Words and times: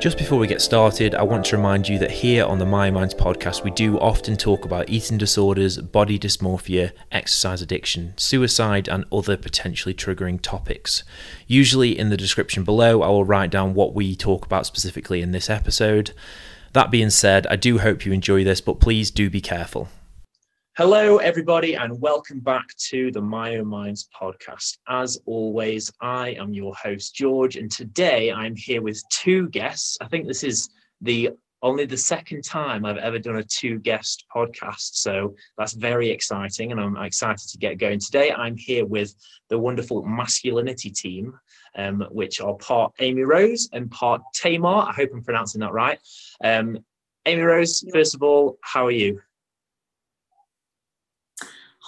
Just 0.00 0.16
before 0.16 0.38
we 0.38 0.46
get 0.46 0.62
started, 0.62 1.16
I 1.16 1.24
want 1.24 1.46
to 1.46 1.56
remind 1.56 1.88
you 1.88 1.98
that 1.98 2.12
here 2.12 2.44
on 2.44 2.60
the 2.60 2.64
Myo 2.64 2.92
Minds 2.92 3.14
podcast, 3.14 3.64
we 3.64 3.72
do 3.72 3.98
often 3.98 4.36
talk 4.36 4.64
about 4.64 4.88
eating 4.88 5.18
disorders, 5.18 5.76
body 5.78 6.20
dysmorphia, 6.20 6.92
exercise 7.10 7.62
addiction, 7.62 8.14
suicide, 8.16 8.86
and 8.86 9.06
other 9.10 9.36
potentially 9.36 9.92
triggering 9.92 10.40
topics. 10.40 11.02
Usually, 11.48 11.98
in 11.98 12.10
the 12.10 12.16
description 12.16 12.62
below, 12.62 13.02
I 13.02 13.08
will 13.08 13.24
write 13.24 13.50
down 13.50 13.74
what 13.74 13.92
we 13.92 14.14
talk 14.14 14.46
about 14.46 14.66
specifically 14.66 15.20
in 15.20 15.32
this 15.32 15.50
episode. 15.50 16.12
That 16.74 16.92
being 16.92 17.10
said, 17.10 17.48
I 17.48 17.56
do 17.56 17.78
hope 17.78 18.06
you 18.06 18.12
enjoy 18.12 18.44
this, 18.44 18.60
but 18.60 18.78
please 18.78 19.10
do 19.10 19.28
be 19.28 19.40
careful. 19.40 19.88
Hello, 20.78 21.16
everybody, 21.16 21.74
and 21.74 22.00
welcome 22.00 22.38
back 22.38 22.68
to 22.76 23.10
the 23.10 23.20
Myo 23.20 23.64
Minds 23.64 24.08
podcast. 24.14 24.78
As 24.88 25.18
always, 25.26 25.90
I 26.00 26.36
am 26.38 26.54
your 26.54 26.72
host, 26.76 27.16
George, 27.16 27.56
and 27.56 27.68
today 27.68 28.30
I'm 28.30 28.54
here 28.54 28.80
with 28.80 29.02
two 29.08 29.48
guests. 29.48 29.98
I 30.00 30.06
think 30.06 30.28
this 30.28 30.44
is 30.44 30.70
the 31.00 31.30
only 31.62 31.84
the 31.84 31.96
second 31.96 32.44
time 32.44 32.84
I've 32.84 32.96
ever 32.96 33.18
done 33.18 33.38
a 33.38 33.42
two 33.42 33.80
guest 33.80 34.24
podcast. 34.32 34.94
So 34.94 35.34
that's 35.56 35.72
very 35.72 36.10
exciting, 36.10 36.70
and 36.70 36.80
I'm 36.80 36.96
excited 36.98 37.48
to 37.48 37.58
get 37.58 37.78
going. 37.78 37.98
Today, 37.98 38.30
I'm 38.30 38.56
here 38.56 38.86
with 38.86 39.12
the 39.48 39.58
wonderful 39.58 40.04
masculinity 40.04 40.90
team, 40.90 41.36
um, 41.74 42.06
which 42.12 42.40
are 42.40 42.54
part 42.54 42.92
Amy 43.00 43.22
Rose 43.22 43.68
and 43.72 43.90
part 43.90 44.22
Tamar. 44.32 44.86
I 44.88 44.92
hope 44.92 45.10
I'm 45.12 45.24
pronouncing 45.24 45.60
that 45.62 45.72
right. 45.72 45.98
Um, 46.44 46.78
Amy 47.26 47.42
Rose, 47.42 47.84
first 47.92 48.14
of 48.14 48.22
all, 48.22 48.58
how 48.62 48.86
are 48.86 48.92
you? 48.92 49.20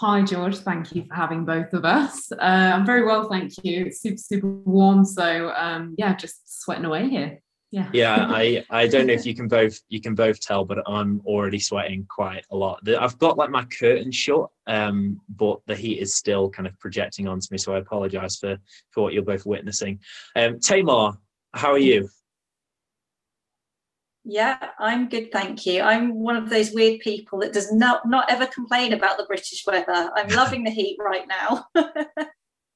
Hi, 0.00 0.22
George. 0.22 0.56
Thank 0.56 0.94
you 0.94 1.04
for 1.04 1.14
having 1.14 1.44
both 1.44 1.74
of 1.74 1.84
us. 1.84 2.32
Uh, 2.32 2.36
I'm 2.40 2.86
very 2.86 3.04
well, 3.04 3.28
thank 3.28 3.52
you. 3.62 3.84
It's 3.84 4.00
super, 4.00 4.16
super 4.16 4.46
warm. 4.46 5.04
So, 5.04 5.52
um, 5.54 5.94
yeah, 5.98 6.16
just 6.16 6.62
sweating 6.62 6.86
away 6.86 7.10
here. 7.10 7.42
Yeah. 7.70 7.90
Yeah, 7.92 8.16
I, 8.30 8.64
I 8.70 8.86
don't 8.86 9.06
know 9.06 9.12
if 9.12 9.26
you 9.26 9.34
can 9.34 9.46
both 9.46 9.78
you 9.90 10.00
can 10.00 10.14
both 10.14 10.40
tell, 10.40 10.64
but 10.64 10.78
I'm 10.86 11.20
already 11.26 11.58
sweating 11.58 12.06
quite 12.08 12.46
a 12.50 12.56
lot. 12.56 12.80
I've 12.88 13.18
got 13.18 13.36
like 13.36 13.50
my 13.50 13.66
curtain 13.66 14.10
shut, 14.10 14.48
um, 14.66 15.20
but 15.28 15.60
the 15.66 15.76
heat 15.76 15.98
is 15.98 16.14
still 16.14 16.48
kind 16.48 16.66
of 16.66 16.78
projecting 16.78 17.28
onto 17.28 17.48
me. 17.50 17.58
So 17.58 17.74
I 17.74 17.78
apologise 17.78 18.36
for 18.36 18.56
for 18.92 19.02
what 19.02 19.12
you're 19.12 19.22
both 19.22 19.44
witnessing. 19.44 20.00
Um, 20.34 20.60
Tamar, 20.60 21.12
how 21.52 21.72
are 21.72 21.78
you? 21.78 22.08
Yeah, 24.24 24.58
I'm 24.78 25.08
good, 25.08 25.32
thank 25.32 25.64
you. 25.64 25.80
I'm 25.82 26.14
one 26.14 26.36
of 26.36 26.50
those 26.50 26.72
weird 26.72 27.00
people 27.00 27.38
that 27.40 27.52
does 27.52 27.72
not 27.72 28.06
not 28.06 28.30
ever 28.30 28.46
complain 28.46 28.92
about 28.92 29.16
the 29.16 29.24
British 29.24 29.64
weather. 29.66 30.10
I'm 30.14 30.28
loving 30.36 30.62
the 30.62 30.70
heat 30.70 30.98
right 31.00 31.26
now. 31.26 31.66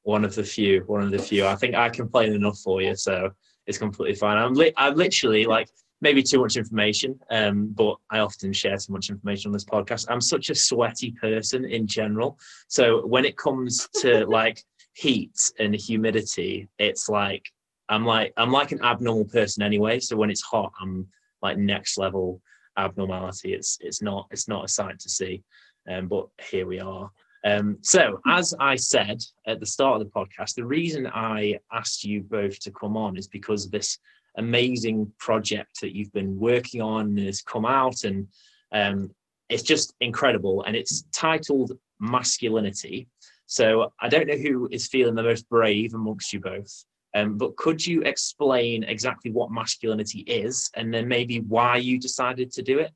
one 0.03 0.25
of 0.25 0.35
the 0.35 0.45
few, 0.45 0.83
one 0.87 1.03
of 1.03 1.11
the 1.11 1.19
few. 1.19 1.47
I 1.47 1.55
think 1.57 1.75
I 1.75 1.91
complain 1.91 2.33
enough 2.33 2.59
for 2.59 2.81
you, 2.81 2.97
so 2.97 3.31
it's 3.67 3.79
completely 3.79 4.15
fine. 4.15 4.39
I'm 4.39 4.55
li- 4.55 4.73
I'm 4.77 4.95
literally 4.95 5.45
like 5.45 5.69
maybe 6.01 6.23
too 6.23 6.41
much 6.41 6.57
information, 6.57 7.19
um, 7.31 7.69
but 7.75 7.97
I 8.11 8.21
often 8.21 8.53
share 8.53 8.77
too 8.79 8.93
much 8.93 9.11
information 9.11 9.51
on 9.51 9.53
this 9.53 9.65
podcast. 9.65 10.07
I'm 10.09 10.21
such 10.23 10.49
a 10.49 10.55
sweaty 10.55 11.13
person 11.13 11.67
in 11.67 11.87
general, 11.87 12.39
so 12.69 13.07
when 13.07 13.27
it 13.27 13.37
comes 13.37 13.87
to 14.01 14.27
like 14.27 14.63
heat 14.95 15.37
and 15.59 15.75
humidity, 15.75 16.69
it's 16.79 17.11
like 17.11 17.51
I'm 17.91 18.07
like 18.07 18.33
I'm 18.39 18.51
like 18.51 18.73
an 18.73 18.83
abnormal 18.83 19.27
person 19.27 19.63
anyway. 19.63 20.01
So 20.01 20.17
when 20.17 20.31
it's 20.31 20.43
hot, 20.43 20.73
I'm 20.81 21.07
like 21.45 21.59
next 21.59 21.97
level 21.99 22.41
abnormality. 22.77 23.55
It's 23.55 23.79
it's 23.81 24.03
not 24.03 24.27
it's 24.33 24.49
not 24.49 24.65
a 24.65 24.69
sight 24.69 24.99
to 24.99 25.09
see, 25.09 25.45
um, 25.89 26.09
but 26.09 26.27
here 26.51 26.67
we 26.67 26.81
are. 26.81 27.11
Um, 27.45 27.77
so 27.83 28.21
as 28.27 28.55
I 28.59 28.75
said 28.75 29.21
at 29.47 29.61
the 29.61 29.67
start 29.67 30.01
of 30.01 30.07
the 30.07 30.13
podcast, 30.13 30.55
the 30.55 30.65
reason 30.65 31.07
I 31.07 31.61
asked 31.71 32.03
you 32.03 32.23
both 32.23 32.59
to 32.61 32.73
come 32.73 32.97
on 32.97 33.17
is 33.17 33.29
because 33.29 33.69
this 33.69 33.99
amazing 34.37 35.13
project 35.19 35.81
that 35.81 35.95
you've 35.95 36.13
been 36.13 36.37
working 36.39 36.81
on 36.81 37.17
has 37.19 37.43
come 37.43 37.67
out 37.67 38.03
and 38.05 38.27
um, 38.73 39.11
it's 39.49 39.63
just 39.63 39.95
incredible 40.01 40.65
and 40.65 40.75
it's 40.75 41.05
titled 41.13 41.73
masculinity 42.01 43.07
so 43.47 43.93
i 44.01 44.09
don't 44.09 44.27
know 44.27 44.37
who 44.37 44.69
is 44.73 44.89
feeling 44.89 45.15
the 45.15 45.23
most 45.23 45.49
brave 45.49 45.95
amongst 45.95 46.33
you 46.33 46.41
both 46.41 46.85
um, 47.15 47.39
but 47.39 47.57
could 47.57 47.85
you 47.85 48.03
explain 48.03 48.85
exactly 48.85 49.31
what 49.31 49.51
masculinity 49.51 50.21
is 50.21 50.71
and 50.75 50.93
then 50.93 51.07
maybe 51.07 51.41
why 51.41 51.77
you 51.77 51.99
decided 51.99 52.53
to 52.53 52.63
do 52.63 52.79
it? 52.81 52.93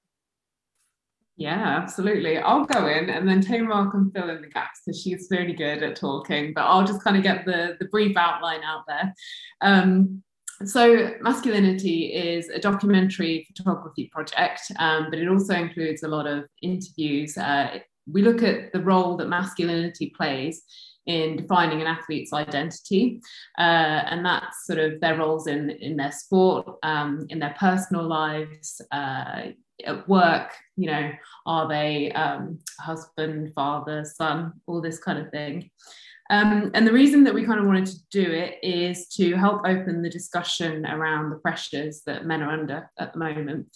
Yeah, 1.36 1.78
absolutely. 1.80 2.36
I'll 2.38 2.64
go 2.64 2.88
in 2.88 3.10
and 3.10 3.28
then 3.28 3.40
Tamar 3.40 3.92
can 3.92 4.10
fill 4.10 4.28
in 4.28 4.42
the 4.42 4.48
gaps 4.48 4.80
because 4.84 5.00
she's 5.00 5.28
really 5.30 5.52
good 5.52 5.84
at 5.84 5.94
talking, 5.94 6.52
but 6.52 6.62
I'll 6.62 6.84
just 6.84 7.04
kind 7.04 7.16
of 7.16 7.22
get 7.22 7.44
the, 7.44 7.76
the 7.78 7.86
brief 7.86 8.16
outline 8.16 8.62
out 8.64 8.82
there. 8.88 9.14
Um, 9.60 10.22
so, 10.64 11.12
Masculinity 11.20 12.06
is 12.06 12.48
a 12.48 12.58
documentary 12.58 13.46
photography 13.46 14.10
project, 14.12 14.62
um, 14.80 15.06
but 15.08 15.20
it 15.20 15.28
also 15.28 15.54
includes 15.54 16.02
a 16.02 16.08
lot 16.08 16.26
of 16.26 16.46
interviews. 16.62 17.38
Uh, 17.38 17.78
we 18.10 18.22
look 18.22 18.42
at 18.42 18.72
the 18.72 18.80
role 18.80 19.16
that 19.18 19.28
masculinity 19.28 20.12
plays 20.16 20.62
in 21.08 21.36
defining 21.36 21.80
an 21.80 21.86
athlete's 21.86 22.32
identity. 22.32 23.20
Uh, 23.58 24.04
and 24.10 24.24
that's 24.24 24.66
sort 24.66 24.78
of 24.78 25.00
their 25.00 25.16
roles 25.16 25.48
in, 25.48 25.70
in 25.70 25.96
their 25.96 26.12
sport, 26.12 26.76
um, 26.82 27.26
in 27.30 27.38
their 27.38 27.56
personal 27.58 28.06
lives, 28.06 28.80
uh, 28.92 29.46
at 29.84 30.08
work, 30.08 30.52
you 30.76 30.86
know, 30.86 31.10
are 31.46 31.68
they 31.68 32.12
um, 32.12 32.58
husband, 32.80 33.52
father, 33.54 34.04
son, 34.04 34.52
all 34.66 34.80
this 34.80 34.98
kind 34.98 35.18
of 35.18 35.30
thing. 35.30 35.70
Um, 36.30 36.70
and 36.74 36.86
the 36.86 36.92
reason 36.92 37.24
that 37.24 37.32
we 37.32 37.46
kind 37.46 37.58
of 37.60 37.66
wanted 37.66 37.86
to 37.86 37.98
do 38.10 38.30
it 38.30 38.58
is 38.62 39.08
to 39.16 39.34
help 39.36 39.62
open 39.64 40.02
the 40.02 40.10
discussion 40.10 40.84
around 40.84 41.30
the 41.30 41.36
pressures 41.36 42.02
that 42.06 42.26
men 42.26 42.42
are 42.42 42.50
under 42.50 42.90
at 42.98 43.12
the 43.12 43.18
moment. 43.18 43.68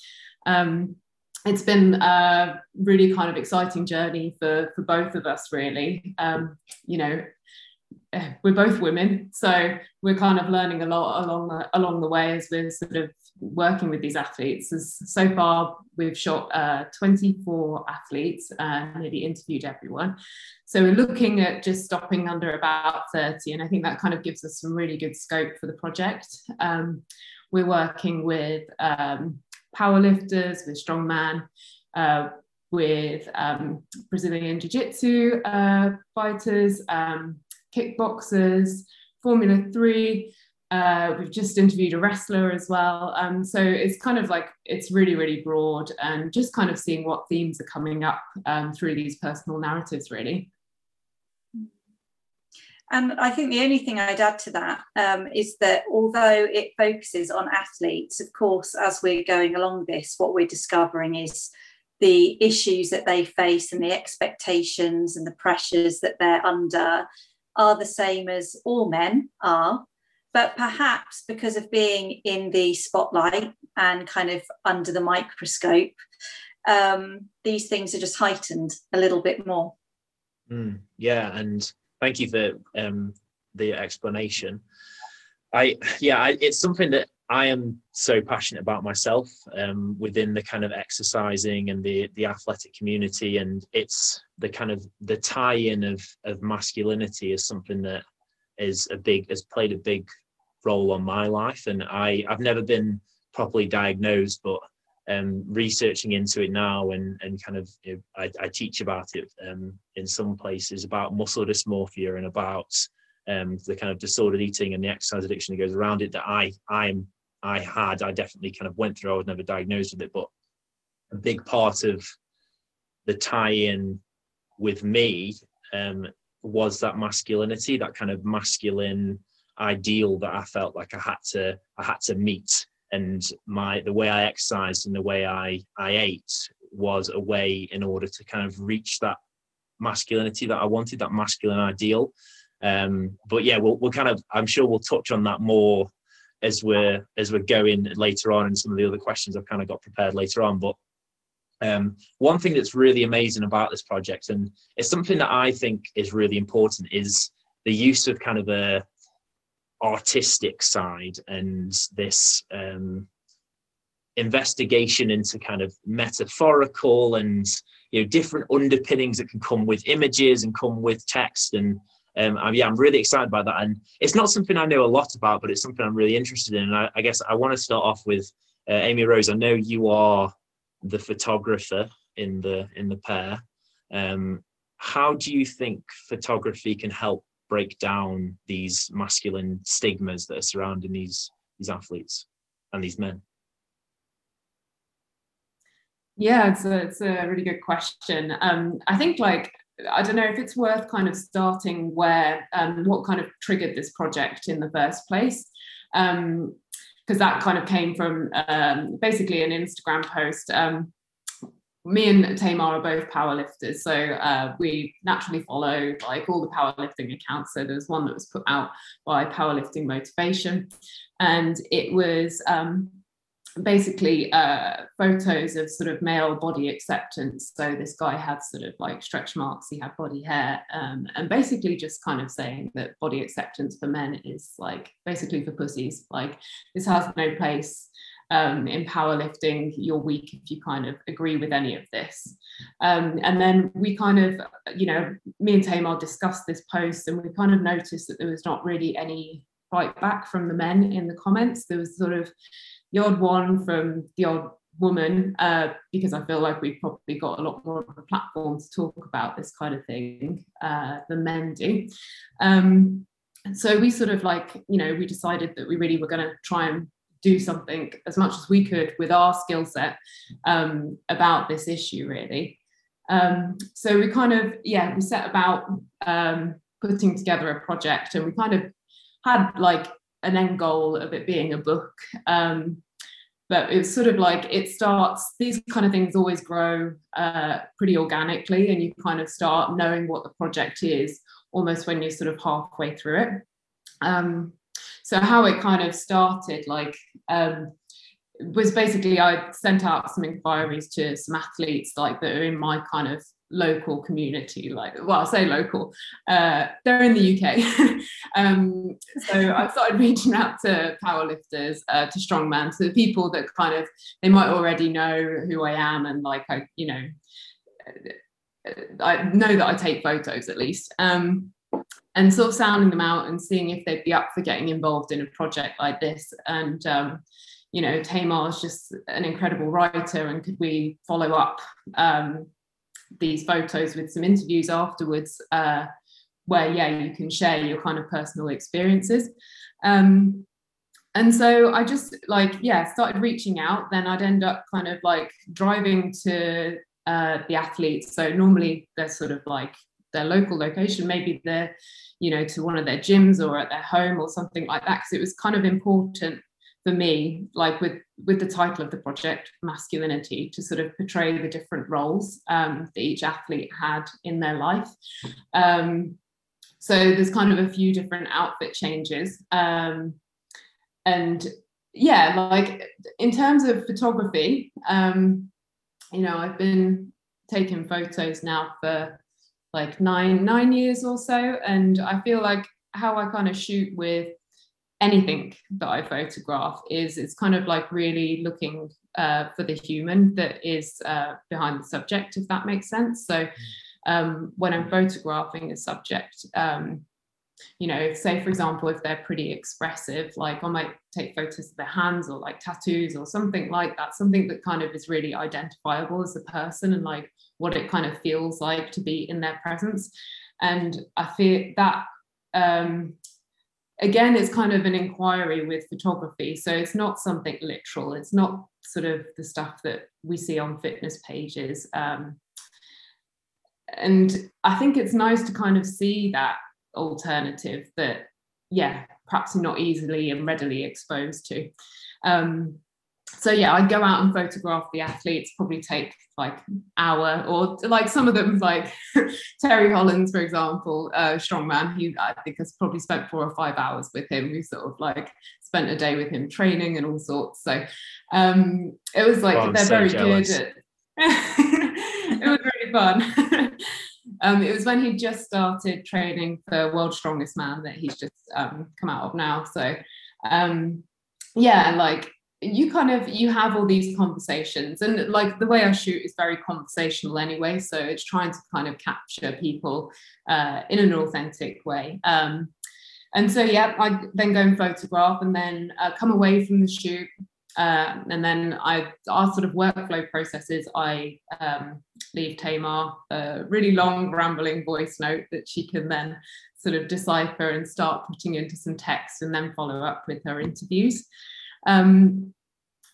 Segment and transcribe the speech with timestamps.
[0.45, 0.97] Um,
[1.45, 6.15] it's been a really kind of exciting journey for for both of us really.
[6.19, 7.25] Um, you know
[8.45, 12.37] we're both women so we're kind of learning a lot along the along the way
[12.37, 13.11] as we're sort of
[13.41, 14.73] working with these athletes.
[14.73, 20.17] As so far we've shot uh, 24 athletes and nearly interviewed everyone.
[20.67, 24.23] So we're looking at just stopping under about 30 and i think that kind of
[24.23, 26.27] gives us some really good scope for the project.
[26.61, 27.03] Um,
[27.51, 29.39] we're working with um,
[29.77, 31.47] powerlifters, with strongman,
[31.95, 32.29] uh,
[32.71, 37.37] with um, Brazilian Jiu Jitsu uh, fighters, um,
[37.77, 38.85] kickboxers,
[39.23, 40.35] Formula Three.
[40.71, 43.15] Uh, we've just interviewed a wrestler as well.
[43.19, 47.05] Um, so it's kind of like it's really, really broad and just kind of seeing
[47.05, 50.51] what themes are coming up um, through these personal narratives, really.
[52.93, 56.73] And I think the only thing I'd add to that um, is that although it
[56.77, 61.51] focuses on athletes, of course, as we're going along this, what we're discovering is
[62.01, 67.07] the issues that they face and the expectations and the pressures that they're under
[67.57, 69.87] are the same as all men are.
[70.35, 75.93] But perhaps because of being in the spotlight and kind of under the microscope,
[76.69, 79.75] um, these things are just heightened a little bit more.
[80.51, 83.15] Mm, yeah, and thank you for um,
[83.55, 84.61] the explanation.
[85.55, 90.43] I yeah, I, it's something that I am so passionate about myself um, within the
[90.43, 95.85] kind of exercising and the the athletic community, and it's the kind of the tie-in
[95.85, 98.03] of of masculinity is something that
[98.59, 100.09] is a big has played a big
[100.65, 103.01] role on my life, and I I've never been
[103.33, 104.59] properly diagnosed, but
[105.09, 109.09] um, researching into it now and and kind of you know, I, I, teach about
[109.15, 112.73] it um, in some places about muscle dysmorphia and about
[113.29, 116.27] um, the kind of disordered eating and the exercise addiction that goes around it that
[116.27, 117.07] I I'm
[117.43, 119.15] I had I definitely kind of went through.
[119.15, 120.27] I was never diagnosed with it but
[121.13, 122.07] a big part of
[123.07, 124.01] the tie-in
[124.59, 125.35] with me
[125.73, 126.07] um,
[126.43, 129.19] was that masculinity that kind of masculine
[129.59, 133.93] ideal that I felt like I had to I had to meet and my the
[133.93, 136.33] way I exercised and the way I I ate
[136.71, 139.17] was a way in order to kind of reach that
[139.81, 142.13] masculinity that I wanted, that masculine ideal.
[142.63, 145.89] Um, but yeah, we'll we'll kind of I'm sure we'll touch on that more
[146.43, 149.63] as we're as we're going later on and some of the other questions I've kind
[149.63, 150.59] of got prepared later on.
[150.59, 150.77] But
[151.63, 155.85] um, one thing that's really amazing about this project, and it's something that I think
[155.95, 157.31] is really important, is
[157.65, 158.85] the use of kind of a
[159.83, 163.07] artistic side and this um,
[164.17, 167.47] investigation into kind of metaphorical and
[167.91, 171.81] you know different underpinnings that can come with images and come with text and
[172.17, 173.63] um, yeah, I'm really excited by that.
[173.63, 176.55] And it's not something I know a lot about, but it's something I'm really interested
[176.55, 176.65] in.
[176.65, 178.31] And I, I guess I want to start off with
[178.69, 179.29] uh, Amy Rose.
[179.29, 180.33] I know you are
[180.83, 183.43] the photographer in the in the pair.
[183.91, 184.45] Um,
[184.77, 190.91] how do you think photography can help break down these masculine stigmas that are surrounding
[190.91, 192.27] these these athletes
[192.73, 193.21] and these men?
[196.17, 198.33] Yeah, it's a, it's a really good question.
[198.41, 199.53] Um, I think like
[199.91, 203.77] I don't know if it's worth kind of starting where um, what kind of triggered
[203.77, 205.51] this project in the first place.
[205.93, 206.55] because um,
[207.25, 210.51] that kind of came from um, basically an Instagram post.
[211.85, 217.13] Me and Tamar are both powerlifters, so uh, we naturally follow like all the powerlifting
[217.13, 217.55] accounts.
[217.55, 218.71] So there was one that was put out
[219.05, 220.69] by Powerlifting Motivation,
[221.19, 222.91] and it was um,
[223.63, 227.53] basically uh, photos of sort of male body acceptance.
[227.55, 231.29] So this guy had sort of like stretch marks, he had body hair, um, and
[231.29, 236.07] basically just kind of saying that body acceptance for men is like basically for pussies.
[236.11, 236.39] Like
[236.75, 237.91] this has no place
[238.31, 242.37] um, in powerlifting, you're weak if you kind of agree with any of this.
[242.81, 244.41] Um, and then we kind of,
[244.77, 248.31] you know, me and Tamar discussed this post and we kind of noticed that there
[248.31, 251.67] was not really any fight back from the men in the comments.
[251.67, 252.31] There was sort of
[252.93, 257.39] the odd one from the odd woman, uh, because I feel like we've probably got
[257.39, 261.25] a lot more of a platform to talk about this kind of thing uh, than
[261.25, 261.89] men do.
[262.41, 263.07] Um,
[263.55, 266.33] so we sort of like, you know, we decided that we really were going to
[266.45, 266.87] try and
[267.23, 269.97] do something as much as we could with our skill set
[270.47, 272.59] um, about this issue, really.
[273.09, 275.65] Um, so we kind of, yeah, we set about
[276.07, 278.63] um, putting together a project and we kind of
[279.25, 279.87] had like
[280.23, 281.93] an end goal of it being a book.
[282.27, 282.83] Um,
[283.49, 287.99] but it's sort of like it starts, these kind of things always grow uh, pretty
[287.99, 291.21] organically, and you kind of start knowing what the project is
[291.53, 293.29] almost when you're sort of halfway through it.
[294.01, 294.55] Um,
[295.03, 296.97] so how it kind of started like
[297.29, 297.73] um,
[298.41, 302.83] was basically i sent out some inquiries to some athletes like that are in my
[302.91, 305.93] kind of local community like well i say local
[306.29, 308.01] uh, they're in the uk
[308.37, 308.97] um,
[309.29, 313.75] so i started reaching out to powerlifters uh, to strongman to the people that kind
[313.75, 313.87] of
[314.23, 317.03] they might already know who i am and like i you know
[319.01, 320.95] i know that i take photos at least.
[320.99, 321.53] Um,
[322.15, 325.13] and sort of sounding them out and seeing if they'd be up for getting involved
[325.13, 326.33] in a project like this.
[326.47, 327.23] And um,
[327.73, 331.59] you know, Tamar is just an incredible writer, and could we follow up
[331.95, 332.47] um,
[333.19, 335.87] these photos with some interviews afterwards, uh,
[336.47, 339.31] where yeah, you can share your kind of personal experiences.
[339.85, 340.47] Um,
[341.15, 343.91] and so I just like yeah started reaching out.
[343.91, 346.77] Then I'd end up kind of like driving to
[347.07, 348.15] uh, the athletes.
[348.15, 349.75] So normally they're sort of like
[350.13, 351.75] their local location maybe they're
[352.21, 355.01] you know to one of their gyms or at their home or something like that
[355.01, 356.41] because it was kind of important
[356.85, 361.37] for me like with with the title of the project masculinity to sort of portray
[361.37, 364.89] the different roles um, that each athlete had in their life.
[365.55, 366.19] Um,
[366.79, 370.15] so there's kind of a few different outfit changes um,
[371.07, 371.47] and
[371.95, 372.89] yeah like
[373.19, 375.49] in terms of photography um,
[376.13, 377.13] you know i've been
[377.49, 379.21] taking photos now for
[379.73, 381.57] like nine nine years or so.
[381.67, 384.29] And i feel like how i kind of shoot with
[385.01, 388.89] anything that i photograph is it's kind of like really looking
[389.19, 393.27] uh, for the human that is uh, behind the subject if that makes sense.
[393.27, 393.49] So
[394.07, 397.03] um, when i'm photographing a subject um,
[397.79, 401.77] you know, say for example, if they're pretty expressive, like I might take photos of
[401.77, 405.35] their hands or like tattoos or something like that, something that kind of is really
[405.35, 409.41] identifiable as a person and like what it kind of feels like to be in
[409.41, 410.11] their presence.
[410.61, 412.05] And I feel that
[412.55, 413.15] um,
[414.01, 416.57] again, it's kind of an inquiry with photography.
[416.57, 418.15] So it's not something literal.
[418.15, 421.89] It's not sort of the stuff that we see on fitness pages.
[421.95, 422.37] Um,
[423.97, 426.57] and I think it's nice to kind of see that
[426.95, 428.27] alternative that,
[428.71, 431.71] yeah, perhaps not easily and readily exposed to.
[432.25, 432.79] Um,
[433.39, 436.59] so yeah, I go out and photograph the athletes, probably take like
[436.97, 438.93] hour or like some of them like
[439.61, 443.77] Terry Hollands, for example, uh, strongman, he I think has probably spent four or five
[443.77, 444.53] hours with him.
[444.53, 445.31] We sort of like
[445.61, 447.63] spent a day with him training and all sorts.
[447.65, 447.85] So
[448.33, 450.59] um it was like oh, they're so very jealous.
[450.59, 450.75] good at
[451.19, 453.77] it was really fun.
[454.43, 458.33] um, it was when he just started training for World's Strongest Man that he's just
[458.55, 459.65] um, come out of now.
[459.65, 459.95] So
[460.49, 461.05] um,
[461.55, 462.31] yeah, like
[462.63, 466.33] you kind of you have all these conversations and like the way i shoot is
[466.37, 470.13] very conversational anyway so it's trying to kind of capture people
[470.49, 472.69] uh, in an authentic way um,
[473.35, 476.87] and so yeah i then go and photograph and then uh, come away from the
[476.87, 477.29] shoot
[477.77, 482.03] uh, and then I, our sort of workflow processes, I um,
[482.35, 486.37] leave Tamar a really long, rambling voice note that she can then
[486.79, 490.61] sort of decipher and start putting into some text and then follow up with her
[490.61, 491.27] interviews.
[491.87, 492.53] Um,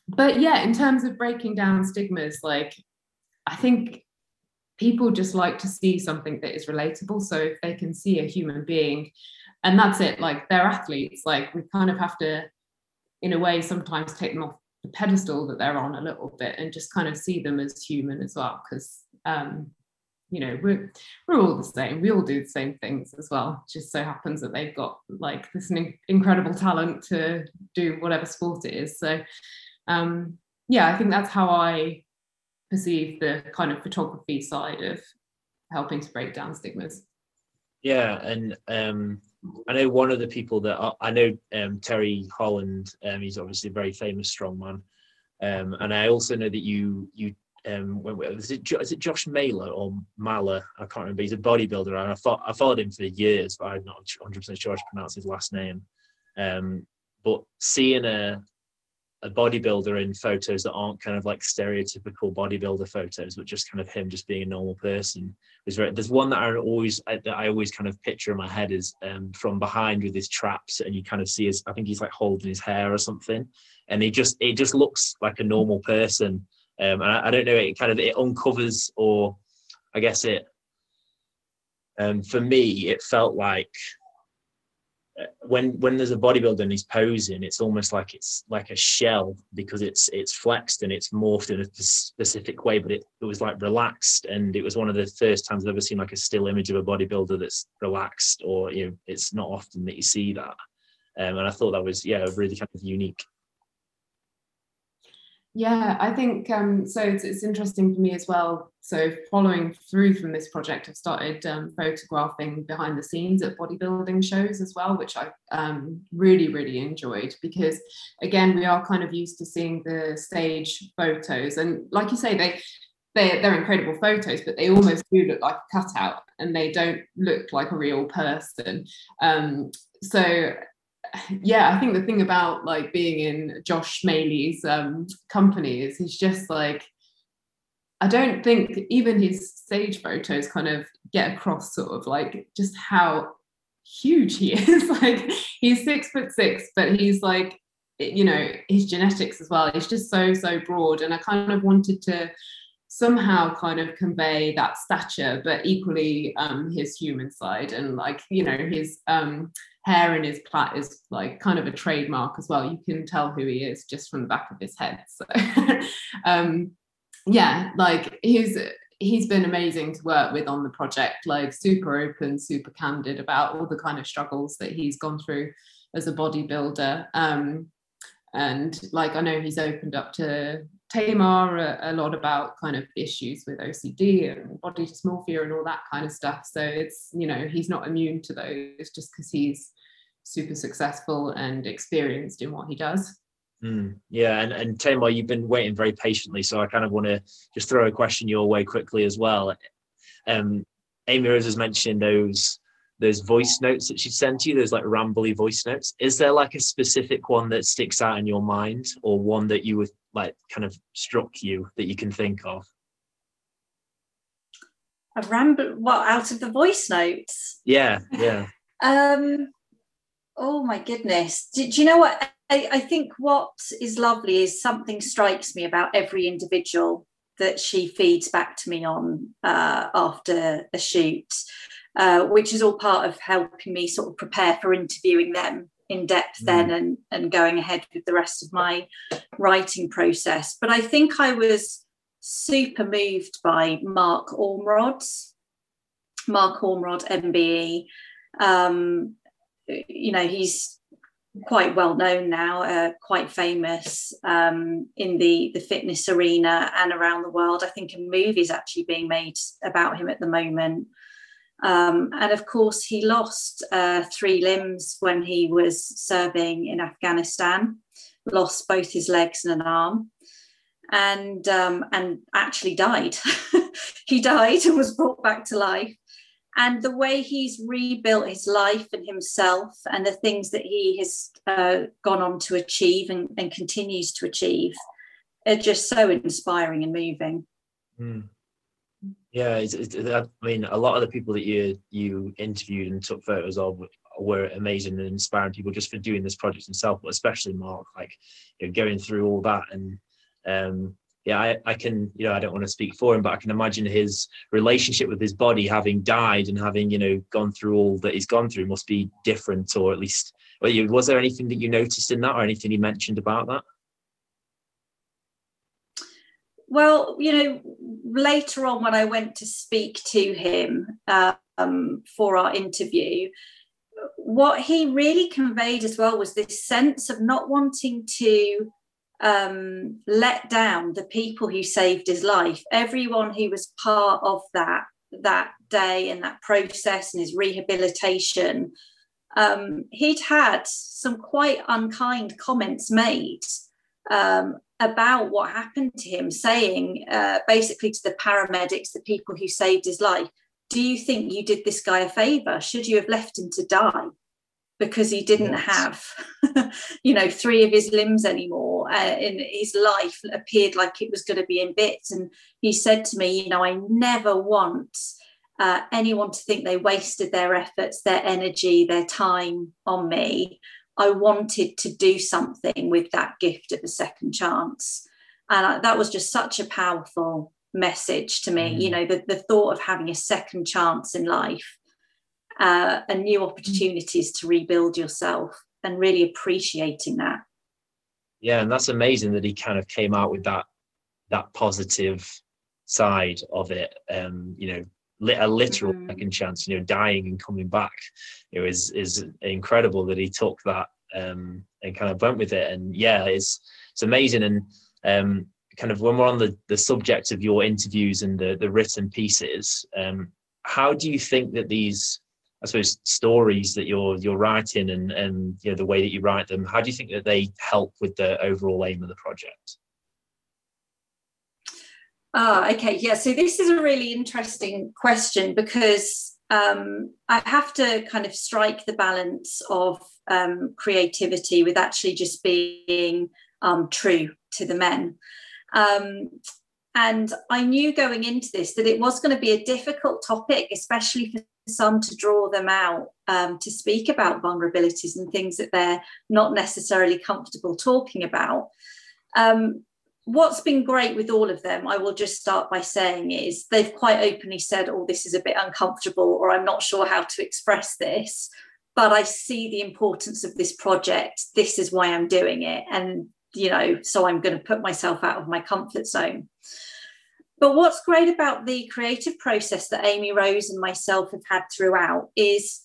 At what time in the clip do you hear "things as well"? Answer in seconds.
22.79-23.65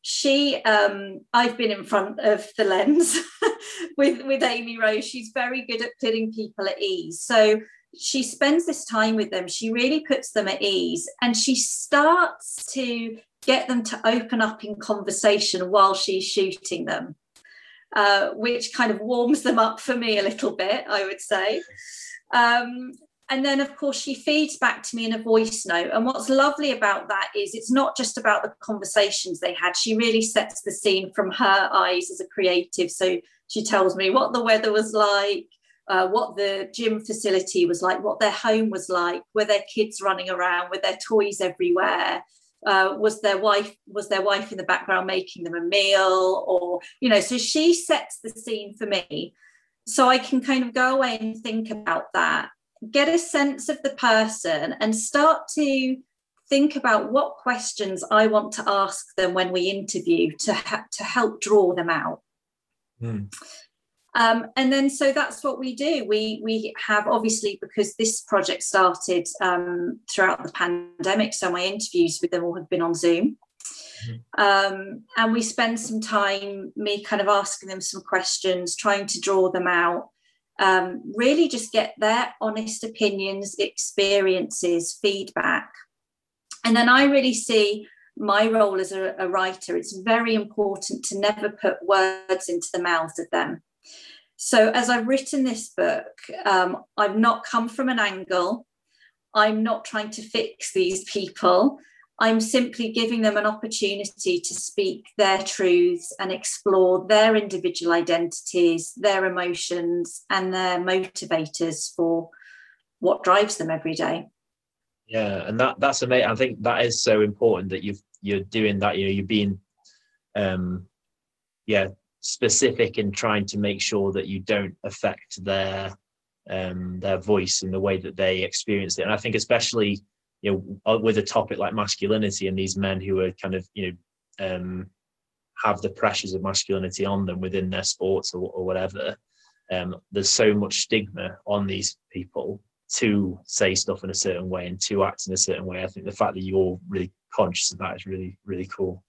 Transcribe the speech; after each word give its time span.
she 0.00 0.56
um, 0.62 1.20
I've 1.34 1.58
been 1.58 1.70
in 1.70 1.84
front 1.84 2.18
of 2.20 2.48
the 2.56 2.64
lens 2.64 3.18
with 3.98 4.24
with 4.24 4.42
Amy 4.42 4.78
Rose. 4.78 5.04
She's 5.04 5.32
very 5.34 5.66
good 5.66 5.82
at 5.82 5.90
putting 6.00 6.32
people 6.32 6.66
at 6.66 6.80
ease. 6.80 7.20
So 7.20 7.60
she 7.98 8.22
spends 8.22 8.64
this 8.64 8.84
time 8.84 9.16
with 9.16 9.30
them. 9.30 9.48
She 9.48 9.70
really 9.70 10.00
puts 10.00 10.30
them 10.30 10.48
at 10.48 10.62
ease 10.62 11.06
and 11.20 11.36
she 11.36 11.54
starts 11.54 12.72
to 12.72 13.18
get 13.44 13.68
them 13.68 13.82
to 13.82 14.00
open 14.06 14.40
up 14.40 14.64
in 14.64 14.76
conversation 14.76 15.70
while 15.70 15.94
she's 15.94 16.24
shooting 16.24 16.84
them, 16.84 17.16
uh, 17.94 18.30
which 18.30 18.72
kind 18.72 18.90
of 18.90 19.00
warms 19.00 19.42
them 19.42 19.58
up 19.58 19.80
for 19.80 19.96
me 19.96 20.18
a 20.18 20.22
little 20.22 20.54
bit, 20.54 20.84
I 20.88 21.04
would 21.04 21.20
say. 21.20 21.62
Um, 22.32 22.92
and 23.30 23.44
then 23.44 23.60
of 23.60 23.76
course 23.76 24.00
she 24.00 24.14
feeds 24.14 24.56
back 24.58 24.82
to 24.82 24.96
me 24.96 25.04
in 25.04 25.12
a 25.12 25.22
voice 25.22 25.66
note 25.66 25.90
and 25.92 26.06
what's 26.06 26.28
lovely 26.28 26.72
about 26.72 27.08
that 27.08 27.28
is 27.36 27.54
it's 27.54 27.70
not 27.70 27.96
just 27.96 28.16
about 28.16 28.42
the 28.42 28.52
conversations 28.60 29.40
they 29.40 29.54
had 29.54 29.76
she 29.76 29.96
really 29.96 30.22
sets 30.22 30.62
the 30.62 30.72
scene 30.72 31.12
from 31.12 31.30
her 31.30 31.68
eyes 31.72 32.10
as 32.10 32.20
a 32.20 32.26
creative 32.26 32.90
so 32.90 33.18
she 33.48 33.64
tells 33.64 33.96
me 33.96 34.10
what 34.10 34.32
the 34.32 34.42
weather 34.42 34.72
was 34.72 34.92
like 34.92 35.46
uh, 35.88 36.06
what 36.06 36.36
the 36.36 36.68
gym 36.74 37.00
facility 37.00 37.66
was 37.66 37.82
like 37.82 38.02
what 38.02 38.20
their 38.20 38.30
home 38.30 38.70
was 38.70 38.88
like 38.88 39.22
were 39.34 39.44
their 39.44 39.64
kids 39.74 40.00
running 40.02 40.30
around 40.30 40.70
with 40.70 40.82
their 40.82 40.98
toys 41.06 41.40
everywhere 41.40 42.22
uh, 42.66 42.94
was 42.98 43.20
their 43.20 43.38
wife 43.38 43.74
was 43.86 44.08
their 44.08 44.22
wife 44.22 44.50
in 44.52 44.58
the 44.58 44.64
background 44.64 45.06
making 45.06 45.44
them 45.44 45.54
a 45.54 45.60
meal 45.60 46.44
or 46.46 46.80
you 47.00 47.08
know 47.08 47.20
so 47.20 47.38
she 47.38 47.74
sets 47.74 48.18
the 48.22 48.30
scene 48.30 48.74
for 48.76 48.86
me 48.86 49.34
so 49.86 50.08
i 50.08 50.18
can 50.18 50.40
kind 50.40 50.64
of 50.64 50.74
go 50.74 50.96
away 50.96 51.16
and 51.18 51.38
think 51.38 51.70
about 51.70 52.12
that 52.12 52.50
get 52.90 53.08
a 53.08 53.18
sense 53.18 53.68
of 53.68 53.80
the 53.82 53.90
person 53.90 54.74
and 54.80 54.94
start 54.94 55.42
to 55.48 55.96
think 56.48 56.76
about 56.76 57.12
what 57.12 57.36
questions 57.36 58.02
I 58.10 58.26
want 58.26 58.52
to 58.54 58.64
ask 58.66 59.14
them 59.16 59.34
when 59.34 59.52
we 59.52 59.68
interview 59.68 60.30
to, 60.40 60.54
ha- 60.54 60.84
to 60.92 61.04
help 61.04 61.40
draw 61.40 61.74
them 61.74 61.90
out. 61.90 62.22
Mm. 63.02 63.32
Um, 64.14 64.46
and 64.56 64.72
then 64.72 64.90
so 64.90 65.12
that's 65.12 65.44
what 65.44 65.58
we 65.58 65.76
do. 65.76 66.04
We 66.08 66.40
we 66.42 66.74
have 66.86 67.06
obviously 67.06 67.58
because 67.60 67.94
this 67.94 68.22
project 68.22 68.62
started 68.62 69.28
um, 69.40 70.00
throughout 70.10 70.42
the 70.42 70.52
pandemic, 70.52 71.34
so 71.34 71.50
my 71.50 71.64
interviews 71.64 72.18
with 72.20 72.30
them 72.30 72.44
all 72.44 72.56
have 72.56 72.68
been 72.68 72.82
on 72.82 72.94
Zoom. 72.94 73.36
Mm-hmm. 74.06 74.40
Um, 74.40 75.02
and 75.16 75.32
we 75.32 75.42
spend 75.42 75.78
some 75.78 76.00
time 76.00 76.72
me 76.74 77.02
kind 77.02 77.20
of 77.20 77.28
asking 77.28 77.68
them 77.68 77.80
some 77.80 78.02
questions, 78.02 78.76
trying 78.76 79.06
to 79.06 79.20
draw 79.20 79.50
them 79.50 79.66
out, 79.66 80.08
um, 80.58 81.02
really 81.16 81.48
just 81.48 81.72
get 81.72 81.94
their 81.98 82.34
honest 82.40 82.84
opinions, 82.84 83.56
experiences, 83.58 84.98
feedback. 85.00 85.70
And 86.64 86.74
then 86.74 86.88
I 86.88 87.04
really 87.04 87.34
see 87.34 87.86
my 88.18 88.48
role 88.48 88.80
as 88.80 88.92
a, 88.92 89.14
a 89.18 89.28
writer, 89.28 89.76
it's 89.76 89.96
very 89.98 90.34
important 90.34 91.04
to 91.06 91.18
never 91.18 91.50
put 91.50 91.86
words 91.86 92.48
into 92.48 92.68
the 92.72 92.82
mouths 92.82 93.18
of 93.18 93.26
them. 93.30 93.62
So, 94.36 94.70
as 94.70 94.88
I've 94.88 95.08
written 95.08 95.44
this 95.44 95.70
book, 95.70 96.06
um, 96.44 96.84
I've 96.96 97.16
not 97.16 97.44
come 97.44 97.68
from 97.68 97.88
an 97.88 97.98
angle. 97.98 98.66
I'm 99.34 99.62
not 99.62 99.84
trying 99.84 100.10
to 100.10 100.22
fix 100.22 100.72
these 100.72 101.04
people. 101.04 101.78
I'm 102.20 102.40
simply 102.40 102.90
giving 102.90 103.22
them 103.22 103.36
an 103.36 103.46
opportunity 103.46 104.40
to 104.40 104.54
speak 104.54 105.06
their 105.16 105.38
truths 105.42 106.12
and 106.18 106.32
explore 106.32 107.06
their 107.08 107.36
individual 107.36 107.92
identities, 107.92 108.92
their 108.96 109.24
emotions, 109.24 110.24
and 110.28 110.52
their 110.52 110.80
motivators 110.80 111.94
for 111.94 112.30
what 112.98 113.22
drives 113.22 113.56
them 113.56 113.70
every 113.70 113.94
day. 113.94 114.26
Yeah, 115.06 115.46
and 115.46 115.58
that 115.60 115.80
that's 115.80 116.02
amazing. 116.02 116.28
I 116.28 116.34
think 116.34 116.62
that 116.62 116.84
is 116.84 117.02
so 117.02 117.22
important 117.22 117.70
that 117.70 117.82
you've 117.82 118.02
you're 118.20 118.40
doing 118.40 118.78
that. 118.80 118.98
You 118.98 119.06
know, 119.06 119.12
you're 119.12 119.26
being, 119.26 119.60
um, 120.34 120.86
yeah, 121.66 121.88
specific 122.20 122.98
in 122.98 123.12
trying 123.12 123.46
to 123.46 123.58
make 123.58 123.80
sure 123.80 124.12
that 124.12 124.26
you 124.26 124.40
don't 124.40 124.76
affect 124.84 125.44
their 125.44 125.94
um 126.50 126.98
their 127.00 127.18
voice 127.18 127.62
and 127.62 127.72
the 127.72 127.80
way 127.80 127.98
that 127.98 128.16
they 128.16 128.42
experience 128.42 128.98
it. 128.98 129.02
And 129.02 129.12
I 129.12 129.16
think 129.16 129.34
especially 129.34 130.00
you 130.42 130.52
know 130.52 130.92
uh, 130.94 130.98
with 130.98 131.18
a 131.18 131.22
topic 131.22 131.58
like 131.58 131.74
masculinity 131.74 132.48
and 132.48 132.58
these 132.58 132.76
men 132.76 133.00
who 133.00 133.20
are 133.20 133.32
kind 133.32 133.54
of 133.54 133.66
you 133.74 133.92
know 134.38 134.46
um, 134.46 134.86
have 135.64 135.80
the 135.80 135.90
pressures 135.90 136.34
of 136.34 136.42
masculinity 136.42 137.04
on 137.04 137.26
them 137.26 137.40
within 137.40 137.70
their 137.70 137.82
sports 137.82 138.34
or, 138.34 138.50
or 138.50 138.64
whatever 138.64 139.16
um, 139.72 139.96
there's 140.12 140.30
so 140.30 140.54
much 140.54 140.80
stigma 140.80 141.36
on 141.46 141.66
these 141.66 141.98
people 142.12 142.60
to 142.88 143.38
say 143.44 143.74
stuff 143.74 144.04
in 144.04 144.10
a 144.10 144.14
certain 144.14 144.48
way 144.48 144.66
and 144.66 144.80
to 144.80 145.04
act 145.04 145.26
in 145.26 145.34
a 145.34 145.36
certain 145.36 145.64
way 145.64 145.82
i 145.82 145.86
think 145.86 146.06
the 146.06 146.12
fact 146.12 146.34
that 146.34 146.42
you're 146.42 146.78
really 146.88 147.12
conscious 147.32 147.72
of 147.72 147.78
that 147.78 147.96
is 147.96 148.06
really 148.06 148.38
really 148.46 148.66
cool 148.66 149.02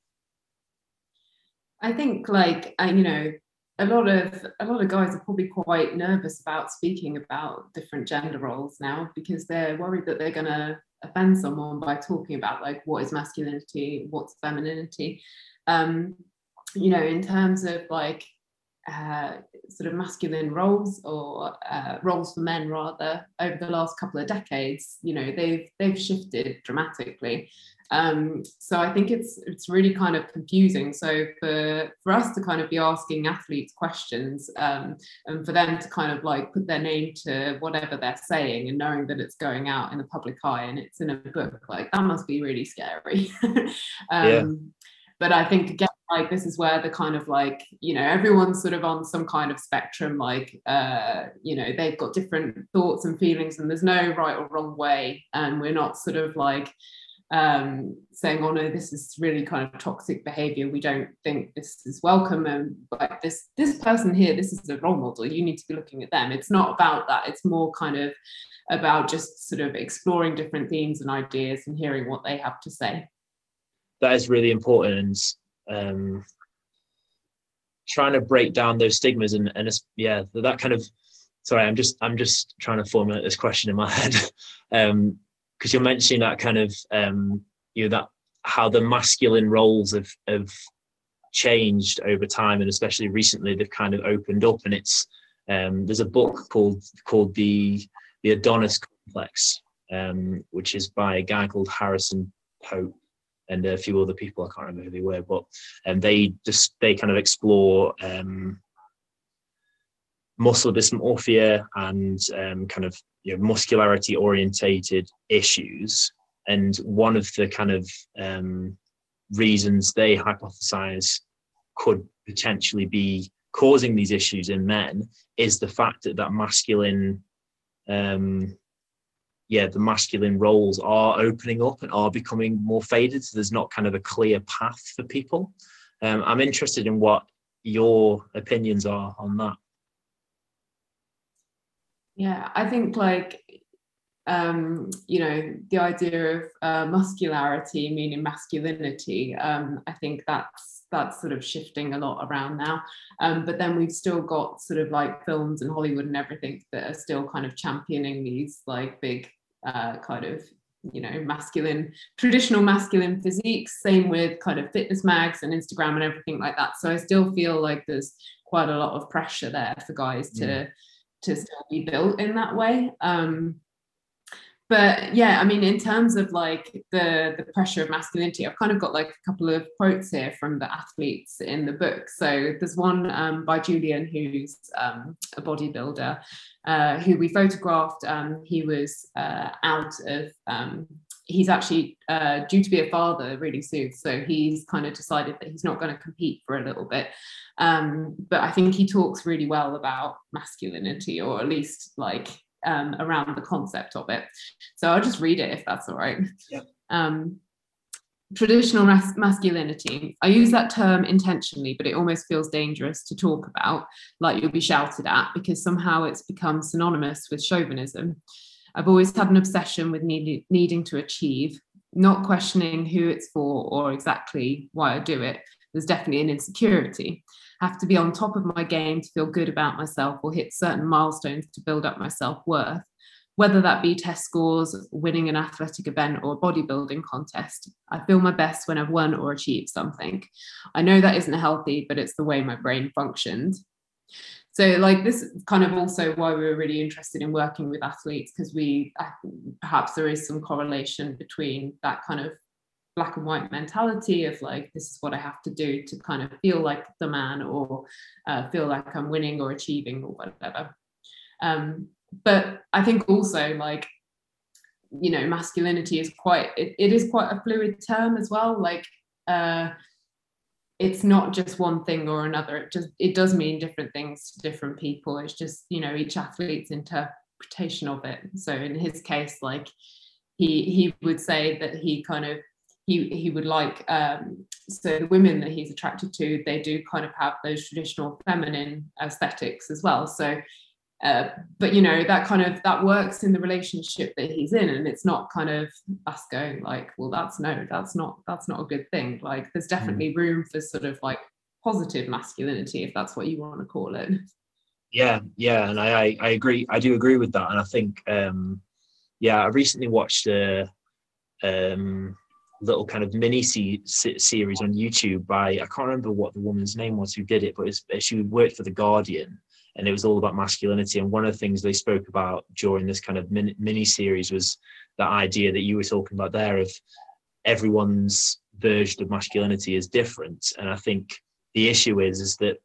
i 1.82 1.94
think 1.94 2.28
like 2.28 2.76
you 2.86 3.04
know 3.04 3.32
a 3.80 3.86
lot 3.86 4.10
of 4.10 4.46
a 4.60 4.66
lot 4.66 4.82
of 4.82 4.90
guys 4.90 5.16
are 5.16 5.22
probably 5.22 5.48
quite 5.48 5.96
nervous 5.96 6.42
about 6.42 6.72
speaking 6.72 7.16
about 7.16 7.74
different 7.74 8.08
gender 8.08 8.38
roles 8.38 8.78
now 8.82 9.10
because 9.16 9.46
they're 9.46 9.78
worried 9.78 10.06
that 10.06 10.20
they're 10.20 10.32
going 10.32 10.46
to 10.46 10.78
offend 11.04 11.38
someone 11.38 11.80
by 11.80 11.96
talking 11.96 12.36
about 12.36 12.62
like 12.62 12.82
what 12.86 13.04
is 13.04 13.12
masculinity, 13.12 14.08
what's 14.10 14.36
femininity. 14.42 15.22
Um, 15.68 16.16
you 16.76 16.90
know, 16.90 17.02
in 17.02 17.22
terms 17.22 17.64
of 17.64 17.84
like 17.90 18.26
uh, 18.90 19.38
sort 19.70 19.88
of 19.88 19.94
masculine 19.94 20.52
roles 20.52 21.02
or 21.04 21.56
uh, 21.70 21.98
roles 22.04 22.34
for 22.34 22.42
men 22.42 22.68
rather 22.70 23.26
over 23.40 23.58
the 23.60 23.70
last 23.70 24.00
couple 24.00 24.20
of 24.20 24.28
decades, 24.28 24.98
you 25.02 25.14
know, 25.14 25.32
they've 25.36 25.70
they've 25.80 26.00
shifted 26.00 26.58
dramatically. 26.64 27.50
Um, 27.92 28.44
so 28.60 28.80
I 28.80 28.94
think 28.94 29.10
it's 29.10 29.40
it's 29.48 29.70
really 29.70 29.94
kind 29.94 30.16
of 30.16 30.28
confusing. 30.32 30.94
So 30.94 31.26
for 31.40 31.92
for 32.04 32.12
us 32.12 32.34
to 32.36 32.42
kind 32.42 32.62
of 32.62 32.70
be 32.70 32.78
asking 32.78 33.28
athletes 33.28 33.74
questions 33.74 34.50
um, 34.58 34.98
and 35.26 35.46
for 35.46 35.52
them 35.52 35.80
to 35.80 35.90
kind 35.90 36.12
of 36.12 36.24
like 36.24 36.54
put 36.54 36.68
their 36.68 36.80
name 36.80 37.14
to 37.26 37.58
whatever 37.60 37.98
they're 37.98 38.20
saying 38.28 38.70
and 38.70 38.78
knowing 38.78 39.08
that 39.08 39.20
it's 39.20 39.36
going 39.36 39.70
out 39.70 39.92
in 39.92 39.98
the 39.98 40.04
public 40.06 40.38
eye 40.44 40.64
and 40.64 40.78
it's 40.78 41.02
in 41.02 41.10
a 41.10 41.16
book, 41.16 41.62
like 41.68 41.92
that 41.92 42.04
must 42.04 42.28
be 42.28 42.42
really 42.42 42.66
scary. 42.66 43.32
um, 43.44 43.74
yeah. 44.12 44.44
But 45.20 45.32
I 45.34 45.44
think 45.46 45.72
again, 45.72 45.88
like 46.12 46.30
this 46.30 46.46
is 46.46 46.58
where 46.58 46.82
the 46.82 46.90
kind 46.90 47.16
of 47.16 47.28
like 47.28 47.64
you 47.82 47.94
know 47.94 48.02
everyone's 48.02 48.62
sort 48.62 48.74
of 48.74 48.84
on 48.84 49.06
some 49.06 49.26
kind 49.26 49.52
of 49.52 49.60
spectrum 49.60 50.18
like 50.18 50.60
uh 50.66 51.26
you 51.44 51.56
know 51.56 51.72
they've 51.78 51.98
got 51.98 52.14
different 52.14 52.58
thoughts 52.74 53.06
and 53.06 53.20
feelings 53.20 53.60
and 53.60 53.70
there's 53.70 53.84
no 53.84 54.14
right 54.16 54.38
or 54.38 54.48
wrong 54.48 54.76
way 54.76 55.24
and 55.34 55.62
we're 55.62 55.74
not 55.74 55.98
sort 55.98 56.16
of 56.16 56.36
like 56.36 56.74
um, 57.32 57.96
saying, 58.12 58.44
"Oh 58.44 58.52
no, 58.52 58.70
this 58.70 58.92
is 58.92 59.16
really 59.20 59.46
kind 59.46 59.70
of 59.72 59.80
toxic 59.80 60.26
behavior. 60.26 60.68
We 60.68 60.80
don't 60.80 61.10
think 61.24 61.54
this 61.54 61.82
is 61.86 62.02
welcome." 62.02 62.46
And 62.48 62.76
like 62.92 63.22
this, 63.22 63.50
this 63.56 63.78
person 63.78 64.14
here, 64.14 64.36
this 64.36 64.52
is 64.52 64.68
a 64.70 64.78
role 64.78 64.96
model. 64.96 65.26
You 65.26 65.44
need 65.44 65.58
to 65.58 65.68
be 65.68 65.76
looking 65.76 66.04
at 66.04 66.12
them. 66.12 66.32
It's 66.32 66.50
not 66.50 66.74
about 66.74 67.08
that. 67.08 67.28
It's 67.28 67.46
more 67.46 67.72
kind 67.72 67.98
of 67.98 68.14
about 68.72 69.10
just 69.10 69.48
sort 69.48 69.62
of 69.62 69.76
exploring 69.76 70.36
different 70.36 70.70
themes 70.70 71.02
and 71.02 71.10
ideas 71.10 71.64
and 71.68 71.78
hearing 71.78 72.10
what 72.10 72.24
they 72.24 72.38
have 72.38 72.60
to 72.62 72.72
say. 72.72 73.08
That 74.02 74.14
is 74.14 74.30
really 74.30 74.52
important. 74.52 75.20
Um, 75.70 76.26
trying 77.88 78.14
to 78.14 78.22
break 78.22 78.54
down 78.54 78.78
those 78.78 78.98
stigmas 78.98 79.34
and 79.34 79.52
and 79.56 79.70
yeah, 79.96 80.24
that 80.34 80.60
kind 80.60 80.74
of. 80.74 80.84
Sorry, 81.44 81.64
I'm 81.64 81.76
just 81.76 81.96
I'm 82.02 82.18
just 82.18 82.56
trying 82.60 82.84
to 82.84 82.90
formulate 82.90 83.24
this 83.24 83.36
question 83.36 83.70
in 83.70 83.76
my 83.76 83.90
head. 83.92 84.16
um, 84.72 85.18
because 85.58 85.74
you're 85.74 85.82
mentioning 85.82 86.22
that 86.22 86.40
kind 86.40 86.58
of 86.58 86.74
um, 86.92 87.42
you 87.74 87.84
know 87.84 87.98
that 87.98 88.08
how 88.44 88.70
the 88.70 88.82
masculine 88.82 89.50
roles 89.50 89.92
have 89.92 90.10
have 90.28 90.50
changed 91.32 92.00
over 92.06 92.26
time 92.26 92.62
and 92.62 92.70
especially 92.70 93.08
recently 93.08 93.56
they've 93.56 93.70
kind 93.70 93.94
of 93.94 94.02
opened 94.02 94.44
up 94.44 94.60
and 94.66 94.74
it's 94.74 95.06
um, 95.50 95.86
there's 95.86 96.00
a 96.00 96.06
book 96.06 96.50
called 96.50 96.84
called 97.06 97.36
the 97.36 97.82
the 98.24 98.32
Adonis 98.32 98.80
Complex 98.80 99.62
um, 99.92 100.44
which 100.52 100.76
is 100.76 100.90
by 100.90 101.18
a 101.18 101.22
guy 101.22 101.48
called 101.48 101.68
Harrison 101.68 102.32
Pope 102.64 102.96
and 103.50 103.66
a 103.66 103.78
few 103.78 104.00
other 104.02 104.14
people 104.14 104.46
I 104.46 104.54
can't 104.54 104.68
remember 104.68 104.86
who 104.86 104.92
they 104.92 105.02
were 105.02 105.22
but 105.22 105.44
and 105.86 105.96
um, 105.96 106.00
they 106.00 106.34
just 106.46 106.76
they 106.82 106.96
kind 106.96 107.12
of 107.12 107.18
explore 107.18 107.94
um, 108.02 108.62
muscle 110.40 110.74
dysmorphia 110.74 111.66
and 111.76 112.20
um, 112.34 112.66
kind 112.68 112.86
of 112.86 112.96
you 113.24 113.38
know, 113.38 113.44
muscularity 113.44 114.16
orientated 114.16 115.08
issues. 115.28 116.12
And 116.48 116.76
one 116.78 117.16
of 117.16 117.30
the 117.38 117.48
kind 117.48 117.70
of 117.70 117.88
um, 118.20 118.78
reasons 119.34 119.94
they 119.94 120.16
hypothesize 120.16 121.20
could 121.76 122.04
potentially 122.28 122.86
be 122.86 123.32
causing 123.52 123.96
these 123.96 124.12
issues 124.12 124.50
in 124.50 124.66
men 124.66 125.08
is 125.38 125.60
the 125.60 125.68
fact 125.68 126.04
that 126.04 126.16
that 126.16 126.32
masculine 126.32 127.22
um, 127.88 128.58
yeah 129.50 129.68
the 129.68 129.80
masculine 129.80 130.40
roles 130.40 130.80
are 130.80 131.20
opening 131.20 131.62
up 131.62 131.84
and 131.84 131.92
are 131.92 132.10
becoming 132.10 132.64
more 132.64 132.82
faded 132.82 133.24
so 133.24 133.36
there's 133.36 133.52
not 133.52 133.70
kind 133.72 133.88
of 133.88 133.94
a 133.94 134.00
clear 134.00 134.40
path 134.42 134.94
for 134.96 135.04
people 135.04 135.52
um, 136.02 136.24
i'm 136.26 136.40
interested 136.40 136.88
in 136.88 137.00
what 137.00 137.24
your 137.64 138.26
opinions 138.34 138.86
are 138.86 139.14
on 139.20 139.36
that 139.36 139.58
yeah, 142.20 142.50
I 142.54 142.70
think 142.70 142.98
like 142.98 143.42
um, 144.28 144.90
you 145.08 145.20
know 145.20 145.56
the 145.72 145.78
idea 145.78 146.36
of 146.36 146.44
uh, 146.62 146.86
muscularity 146.86 147.96
meaning 147.96 148.22
masculinity. 148.22 149.36
Um, 149.36 149.80
I 149.88 149.94
think 149.94 150.24
that's 150.28 150.84
that's 150.92 151.22
sort 151.22 151.32
of 151.32 151.46
shifting 151.46 151.94
a 151.94 151.98
lot 151.98 152.28
around 152.28 152.58
now. 152.58 152.84
Um, 153.22 153.46
but 153.46 153.58
then 153.58 153.78
we've 153.78 153.92
still 153.94 154.22
got 154.22 154.60
sort 154.60 154.82
of 154.82 154.92
like 154.92 155.24
films 155.24 155.62
and 155.62 155.72
Hollywood 155.72 156.08
and 156.08 156.18
everything 156.18 156.62
that 156.74 156.92
are 156.92 156.94
still 156.94 157.26
kind 157.26 157.46
of 157.46 157.56
championing 157.56 158.26
these 158.26 158.64
like 158.68 159.00
big 159.00 159.32
uh, 159.66 159.98
kind 159.98 160.26
of 160.26 160.44
you 160.94 161.02
know 161.02 161.22
masculine 161.26 161.92
traditional 162.18 162.62
masculine 162.62 163.22
physiques 163.22 163.82
same 163.82 164.08
with 164.08 164.40
kind 164.40 164.58
of 164.58 164.72
fitness 164.72 165.04
mags 165.04 165.44
and 165.44 165.52
instagram 165.52 165.96
and 165.96 166.04
everything 166.04 166.40
like 166.40 166.56
that 166.56 166.72
so 166.80 166.90
i 166.90 166.96
still 166.96 167.34
feel 167.34 167.62
like 167.62 167.84
there's 167.86 168.14
quite 168.46 168.70
a 168.70 168.78
lot 168.78 168.94
of 168.94 169.10
pressure 169.10 169.50
there 169.50 169.76
for 169.86 169.92
guys 169.92 170.30
to 170.32 170.70
to 171.22 171.36
still 171.36 171.66
be 171.70 171.84
built 171.84 172.20
in 172.20 172.36
that 172.36 172.56
way. 172.56 172.92
Um, 173.02 173.56
but 174.70 175.16
yeah, 175.16 175.40
I 175.42 175.46
mean, 175.46 175.64
in 175.64 175.80
terms 175.80 176.16
of 176.16 176.32
like 176.32 176.72
the 176.92 177.34
the 177.38 177.46
pressure 177.54 177.82
of 177.82 177.90
masculinity, 177.90 178.46
I've 178.46 178.58
kind 178.58 178.72
of 178.72 178.78
got 178.78 178.94
like 178.94 179.10
a 179.10 179.32
couple 179.32 179.50
of 179.50 179.68
quotes 179.78 180.12
here 180.12 180.34
from 180.40 180.60
the 180.60 180.72
athletes 180.72 181.42
in 181.42 181.66
the 181.66 181.74
book. 181.74 182.08
So 182.08 182.54
there's 182.60 182.78
one 182.78 183.10
um, 183.10 183.46
by 183.46 183.60
Julian, 183.60 184.08
who's 184.08 184.58
um, 184.78 185.18
a 185.38 185.42
bodybuilder, 185.42 186.20
uh, 186.66 187.00
who 187.00 187.18
we 187.18 187.30
photographed. 187.30 188.04
Um, 188.06 188.44
he 188.46 188.62
was 188.62 189.08
uh, 189.16 189.50
out 189.64 189.94
of. 190.06 190.32
Um, 190.46 190.88
he's 191.26 191.50
actually 191.50 191.96
uh, 192.08 192.40
due 192.50 192.64
to 192.64 192.70
be 192.72 192.80
a 192.82 192.90
father 192.90 193.38
really 193.38 193.62
soon, 193.62 193.92
so 193.92 194.20
he's 194.22 194.66
kind 194.66 194.86
of 194.86 194.94
decided 194.94 195.36
that 195.40 195.50
he's 195.50 195.64
not 195.64 195.80
going 195.80 195.96
to 195.96 196.02
compete 196.02 196.42
for 196.46 196.58
a 196.58 196.64
little 196.64 196.86
bit. 196.86 197.08
Um, 197.58 198.16
but 198.30 198.42
I 198.42 198.52
think 198.52 198.74
he 198.76 198.88
talks 198.88 199.26
really 199.26 199.46
well 199.48 199.76
about 199.76 200.18
masculinity, 200.32 201.22
or 201.22 201.40
at 201.40 201.48
least 201.48 201.94
like 201.98 202.30
um, 202.66 202.96
around 203.00 203.36
the 203.36 203.42
concept 203.42 203.96
of 203.96 204.10
it. 204.10 204.24
So 204.76 204.90
I'll 204.90 205.02
just 205.02 205.20
read 205.20 205.40
it 205.40 205.52
if 205.52 205.66
that's 205.66 205.90
all 205.90 205.96
right. 205.96 206.20
Yeah. 206.50 206.62
Um, 206.90 207.40
traditional 208.36 208.86
mas- 208.86 209.18
masculinity. 209.18 210.18
I 210.22 210.28
use 210.28 210.52
that 210.52 210.70
term 210.70 211.04
intentionally, 211.04 211.74
but 211.74 211.88
it 211.88 211.96
almost 211.96 212.28
feels 212.28 212.50
dangerous 212.50 213.04
to 213.06 213.16
talk 213.16 213.48
about, 213.48 213.86
like 214.20 214.42
you'll 214.42 214.52
be 214.52 214.60
shouted 214.60 215.08
at, 215.08 215.30
because 215.34 215.64
somehow 215.64 216.04
it's 216.04 216.22
become 216.24 216.62
synonymous 216.62 217.28
with 217.32 217.44
chauvinism. 217.44 218.22
I've 218.76 218.88
always 218.88 219.16
had 219.16 219.30
an 219.30 219.38
obsession 219.38 219.92
with 219.92 220.04
need- 220.04 220.46
needing 220.50 220.84
to 220.86 220.98
achieve, 220.98 221.60
not 221.94 222.24
questioning 222.24 222.86
who 222.86 223.10
it's 223.10 223.30
for 223.30 223.66
or 223.66 223.94
exactly 223.94 224.70
why 224.74 224.96
I 224.96 225.00
do 225.00 225.24
it. 225.24 225.40
There's 225.74 225.86
definitely 225.86 226.22
an 226.22 226.30
insecurity 226.30 227.24
have 227.62 227.78
to 227.80 227.86
be 227.86 227.98
on 227.98 228.12
top 228.12 228.36
of 228.36 228.46
my 228.46 228.64
game 228.64 229.02
to 229.02 229.10
feel 229.10 229.26
good 229.26 229.50
about 229.50 229.78
myself 229.78 230.20
or 230.24 230.32
hit 230.32 230.54
certain 230.54 230.86
milestones 230.86 231.46
to 231.54 231.62
build 231.62 231.86
up 231.86 232.00
my 232.00 232.08
self 232.08 232.42
worth, 232.46 232.84
whether 233.36 233.62
that 233.62 233.82
be 233.82 233.96
test 233.96 234.24
scores, 234.24 234.76
winning 234.92 235.30
an 235.30 235.36
athletic 235.36 235.88
event, 235.88 236.20
or 236.24 236.34
a 236.34 236.38
bodybuilding 236.38 237.04
contest. 237.04 237.72
I 237.92 238.00
feel 238.06 238.20
my 238.20 238.32
best 238.32 238.68
when 238.68 238.78
I've 238.78 238.90
won 238.90 239.14
or 239.14 239.32
achieved 239.32 239.70
something. 239.70 240.24
I 240.74 240.82
know 240.82 241.02
that 241.02 241.16
isn't 241.16 241.34
healthy, 241.34 241.86
but 241.88 241.98
it's 241.98 242.16
the 242.16 242.24
way 242.24 242.42
my 242.42 242.56
brain 242.56 242.92
functions. 242.96 243.66
So, 244.52 244.66
like, 244.78 245.04
this 245.04 245.22
is 245.22 245.44
kind 245.46 245.64
of 245.64 245.74
also 245.74 246.16
why 246.16 246.34
we 246.34 246.44
were 246.44 246.56
really 246.56 246.82
interested 246.82 247.22
in 247.22 247.32
working 247.32 247.70
with 247.70 247.84
athletes 247.84 248.34
because 248.36 248.54
we 248.54 248.94
perhaps 249.62 249.94
there 249.94 250.08
is 250.08 250.28
some 250.28 250.42
correlation 250.42 251.16
between 251.18 251.74
that 251.84 252.02
kind 252.06 252.20
of 252.20 252.32
black 253.00 253.16
and 253.16 253.26
white 253.26 253.50
mentality 253.50 254.26
of 254.26 254.42
like 254.42 254.66
this 254.74 254.92
is 254.92 254.98
what 255.00 255.14
i 255.14 255.18
have 255.18 255.42
to 255.42 255.50
do 255.50 255.84
to 255.84 255.96
kind 256.00 256.22
of 256.22 256.30
feel 256.42 256.60
like 256.60 256.86
the 257.00 257.08
man 257.08 257.42
or 257.42 257.86
uh, 258.28 258.50
feel 258.50 258.68
like 258.68 258.94
i'm 258.94 259.10
winning 259.10 259.40
or 259.40 259.52
achieving 259.52 260.04
or 260.04 260.12
whatever. 260.20 260.76
Um, 261.42 261.88
but 262.26 262.64
i 262.74 262.84
think 262.84 263.08
also 263.08 263.44
like 263.56 263.88
you 264.92 265.12
know 265.12 265.26
masculinity 265.28 266.00
is 266.00 266.12
quite 266.18 266.50
it, 266.58 266.76
it 266.78 266.92
is 266.92 267.10
quite 267.10 267.32
a 267.32 267.42
fluid 267.42 267.78
term 267.88 268.18
as 268.18 268.30
well. 268.30 268.60
Like 268.62 268.86
uh, 269.28 269.70
it's 270.80 271.04
not 271.04 271.34
just 271.34 271.60
one 271.60 271.84
thing 271.84 272.10
or 272.10 272.26
another. 272.26 272.58
It 272.58 272.72
just 272.72 272.90
it 273.00 273.16
does 273.16 273.34
mean 273.34 273.60
different 273.60 273.94
things 273.94 274.32
to 274.32 274.40
different 274.42 274.78
people. 274.78 275.20
It's 275.20 275.34
just 275.34 275.66
you 275.70 275.80
know 275.80 275.96
each 275.96 276.18
athlete's 276.18 276.72
interpretation 276.72 277.88
of 277.88 278.04
it. 278.06 278.20
So 278.36 278.54
in 278.54 278.76
his 278.76 279.02
case 279.02 279.38
like 279.42 279.68
he 280.38 280.64
he 280.64 280.96
would 281.04 281.20
say 281.20 281.60
that 281.60 281.76
he 281.76 282.04
kind 282.04 282.26
of 282.26 282.38
he 282.90 283.08
he 283.10 283.30
would 283.30 283.46
like 283.46 283.86
um, 283.88 284.46
so 284.68 285.00
the 285.00 285.08
women 285.08 285.40
that 285.42 285.52
he's 285.52 285.72
attracted 285.72 286.12
to 286.14 286.42
they 286.46 286.62
do 286.62 286.84
kind 286.92 287.06
of 287.06 287.12
have 287.18 287.34
those 287.44 287.68
traditional 287.68 288.20
feminine 288.26 288.92
aesthetics 289.02 289.70
as 289.70 289.84
well. 289.84 290.08
So 290.08 290.42
uh, 291.04 291.30
but 291.60 291.74
you 291.74 291.82
know 291.82 292.04
that 292.04 292.28
kind 292.28 292.42
of 292.42 292.62
that 292.64 292.84
works 292.84 293.24
in 293.24 293.32
the 293.32 293.40
relationship 293.40 294.14
that 294.18 294.32
he's 294.32 294.54
in 294.54 294.70
and 294.70 294.88
it's 294.88 295.06
not 295.06 295.30
kind 295.32 295.50
of 295.50 295.70
us 296.08 296.24
going 296.30 296.62
like 296.62 296.90
well 296.98 297.10
that's 297.10 297.40
no 297.40 297.66
that's 297.70 297.96
not 297.96 298.20
that's 298.28 298.50
not 298.50 298.60
a 298.60 298.66
good 298.66 298.90
thing. 298.92 299.20
Like 299.22 299.54
there's 299.54 299.66
hmm. 299.66 299.76
definitely 299.76 300.16
room 300.16 300.44
for 300.52 300.60
sort 300.60 300.86
of 300.86 301.00
like 301.04 301.20
positive 301.64 302.10
masculinity 302.10 302.84
if 302.84 302.94
that's 302.94 303.16
what 303.16 303.28
you 303.28 303.40
want 303.40 303.60
to 303.60 303.66
call 303.66 303.96
it. 303.96 304.10
Yeah 304.92 305.20
yeah 305.38 305.70
and 305.70 305.80
i 305.80 306.02
i, 306.02 306.18
I 306.20 306.30
agree 306.30 306.66
i 306.70 306.80
do 306.80 306.96
agree 306.96 307.18
with 307.18 307.32
that 307.34 307.52
and 307.52 307.60
i 307.60 307.64
think 307.64 308.02
um 308.08 308.60
yeah 309.20 309.44
i 309.44 309.46
recently 309.46 309.88
watched 309.88 310.26
a 310.26 310.68
um 311.44 312.18
little 312.62 312.86
kind 312.86 313.04
of 313.04 313.14
mini 313.14 313.42
series 313.42 314.62
on 314.62 314.74
YouTube 314.74 315.26
by 315.26 315.52
I 315.52 315.68
can't 315.74 315.88
remember 315.88 316.12
what 316.12 316.34
the 316.34 316.40
woman's 316.40 316.76
name 316.76 316.98
was 316.98 317.14
who 317.14 317.24
did 317.24 317.44
it, 317.44 317.56
but 317.56 318.04
she 318.04 318.22
worked 318.22 318.58
for 318.58 318.64
the 318.64 318.72
Guardian, 318.72 319.40
and 319.76 319.88
it 319.88 319.92
was 319.92 320.06
all 320.06 320.18
about 320.18 320.36
masculinity. 320.36 321.00
And 321.00 321.12
one 321.12 321.26
of 321.26 321.32
the 321.32 321.38
things 321.38 321.62
they 321.62 321.74
spoke 321.74 322.08
about 322.10 322.46
during 322.56 322.86
this 322.86 323.00
kind 323.00 323.18
of 323.18 323.32
mini 323.32 323.86
series 323.86 324.32
was 324.32 324.58
that 324.98 325.10
idea 325.10 325.52
that 325.52 325.64
you 325.64 325.78
were 325.78 325.84
talking 325.84 326.18
about 326.18 326.34
there 326.34 326.58
of 326.58 326.70
everyone's 327.46 328.40
version 328.58 329.02
of 329.04 329.10
masculinity 329.10 329.76
is 329.76 329.88
different. 329.88 330.52
And 330.58 330.70
I 330.70 330.76
think 330.76 331.18
the 331.54 331.70
issue 331.70 332.02
is 332.02 332.20
is 332.20 332.36
that 332.38 332.58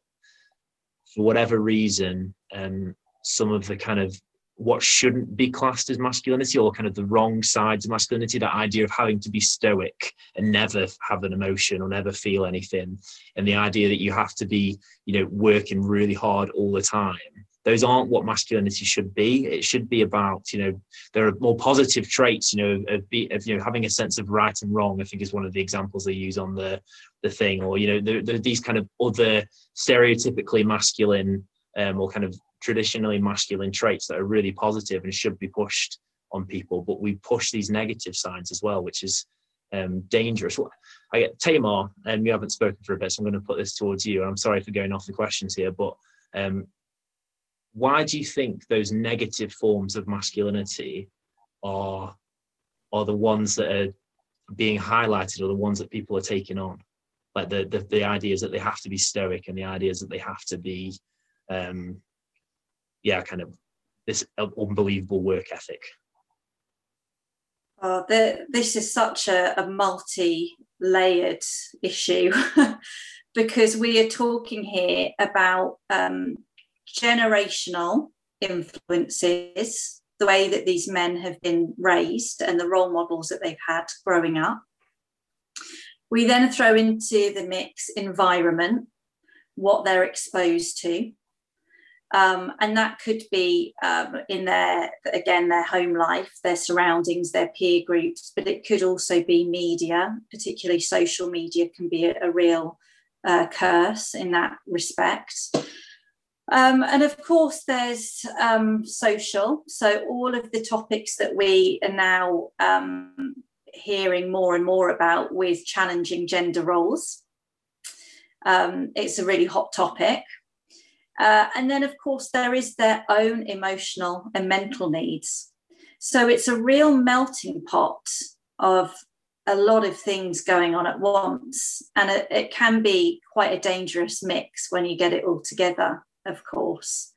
for 1.13 1.23
whatever 1.23 1.59
reason, 1.59 2.33
um, 2.53 2.95
some 3.23 3.51
of 3.51 3.65
the 3.65 3.77
kind 3.77 3.99
of 3.99 4.19
what 4.57 4.81
shouldn't 4.81 5.35
be 5.35 5.49
classed 5.49 5.89
as 5.89 5.99
masculinity 5.99 6.57
or 6.57 6.71
kind 6.71 6.87
of 6.87 6.95
the 6.95 7.05
wrong 7.05 7.43
sides 7.43 7.85
of 7.85 7.91
masculinity 7.91 8.39
that 8.39 8.55
idea 8.55 8.85
of 8.85 8.91
having 8.91 9.19
to 9.19 9.29
be 9.29 9.39
stoic 9.39 10.13
and 10.35 10.49
never 10.49 10.87
have 11.01 11.23
an 11.23 11.33
emotion 11.33 11.81
or 11.81 11.89
never 11.89 12.11
feel 12.11 12.45
anything 12.45 12.97
and 13.35 13.47
the 13.47 13.55
idea 13.55 13.89
that 13.89 14.01
you 14.01 14.13
have 14.13 14.33
to 14.33 14.45
be 14.45 14.79
you 15.05 15.19
know 15.19 15.27
working 15.31 15.81
really 15.81 16.13
hard 16.13 16.49
all 16.51 16.71
the 16.71 16.81
time. 16.81 17.17
Those 17.63 17.83
aren't 17.83 18.11
what 18.11 18.25
masculinity 18.25 18.85
should 18.85 19.15
be. 19.15 19.47
It 19.47 19.63
should 19.63 19.89
be 19.89 20.03
about 20.03 20.53
you 20.53 20.59
know 20.59 20.81
there 21.13 21.27
are 21.27 21.33
more 21.39 21.57
positive 21.57 22.07
traits 22.07 22.53
you 22.53 22.61
know 22.61 22.83
of, 22.87 23.09
be, 23.09 23.27
of 23.31 23.45
you 23.45 23.57
know 23.57 23.63
having 23.63 23.85
a 23.85 23.89
sense 23.89 24.17
of 24.17 24.29
right 24.29 24.57
and 24.61 24.73
wrong 24.73 25.01
i 25.01 25.03
think 25.03 25.21
is 25.21 25.33
one 25.33 25.45
of 25.45 25.53
the 25.53 25.61
examples 25.61 26.05
they 26.05 26.13
use 26.13 26.37
on 26.37 26.53
the 26.53 26.79
the 27.23 27.29
thing 27.29 27.63
or 27.63 27.77
you 27.77 27.87
know 27.87 28.21
there, 28.21 28.35
are 28.35 28.39
these 28.39 28.59
kind 28.59 28.77
of 28.77 28.87
other 29.01 29.43
stereotypically 29.75 30.63
masculine 30.63 31.43
um, 31.77 31.99
or 31.99 32.07
kind 32.09 32.23
of 32.23 32.35
traditionally 32.65 33.19
masculine 33.19 33.71
traits 33.71 34.07
that 34.07 34.17
are 34.17 34.25
really 34.25 34.51
positive 34.51 35.03
and 35.03 35.13
should 35.13 35.37
be 35.37 35.47
pushed 35.47 35.99
on 36.31 36.45
people, 36.45 36.81
but 36.81 36.99
we 36.99 37.13
push 37.15 37.51
these 37.51 37.69
negative 37.69 38.15
signs 38.15 38.51
as 38.51 38.61
well, 38.63 38.83
which 38.83 39.03
is 39.03 39.27
um, 39.71 40.01
dangerous. 40.09 40.59
I 41.13 41.19
get 41.19 41.37
Tamar, 41.37 41.91
and 42.05 42.21
um, 42.21 42.25
you 42.25 42.31
haven't 42.31 42.49
spoken 42.49 42.79
for 42.83 42.93
a 42.93 42.97
bit, 42.97 43.11
so 43.11 43.19
I'm 43.19 43.25
going 43.29 43.39
to 43.39 43.47
put 43.47 43.59
this 43.59 43.75
towards 43.75 44.03
you. 44.03 44.23
I'm 44.23 44.35
sorry 44.35 44.61
for 44.61 44.71
going 44.71 44.91
off 44.91 45.05
the 45.05 45.13
questions 45.13 45.53
here, 45.53 45.71
but 45.71 45.95
um, 46.33 46.65
why 47.73 48.03
do 48.03 48.17
you 48.17 48.25
think 48.25 48.65
those 48.65 48.91
negative 48.91 49.53
forms 49.53 49.95
of 49.95 50.07
masculinity 50.07 51.07
are 51.61 52.15
are 52.91 53.05
the 53.05 53.15
ones 53.31 53.55
that 53.55 53.71
are 53.71 53.93
being 54.55 54.79
highlighted, 54.79 55.41
or 55.41 55.47
the 55.47 55.63
ones 55.67 55.77
that 55.77 55.91
people 55.91 56.17
are 56.17 56.31
taking 56.33 56.57
on? 56.57 56.79
Like 57.35 57.49
the 57.49 57.65
the, 57.65 57.79
the 57.91 58.03
ideas 58.03 58.41
that 58.41 58.51
they 58.51 58.63
have 58.69 58.81
to 58.81 58.89
be 58.89 58.97
stoic, 58.97 59.49
and 59.49 59.57
the 59.57 59.65
ideas 59.65 59.99
that 59.99 60.09
they 60.09 60.17
have 60.17 60.43
to 60.45 60.57
be 60.57 60.97
um, 61.49 62.01
yeah, 63.05 63.21
kind 63.21 63.41
of 63.41 63.55
this 64.07 64.25
unbelievable 64.39 65.21
work 65.21 65.45
ethic. 65.53 65.81
Oh, 67.81 68.03
the, 68.09 68.47
this 68.49 68.75
is 68.75 68.91
such 68.91 69.27
a, 69.27 69.61
a 69.61 69.67
multi-layered 69.67 71.43
issue 71.83 72.31
because 73.35 73.77
we 73.77 74.03
are 74.03 74.09
talking 74.09 74.63
here 74.63 75.09
about 75.19 75.77
um, 75.91 76.37
generational 76.87 78.07
influences, 78.41 80.01
the 80.19 80.25
way 80.25 80.49
that 80.49 80.65
these 80.65 80.87
men 80.87 81.17
have 81.17 81.39
been 81.41 81.75
raised 81.77 82.41
and 82.41 82.59
the 82.59 82.67
role 82.67 82.91
models 82.91 83.27
that 83.27 83.39
they've 83.43 83.55
had 83.67 83.85
growing 84.03 84.37
up. 84.37 84.63
We 86.09 86.25
then 86.25 86.51
throw 86.51 86.73
into 86.73 87.33
the 87.35 87.45
mix 87.47 87.89
environment, 87.89 88.87
what 89.53 89.85
they're 89.85 90.03
exposed 90.03 90.81
to, 90.81 91.11
um, 92.15 92.53
and 92.61 92.77
that 92.77 92.97
could 92.99 93.21
be 93.31 93.73
um, 93.83 94.15
in 94.29 94.45
their 94.45 94.89
again 95.13 95.49
their 95.49 95.65
home 95.65 95.93
life 95.93 96.31
their 96.43 96.55
surroundings 96.55 97.31
their 97.31 97.49
peer 97.49 97.83
groups 97.85 98.31
but 98.35 98.47
it 98.47 98.65
could 98.65 98.81
also 98.81 99.21
be 99.21 99.43
media 99.43 100.17
particularly 100.31 100.79
social 100.79 101.29
media 101.29 101.67
can 101.75 101.89
be 101.89 102.05
a, 102.05 102.15
a 102.21 102.31
real 102.31 102.79
uh, 103.25 103.47
curse 103.47 104.13
in 104.13 104.31
that 104.31 104.57
respect. 104.67 105.33
Um, 106.51 106.83
and 106.83 107.01
of 107.01 107.17
course 107.23 107.63
there's 107.67 108.23
um, 108.39 108.85
social. 108.85 109.63
So 109.67 110.05
all 110.07 110.35
of 110.35 110.51
the 110.51 110.61
topics 110.61 111.15
that 111.17 111.35
we 111.35 111.79
are 111.83 111.91
now 111.91 112.49
um, 112.59 113.35
hearing 113.73 114.31
more 114.31 114.55
and 114.55 114.63
more 114.63 114.89
about 114.89 115.33
with 115.33 115.65
challenging 115.65 116.27
gender 116.27 116.61
roles 116.61 117.23
um, 118.45 118.91
it's 118.95 119.17
a 119.19 119.25
really 119.25 119.45
hot 119.45 119.73
topic 119.73 120.23
uh, 121.19 121.47
and 121.55 121.69
then, 121.69 121.83
of 121.83 121.95
course, 122.03 122.29
there 122.31 122.53
is 122.53 122.75
their 122.75 123.05
own 123.09 123.43
emotional 123.43 124.25
and 124.33 124.49
mental 124.49 124.89
needs. 124.89 125.51
So 125.99 126.27
it's 126.27 126.47
a 126.47 126.61
real 126.61 126.95
melting 126.95 127.63
pot 127.65 128.07
of 128.59 128.93
a 129.47 129.55
lot 129.55 129.85
of 129.85 129.95
things 129.95 130.41
going 130.41 130.75
on 130.75 130.87
at 130.87 130.99
once. 130.99 131.81
And 131.95 132.09
it, 132.09 132.27
it 132.29 132.51
can 132.51 132.81
be 132.81 133.21
quite 133.31 133.53
a 133.53 133.59
dangerous 133.59 134.23
mix 134.23 134.67
when 134.69 134.85
you 134.85 134.97
get 134.97 135.13
it 135.13 135.23
all 135.23 135.41
together, 135.41 136.05
of 136.25 136.43
course. 136.43 137.13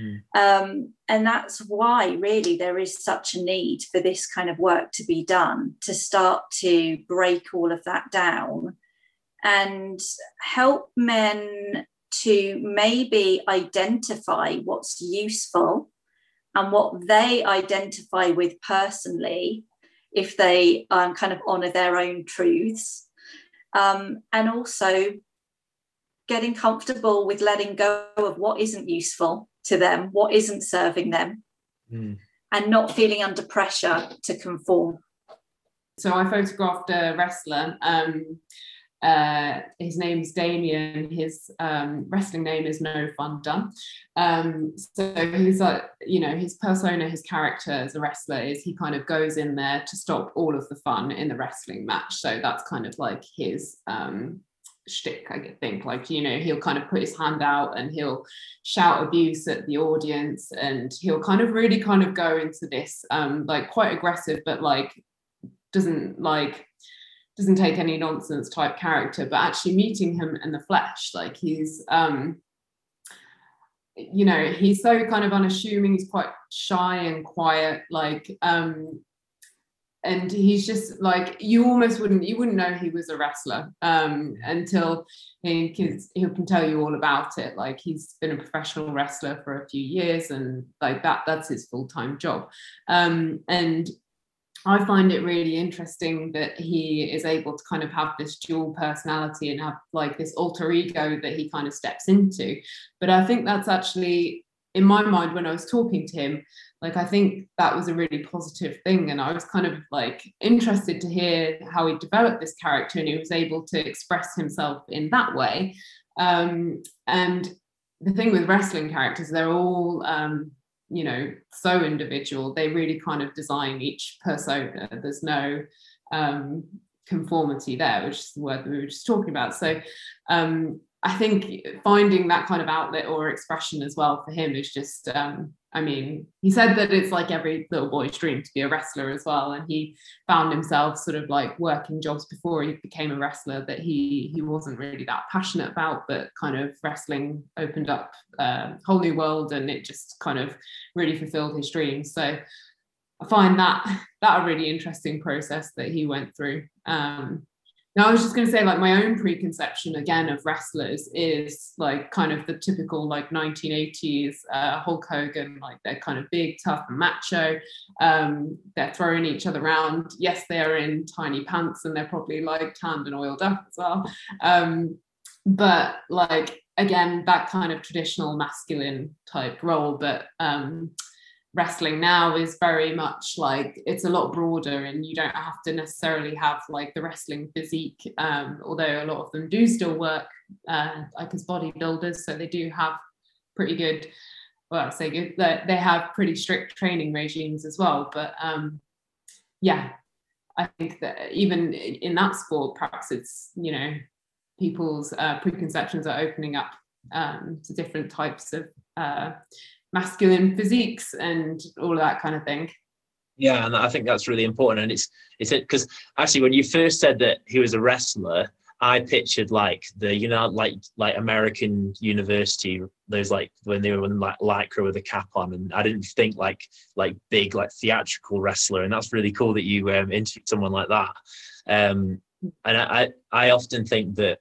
Mm. 0.00 0.22
Um, 0.36 0.92
and 1.08 1.26
that's 1.26 1.60
why, 1.66 2.10
really, 2.14 2.56
there 2.56 2.78
is 2.78 3.02
such 3.02 3.34
a 3.34 3.42
need 3.42 3.80
for 3.90 4.00
this 4.00 4.26
kind 4.26 4.50
of 4.50 4.58
work 4.58 4.92
to 4.92 5.04
be 5.04 5.24
done 5.24 5.74
to 5.82 5.94
start 5.94 6.42
to 6.60 6.98
break 7.08 7.54
all 7.54 7.72
of 7.72 7.82
that 7.84 8.10
down 8.10 8.76
and 9.42 10.00
help 10.40 10.90
men 10.96 11.86
to 12.10 12.58
maybe 12.62 13.40
identify 13.48 14.56
what's 14.56 15.00
useful 15.00 15.90
and 16.54 16.72
what 16.72 17.06
they 17.06 17.44
identify 17.44 18.28
with 18.28 18.60
personally 18.60 19.64
if 20.12 20.36
they 20.36 20.86
um, 20.90 21.14
kind 21.14 21.32
of 21.32 21.38
honor 21.46 21.70
their 21.70 21.98
own 21.98 22.24
truths 22.24 23.08
um, 23.78 24.22
and 24.32 24.48
also 24.48 25.12
getting 26.26 26.54
comfortable 26.54 27.26
with 27.26 27.40
letting 27.40 27.74
go 27.74 28.06
of 28.16 28.38
what 28.38 28.60
isn't 28.60 28.88
useful 28.88 29.48
to 29.64 29.76
them, 29.76 30.08
what 30.12 30.32
isn't 30.32 30.62
serving 30.62 31.10
them, 31.10 31.42
mm. 31.92 32.16
and 32.52 32.70
not 32.70 32.94
feeling 32.94 33.22
under 33.22 33.42
pressure 33.42 34.08
to 34.22 34.38
conform. 34.38 34.98
So 35.98 36.12
I 36.12 36.28
photographed 36.30 36.90
a 36.90 37.14
wrestler. 37.16 37.76
Um, 37.82 38.38
uh, 39.02 39.60
his 39.78 39.96
name's 39.96 40.32
Damien. 40.32 41.10
His 41.10 41.50
um, 41.60 42.06
wrestling 42.08 42.42
name 42.42 42.66
is 42.66 42.80
No 42.80 43.08
Fun 43.16 43.40
Dunne. 43.42 43.72
Um, 44.16 44.72
so 44.76 45.14
he's 45.14 45.60
like, 45.60 45.84
you 46.06 46.20
know, 46.20 46.36
his 46.36 46.54
persona, 46.54 47.08
his 47.08 47.22
character 47.22 47.70
as 47.70 47.94
a 47.94 48.00
wrestler 48.00 48.40
is 48.40 48.62
he 48.62 48.74
kind 48.74 48.94
of 48.94 49.06
goes 49.06 49.36
in 49.36 49.54
there 49.54 49.84
to 49.86 49.96
stop 49.96 50.32
all 50.34 50.56
of 50.56 50.68
the 50.68 50.76
fun 50.76 51.10
in 51.12 51.28
the 51.28 51.36
wrestling 51.36 51.86
match. 51.86 52.14
So 52.14 52.40
that's 52.42 52.68
kind 52.68 52.86
of 52.86 52.98
like 52.98 53.22
his 53.36 53.78
um, 53.86 54.40
shtick, 54.88 55.26
I 55.30 55.54
think. 55.60 55.84
Like, 55.84 56.10
you 56.10 56.22
know, 56.22 56.38
he'll 56.38 56.60
kind 56.60 56.78
of 56.78 56.88
put 56.88 57.00
his 57.00 57.16
hand 57.16 57.42
out 57.42 57.78
and 57.78 57.92
he'll 57.92 58.24
shout 58.64 59.06
abuse 59.06 59.46
at 59.46 59.66
the 59.66 59.78
audience 59.78 60.50
and 60.52 60.92
he'll 61.00 61.22
kind 61.22 61.40
of 61.40 61.52
really 61.52 61.80
kind 61.80 62.02
of 62.02 62.14
go 62.14 62.36
into 62.36 62.66
this 62.70 63.04
um 63.10 63.46
like 63.46 63.70
quite 63.70 63.96
aggressive, 63.96 64.40
but 64.44 64.62
like 64.62 64.92
doesn't 65.72 66.20
like 66.20 66.67
doesn't 67.38 67.54
take 67.54 67.78
any 67.78 67.96
nonsense 67.96 68.50
type 68.50 68.76
character, 68.76 69.24
but 69.24 69.36
actually 69.36 69.76
meeting 69.76 70.14
him 70.14 70.36
in 70.44 70.52
the 70.52 70.60
flesh, 70.60 71.12
like 71.14 71.36
he's 71.36 71.84
um 71.88 72.42
you 73.96 74.24
know, 74.24 74.46
he's 74.52 74.80
so 74.80 75.04
kind 75.06 75.24
of 75.24 75.32
unassuming, 75.32 75.92
he's 75.92 76.08
quite 76.08 76.28
shy 76.50 76.98
and 76.98 77.24
quiet, 77.24 77.82
like 77.90 78.30
um 78.42 79.00
and 80.04 80.30
he's 80.30 80.66
just 80.66 81.00
like 81.02 81.36
you 81.40 81.64
almost 81.64 81.98
wouldn't 82.00 82.22
you 82.22 82.36
wouldn't 82.38 82.56
know 82.56 82.72
he 82.72 82.88
was 82.90 83.08
a 83.08 83.16
wrestler 83.16 83.72
um, 83.82 84.36
until 84.44 85.04
he 85.42 85.70
can, 85.70 86.00
he 86.14 86.22
can 86.22 86.46
tell 86.46 86.68
you 86.68 86.80
all 86.80 86.94
about 86.94 87.36
it. 87.36 87.56
Like 87.56 87.80
he's 87.80 88.14
been 88.20 88.30
a 88.30 88.36
professional 88.36 88.92
wrestler 88.92 89.40
for 89.42 89.62
a 89.62 89.68
few 89.68 89.82
years 89.82 90.30
and 90.30 90.64
like 90.80 91.02
that 91.02 91.24
that's 91.26 91.48
his 91.48 91.66
full-time 91.66 92.18
job. 92.18 92.48
Um, 92.86 93.40
and 93.48 93.88
I 94.68 94.84
find 94.84 95.10
it 95.10 95.24
really 95.24 95.56
interesting 95.56 96.32
that 96.32 96.60
he 96.60 97.10
is 97.10 97.24
able 97.24 97.56
to 97.56 97.64
kind 97.68 97.82
of 97.82 97.90
have 97.90 98.12
this 98.18 98.38
dual 98.38 98.74
personality 98.74 99.50
and 99.50 99.60
have 99.60 99.78
like 99.92 100.18
this 100.18 100.34
alter 100.34 100.70
ego 100.72 101.18
that 101.22 101.36
he 101.36 101.50
kind 101.50 101.66
of 101.66 101.74
steps 101.74 102.08
into. 102.08 102.60
But 103.00 103.10
I 103.10 103.24
think 103.24 103.44
that's 103.44 103.68
actually, 103.68 104.44
in 104.74 104.84
my 104.84 105.02
mind, 105.02 105.34
when 105.34 105.46
I 105.46 105.52
was 105.52 105.70
talking 105.70 106.06
to 106.06 106.16
him, 106.16 106.42
like 106.82 106.96
i 106.96 107.04
think 107.04 107.48
that 107.58 107.74
was 107.74 107.88
a 107.88 107.94
really 107.94 108.24
positive 108.24 108.78
thing 108.84 109.10
and 109.10 109.20
i 109.20 109.32
was 109.32 109.44
kind 109.44 109.66
of 109.66 109.74
like 109.90 110.22
interested 110.40 111.00
to 111.00 111.08
hear 111.08 111.58
how 111.70 111.86
he 111.86 111.96
developed 111.98 112.40
this 112.40 112.54
character 112.54 112.98
and 112.98 113.08
he 113.08 113.18
was 113.18 113.32
able 113.32 113.64
to 113.64 113.78
express 113.78 114.34
himself 114.36 114.82
in 114.88 115.08
that 115.10 115.34
way 115.34 115.74
um, 116.18 116.82
and 117.06 117.54
the 118.00 118.12
thing 118.12 118.32
with 118.32 118.48
wrestling 118.48 118.90
characters 118.90 119.30
they're 119.30 119.52
all 119.52 120.04
um, 120.04 120.50
you 120.90 121.04
know 121.04 121.32
so 121.52 121.82
individual 121.82 122.54
they 122.54 122.68
really 122.68 123.00
kind 123.00 123.22
of 123.22 123.34
design 123.34 123.80
each 123.80 124.18
persona. 124.24 124.88
There's 125.02 125.22
no 125.22 125.64
um, 126.12 126.64
conformity 127.06 127.76
there 127.76 128.04
which 128.04 128.18
is 128.18 128.32
the 128.34 128.42
word 128.42 128.64
that 128.64 128.70
we 128.70 128.78
were 128.78 128.86
just 128.86 129.06
talking 129.06 129.30
about. 129.30 129.54
So 129.54 129.80
um, 130.28 130.80
I 131.02 131.16
think 131.16 131.66
finding 131.84 132.28
that 132.28 132.46
kind 132.46 132.60
of 132.60 132.68
outlet 132.68 133.06
or 133.06 133.28
expression 133.28 133.82
as 133.82 133.94
well 133.96 134.22
for 134.24 134.32
him 134.32 134.54
is 134.54 134.72
just 134.72 135.08
um, 135.14 135.54
I 135.74 135.82
mean, 135.82 136.26
he 136.40 136.50
said 136.50 136.76
that 136.76 136.92
it's 136.92 137.12
like 137.12 137.30
every 137.30 137.68
little 137.70 137.90
boy's 137.90 138.16
dream 138.16 138.42
to 138.42 138.50
be 138.54 138.62
a 138.62 138.68
wrestler 138.68 139.10
as 139.10 139.24
well. 139.26 139.52
And 139.52 139.64
he 139.68 139.96
found 140.26 140.50
himself 140.50 140.96
sort 140.96 141.14
of 141.14 141.28
like 141.28 141.58
working 141.58 142.00
jobs 142.00 142.24
before 142.24 142.62
he 142.62 142.78
became 142.82 143.10
a 143.10 143.18
wrestler 143.18 143.64
that 143.66 143.80
he 143.80 144.30
he 144.34 144.40
wasn't 144.40 144.78
really 144.78 145.04
that 145.04 145.24
passionate 145.30 145.70
about, 145.70 146.04
but 146.08 146.30
kind 146.40 146.56
of 146.56 146.74
wrestling 146.82 147.44
opened 147.58 147.90
up 147.90 148.12
a 148.38 148.78
whole 148.86 149.00
new 149.00 149.14
world 149.14 149.52
and 149.52 149.68
it 149.70 149.84
just 149.84 150.16
kind 150.20 150.38
of 150.38 150.56
really 150.94 151.18
fulfilled 151.18 151.56
his 151.56 151.70
dreams. 151.70 152.14
So 152.14 152.38
I 153.20 153.26
find 153.26 153.58
that 153.58 153.84
that 154.22 154.42
a 154.42 154.46
really 154.46 154.70
interesting 154.70 155.20
process 155.20 155.72
that 155.76 155.88
he 155.88 156.06
went 156.06 156.34
through. 156.34 156.66
Um, 156.86 157.46
now, 157.96 158.08
I 158.08 158.12
was 158.12 158.22
just 158.22 158.34
going 158.34 158.46
to 158.46 158.52
say, 158.52 158.62
like, 158.64 158.78
my 158.78 159.02
own 159.02 159.18
preconception 159.18 159.96
again 159.96 160.28
of 160.28 160.44
wrestlers 160.44 161.08
is 161.14 161.72
like 161.78 162.10
kind 162.10 162.32
of 162.32 162.46
the 162.46 162.58
typical 162.58 163.08
like 163.08 163.30
1980s 163.30 164.36
uh, 164.52 164.78
Hulk 164.80 165.06
Hogan, 165.08 165.58
like 165.60 165.78
they're 165.84 165.98
kind 165.98 166.18
of 166.18 166.26
big, 166.30 166.58
tough, 166.62 166.84
and 166.88 166.98
macho. 166.98 167.58
Um, 168.00 168.58
they're 168.76 168.94
throwing 168.94 169.24
each 169.24 169.46
other 169.46 169.60
around. 169.60 170.12
Yes, 170.18 170.44
they're 170.48 170.76
in 170.76 171.06
tiny 171.06 171.44
pants 171.44 171.84
and 171.84 171.96
they're 171.96 172.06
probably 172.06 172.40
like 172.40 172.74
tanned 172.74 173.06
and 173.06 173.16
oiled 173.16 173.42
up 173.42 173.64
as 173.66 173.74
well. 173.76 174.10
Um, 174.42 174.98
but 175.44 175.96
like 176.08 176.60
again, 176.76 177.24
that 177.26 177.50
kind 177.50 177.72
of 177.72 177.82
traditional 177.82 178.36
masculine 178.36 179.16
type 179.26 179.62
role, 179.62 179.98
but 179.98 180.26
um, 180.38 180.92
wrestling 181.54 181.98
now 181.98 182.36
is 182.36 182.58
very 182.60 182.94
much 182.94 183.34
like 183.38 183.80
it's 183.86 184.04
a 184.04 184.08
lot 184.08 184.32
broader 184.32 184.84
and 184.84 185.04
you 185.04 185.14
don't 185.14 185.34
have 185.34 185.62
to 185.64 185.72
necessarily 185.72 186.34
have 186.34 186.62
like 186.68 186.92
the 186.94 187.02
wrestling 187.02 187.50
physique 187.56 188.00
um, 188.18 188.60
although 188.64 189.02
a 189.02 189.06
lot 189.06 189.24
of 189.24 189.32
them 189.32 189.48
do 189.48 189.66
still 189.66 189.94
work 189.94 190.26
uh, 190.68 191.02
like 191.16 191.32
as 191.32 191.46
bodybuilders 191.46 192.16
so 192.16 192.36
they 192.36 192.46
do 192.46 192.70
have 192.70 192.92
pretty 193.56 193.74
good 193.74 194.06
well 194.70 194.86
I 194.86 194.90
say 194.90 195.10
good 195.10 195.34
that 195.38 195.66
they 195.66 195.76
have 195.76 196.12
pretty 196.14 196.36
strict 196.36 196.76
training 196.76 197.14
regimes 197.14 197.64
as 197.64 197.78
well 197.78 198.10
but 198.12 198.34
um, 198.42 198.80
yeah 199.62 199.90
I 200.58 200.68
think 200.78 201.00
that 201.00 201.32
even 201.32 201.72
in 201.72 202.14
that 202.16 202.36
sport 202.36 202.76
perhaps 202.76 203.10
it's 203.10 203.50
you 203.54 203.72
know 203.72 203.94
people's 204.60 205.14
uh, 205.16 205.38
preconceptions 205.40 206.06
are 206.06 206.20
opening 206.20 206.56
up 206.56 206.72
um, 207.12 207.60
to 207.64 207.72
different 207.72 208.10
types 208.10 208.52
of 208.52 208.68
uh, 208.96 209.32
masculine 209.92 210.56
physiques 210.56 211.14
and 211.14 211.60
all 211.80 211.92
of 211.92 211.98
that 211.98 212.20
kind 212.20 212.34
of 212.34 212.44
thing. 212.44 212.70
Yeah 213.38 213.64
and 213.64 213.76
i 213.76 213.88
think 213.88 214.04
that's 214.04 214.28
really 214.28 214.44
important 214.44 214.82
and 214.82 214.92
it's 214.92 215.08
it's 215.38 215.50
because 215.50 215.86
actually 216.18 216.42
when 216.42 216.52
you 216.52 216.64
first 216.64 217.00
said 217.00 217.18
that 217.20 217.38
he 217.46 217.60
was 217.60 217.72
a 217.72 217.80
wrestler 217.80 218.50
i 218.80 218.98
pictured 218.98 219.52
like 219.52 219.84
the 219.96 220.12
you 220.14 220.26
know 220.26 220.48
like 220.48 220.74
like 220.96 221.16
american 221.16 221.94
university 222.00 222.82
those 223.08 223.30
like 223.30 223.52
when 223.62 223.80
they 223.80 223.92
were 223.92 224.04
in 224.04 224.18
like 224.18 224.38
lycra 224.40 224.82
with 224.82 224.96
a 224.96 225.02
cap 225.02 225.28
on 225.36 225.54
and 225.54 225.72
i 225.72 225.84
didn't 225.84 226.02
think 226.02 226.36
like 226.36 226.60
like 226.96 227.16
big 227.30 227.54
like 227.54 227.70
theatrical 227.80 228.40
wrestler 228.40 228.82
and 228.82 228.92
that's 228.92 229.12
really 229.12 229.30
cool 229.30 229.54
that 229.54 229.64
you 229.64 229.88
um 229.90 230.10
interviewed 230.10 230.48
someone 230.48 230.72
like 230.72 230.88
that. 230.88 231.14
Um 231.68 232.20
and 232.64 232.76
i 232.76 233.08
i 233.30 233.50
often 233.50 233.84
think 233.84 234.16
that 234.16 234.40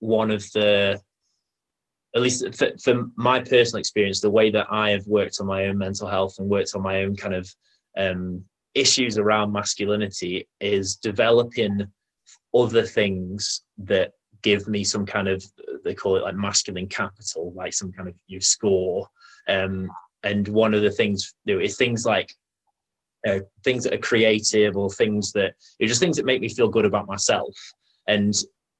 one 0.00 0.32
of 0.32 0.42
the 0.50 1.00
at 2.14 2.22
least 2.22 2.54
for, 2.54 2.70
for 2.82 3.06
my 3.16 3.40
personal 3.40 3.80
experience, 3.80 4.20
the 4.20 4.30
way 4.30 4.50
that 4.50 4.66
I 4.70 4.90
have 4.90 5.06
worked 5.06 5.38
on 5.40 5.46
my 5.46 5.66
own 5.66 5.78
mental 5.78 6.08
health 6.08 6.36
and 6.38 6.48
worked 6.48 6.74
on 6.74 6.82
my 6.82 7.02
own 7.02 7.16
kind 7.16 7.34
of 7.34 7.54
um, 7.96 8.44
issues 8.74 9.18
around 9.18 9.52
masculinity 9.52 10.48
is 10.60 10.96
developing 10.96 11.86
other 12.54 12.82
things 12.82 13.62
that 13.78 14.12
give 14.42 14.68
me 14.68 14.84
some 14.84 15.06
kind 15.06 15.28
of 15.28 15.44
they 15.84 15.94
call 15.94 16.16
it 16.16 16.22
like 16.22 16.34
masculine 16.34 16.86
capital, 16.86 17.52
like 17.54 17.72
some 17.72 17.92
kind 17.92 18.08
of 18.08 18.14
you 18.26 18.40
score. 18.40 19.08
Um, 19.48 19.90
and 20.22 20.46
one 20.48 20.74
of 20.74 20.82
the 20.82 20.90
things 20.90 21.34
you 21.44 21.54
know, 21.54 21.60
is 21.60 21.76
things 21.76 22.04
like 22.04 22.32
uh, 23.26 23.40
things 23.64 23.84
that 23.84 23.94
are 23.94 23.98
creative 23.98 24.76
or 24.76 24.90
things 24.90 25.32
that 25.32 25.54
are 25.80 25.86
just 25.86 26.00
things 26.00 26.16
that 26.16 26.26
make 26.26 26.40
me 26.40 26.48
feel 26.48 26.68
good 26.68 26.84
about 26.84 27.06
myself. 27.06 27.54
And 28.06 28.34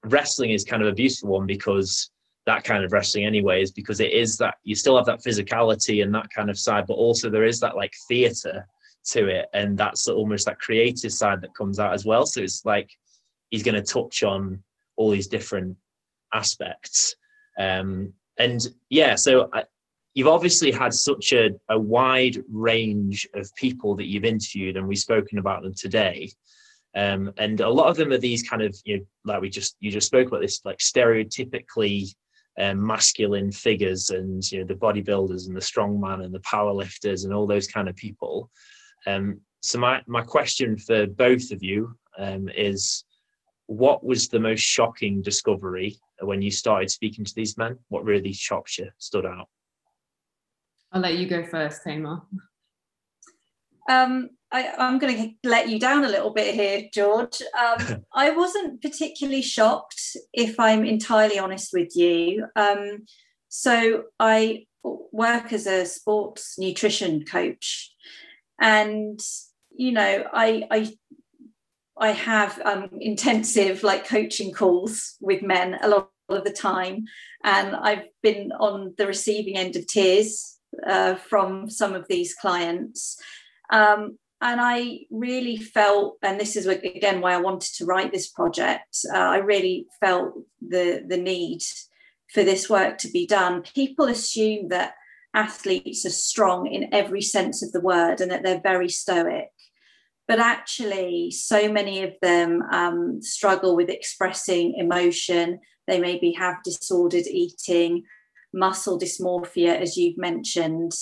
wrestling 0.04 0.50
is 0.50 0.64
kind 0.64 0.82
of 0.82 0.88
a 0.88 0.94
beautiful 0.94 1.30
one 1.30 1.46
because 1.46 2.10
that 2.46 2.64
kind 2.64 2.84
of 2.84 2.92
wrestling 2.92 3.24
anyways 3.24 3.70
because 3.70 4.00
it 4.00 4.12
is 4.12 4.36
that 4.38 4.54
you 4.64 4.74
still 4.74 4.96
have 4.96 5.06
that 5.06 5.22
physicality 5.22 6.02
and 6.02 6.14
that 6.14 6.28
kind 6.34 6.50
of 6.50 6.58
side 6.58 6.86
but 6.86 6.94
also 6.94 7.30
there 7.30 7.44
is 7.44 7.60
that 7.60 7.76
like 7.76 7.92
theater 8.08 8.66
to 9.04 9.28
it 9.28 9.46
and 9.54 9.76
that's 9.76 10.08
almost 10.08 10.46
that 10.46 10.58
creative 10.58 11.12
side 11.12 11.40
that 11.40 11.54
comes 11.54 11.78
out 11.78 11.92
as 11.92 12.04
well. 12.04 12.26
So 12.26 12.40
it's 12.40 12.64
like 12.64 12.90
he's 13.50 13.62
going 13.62 13.74
to 13.74 13.82
touch 13.82 14.22
on 14.22 14.62
all 14.96 15.10
these 15.10 15.28
different 15.28 15.76
aspects. 16.34 17.14
Um 17.58 18.12
and 18.38 18.66
yeah 18.88 19.14
so 19.14 19.50
I, 19.52 19.64
you've 20.14 20.28
obviously 20.28 20.70
had 20.70 20.92
such 20.92 21.32
a, 21.32 21.50
a 21.68 21.78
wide 21.78 22.42
range 22.50 23.26
of 23.34 23.54
people 23.56 23.94
that 23.96 24.06
you've 24.06 24.24
interviewed 24.24 24.76
and 24.76 24.86
we've 24.86 24.98
spoken 24.98 25.38
about 25.38 25.62
them 25.62 25.74
today. 25.74 26.30
Um, 26.94 27.32
and 27.38 27.60
a 27.60 27.70
lot 27.70 27.88
of 27.88 27.96
them 27.96 28.12
are 28.12 28.18
these 28.18 28.42
kind 28.42 28.60
of 28.60 28.76
you 28.84 28.98
know 28.98 29.04
like 29.24 29.40
we 29.40 29.48
just 29.48 29.76
you 29.80 29.90
just 29.90 30.08
spoke 30.08 30.28
about 30.28 30.42
this 30.42 30.60
like 30.64 30.78
stereotypically 30.78 32.14
um, 32.58 32.86
masculine 32.86 33.50
figures 33.50 34.10
and 34.10 34.42
you 34.52 34.60
know 34.60 34.66
the 34.66 34.74
bodybuilders 34.74 35.46
and 35.46 35.56
the 35.56 35.60
strongman 35.60 36.24
and 36.24 36.34
the 36.34 36.40
powerlifters 36.40 37.24
and 37.24 37.32
all 37.32 37.46
those 37.46 37.66
kind 37.66 37.88
of 37.88 37.96
people. 37.96 38.50
Um, 39.06 39.40
so 39.60 39.78
my 39.78 40.02
my 40.06 40.22
question 40.22 40.76
for 40.76 41.06
both 41.06 41.50
of 41.50 41.62
you 41.62 41.96
um, 42.18 42.48
is, 42.54 43.04
what 43.66 44.04
was 44.04 44.28
the 44.28 44.40
most 44.40 44.60
shocking 44.60 45.22
discovery 45.22 45.96
when 46.20 46.42
you 46.42 46.50
started 46.50 46.90
speaking 46.90 47.24
to 47.24 47.34
these 47.34 47.56
men? 47.56 47.78
What 47.88 48.04
really 48.04 48.32
shocked 48.32 48.78
you, 48.78 48.90
stood 48.98 49.24
out? 49.24 49.48
I'll 50.92 51.00
let 51.00 51.16
you 51.16 51.26
go 51.26 51.44
first, 51.44 51.82
Tamar. 51.84 52.22
Um, 53.88 54.30
I, 54.52 54.74
am 54.78 54.98
going 54.98 55.16
to 55.16 55.48
let 55.48 55.68
you 55.68 55.80
down 55.80 56.04
a 56.04 56.08
little 56.08 56.30
bit 56.30 56.54
here, 56.54 56.88
George. 56.92 57.42
Um, 57.58 58.04
I 58.14 58.30
wasn't 58.30 58.82
particularly 58.82 59.42
shocked, 59.42 60.16
if 60.32 60.60
I'm 60.60 60.84
entirely 60.84 61.38
honest 61.38 61.70
with 61.72 61.96
you. 61.96 62.46
Um, 62.54 63.06
so 63.48 64.04
I 64.20 64.66
work 64.84 65.52
as 65.52 65.66
a 65.66 65.86
sports 65.86 66.58
nutrition 66.58 67.24
coach, 67.24 67.92
and 68.60 69.20
you 69.74 69.92
know, 69.92 70.24
I 70.32 70.64
I 70.70 70.92
I 71.98 72.10
have 72.12 72.60
um, 72.64 72.90
intensive 73.00 73.82
like 73.82 74.06
coaching 74.06 74.52
calls 74.52 75.16
with 75.20 75.42
men 75.42 75.78
a 75.82 75.88
lot 75.88 76.10
of 76.28 76.44
the 76.44 76.52
time, 76.52 77.04
and 77.44 77.76
I've 77.76 78.06
been 78.22 78.52
on 78.52 78.94
the 78.96 79.06
receiving 79.06 79.56
end 79.56 79.76
of 79.76 79.86
tears 79.86 80.58
uh, 80.86 81.16
from 81.16 81.68
some 81.68 81.94
of 81.94 82.06
these 82.08 82.34
clients. 82.34 83.18
Um, 83.70 84.18
and 84.42 84.60
I 84.60 85.06
really 85.10 85.56
felt, 85.56 86.18
and 86.20 86.38
this 86.38 86.56
is 86.56 86.66
again 86.66 87.20
why 87.20 87.32
I 87.32 87.38
wanted 87.38 87.72
to 87.76 87.86
write 87.86 88.12
this 88.12 88.28
project. 88.28 88.98
Uh, 89.14 89.16
I 89.16 89.36
really 89.36 89.86
felt 90.00 90.34
the 90.60 91.04
the 91.06 91.16
need 91.16 91.62
for 92.32 92.42
this 92.42 92.68
work 92.68 92.98
to 92.98 93.08
be 93.08 93.26
done. 93.26 93.62
People 93.62 94.06
assume 94.06 94.68
that 94.68 94.94
athletes 95.34 96.04
are 96.04 96.10
strong 96.10 96.66
in 96.66 96.92
every 96.92 97.22
sense 97.22 97.62
of 97.62 97.72
the 97.72 97.80
word 97.80 98.20
and 98.20 98.30
that 98.30 98.42
they're 98.42 98.60
very 98.60 98.88
stoic. 98.88 99.50
But 100.26 100.40
actually, 100.40 101.30
so 101.30 101.70
many 101.70 102.02
of 102.02 102.14
them 102.20 102.62
um, 102.72 103.22
struggle 103.22 103.76
with 103.76 103.90
expressing 103.90 104.74
emotion. 104.74 105.60
They 105.86 106.00
maybe 106.00 106.32
have 106.32 106.62
disordered 106.64 107.26
eating, 107.26 108.04
muscle 108.52 108.98
dysmorphia, 108.98 109.80
as 109.80 109.96
you've 109.96 110.18
mentioned. 110.18 110.92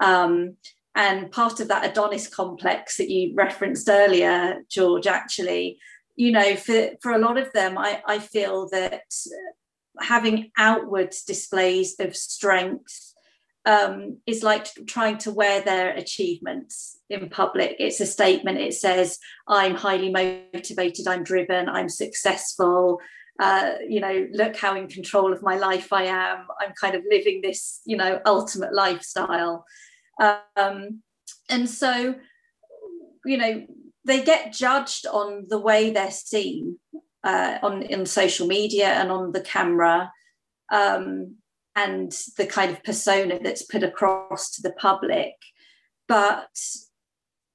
Um, 0.00 0.56
and 1.00 1.32
part 1.32 1.60
of 1.60 1.68
that 1.68 1.90
Adonis 1.90 2.28
complex 2.28 2.98
that 2.98 3.08
you 3.08 3.32
referenced 3.34 3.88
earlier, 3.88 4.58
George, 4.70 5.06
actually, 5.06 5.78
you 6.14 6.30
know, 6.30 6.56
for, 6.56 6.90
for 7.00 7.12
a 7.12 7.18
lot 7.18 7.38
of 7.38 7.50
them, 7.54 7.78
I, 7.78 8.02
I 8.06 8.18
feel 8.18 8.68
that 8.68 9.04
having 9.98 10.50
outward 10.58 11.14
displays 11.26 11.98
of 12.00 12.14
strength 12.14 13.14
um, 13.64 14.18
is 14.26 14.42
like 14.42 14.66
trying 14.86 15.16
to 15.18 15.30
wear 15.30 15.62
their 15.62 15.92
achievements 15.92 16.98
in 17.08 17.30
public. 17.30 17.76
It's 17.78 18.00
a 18.00 18.06
statement. 18.06 18.58
It 18.58 18.74
says, 18.74 19.18
I'm 19.48 19.76
highly 19.76 20.10
motivated, 20.10 21.08
I'm 21.08 21.24
driven, 21.24 21.70
I'm 21.70 21.88
successful. 21.88 22.98
Uh, 23.38 23.76
you 23.88 24.00
know, 24.00 24.28
look 24.32 24.54
how 24.54 24.76
in 24.76 24.86
control 24.86 25.32
of 25.32 25.42
my 25.42 25.56
life 25.56 25.94
I 25.94 26.04
am. 26.04 26.46
I'm 26.60 26.74
kind 26.78 26.94
of 26.94 27.04
living 27.08 27.40
this, 27.40 27.80
you 27.86 27.96
know, 27.96 28.20
ultimate 28.26 28.74
lifestyle. 28.74 29.64
Um, 30.20 31.02
and 31.48 31.68
so, 31.68 32.14
you 33.24 33.36
know, 33.36 33.66
they 34.04 34.22
get 34.22 34.52
judged 34.52 35.06
on 35.06 35.46
the 35.48 35.58
way 35.58 35.90
they're 35.90 36.10
seen 36.10 36.78
uh, 37.24 37.58
on 37.62 37.82
in 37.82 38.06
social 38.06 38.46
media 38.46 38.88
and 38.88 39.10
on 39.10 39.32
the 39.32 39.40
camera, 39.40 40.12
um, 40.70 41.36
and 41.76 42.12
the 42.36 42.46
kind 42.46 42.70
of 42.70 42.82
persona 42.84 43.38
that's 43.42 43.62
put 43.62 43.82
across 43.82 44.50
to 44.52 44.62
the 44.62 44.72
public. 44.72 45.34
But 46.08 46.48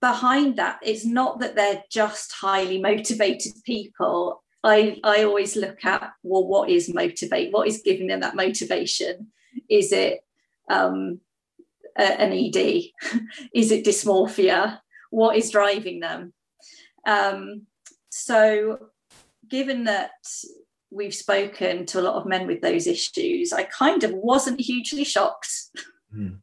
behind 0.02 0.58
that, 0.58 0.80
it's 0.82 1.06
not 1.06 1.40
that 1.40 1.56
they're 1.56 1.84
just 1.90 2.32
highly 2.34 2.80
motivated 2.80 3.54
people. 3.64 4.44
I, 4.64 5.00
I 5.04 5.24
always 5.24 5.56
look 5.56 5.84
at 5.86 6.12
well, 6.24 6.48
what 6.48 6.70
is 6.70 6.94
motivate? 6.94 7.52
What 7.52 7.68
is 7.68 7.82
giving 7.84 8.08
them 8.08 8.22
that 8.22 8.36
motivation? 8.36 9.32
Is 9.70 9.92
it 9.92 10.22
um, 10.70 11.20
an 11.96 12.34
ED? 12.34 12.84
is 13.54 13.72
it 13.72 13.86
dysmorphia? 13.86 14.80
What 15.12 15.38
is 15.38 15.52
driving 15.52 16.00
them? 16.00 16.34
Um, 17.08 17.64
so, 18.10 18.90
given 19.50 19.84
that 19.86 20.12
we've 20.92 21.14
spoken 21.14 21.86
to 21.88 22.00
a 22.00 22.02
lot 22.02 22.16
of 22.16 22.26
men 22.26 22.48
with 22.48 22.62
those 22.62 22.88
issues, 22.88 23.54
I 23.54 23.64
kind 23.64 24.04
of 24.04 24.12
wasn't 24.14 24.62
hugely 24.62 25.04
shocked. 25.04 25.52
Mm. 26.16 26.40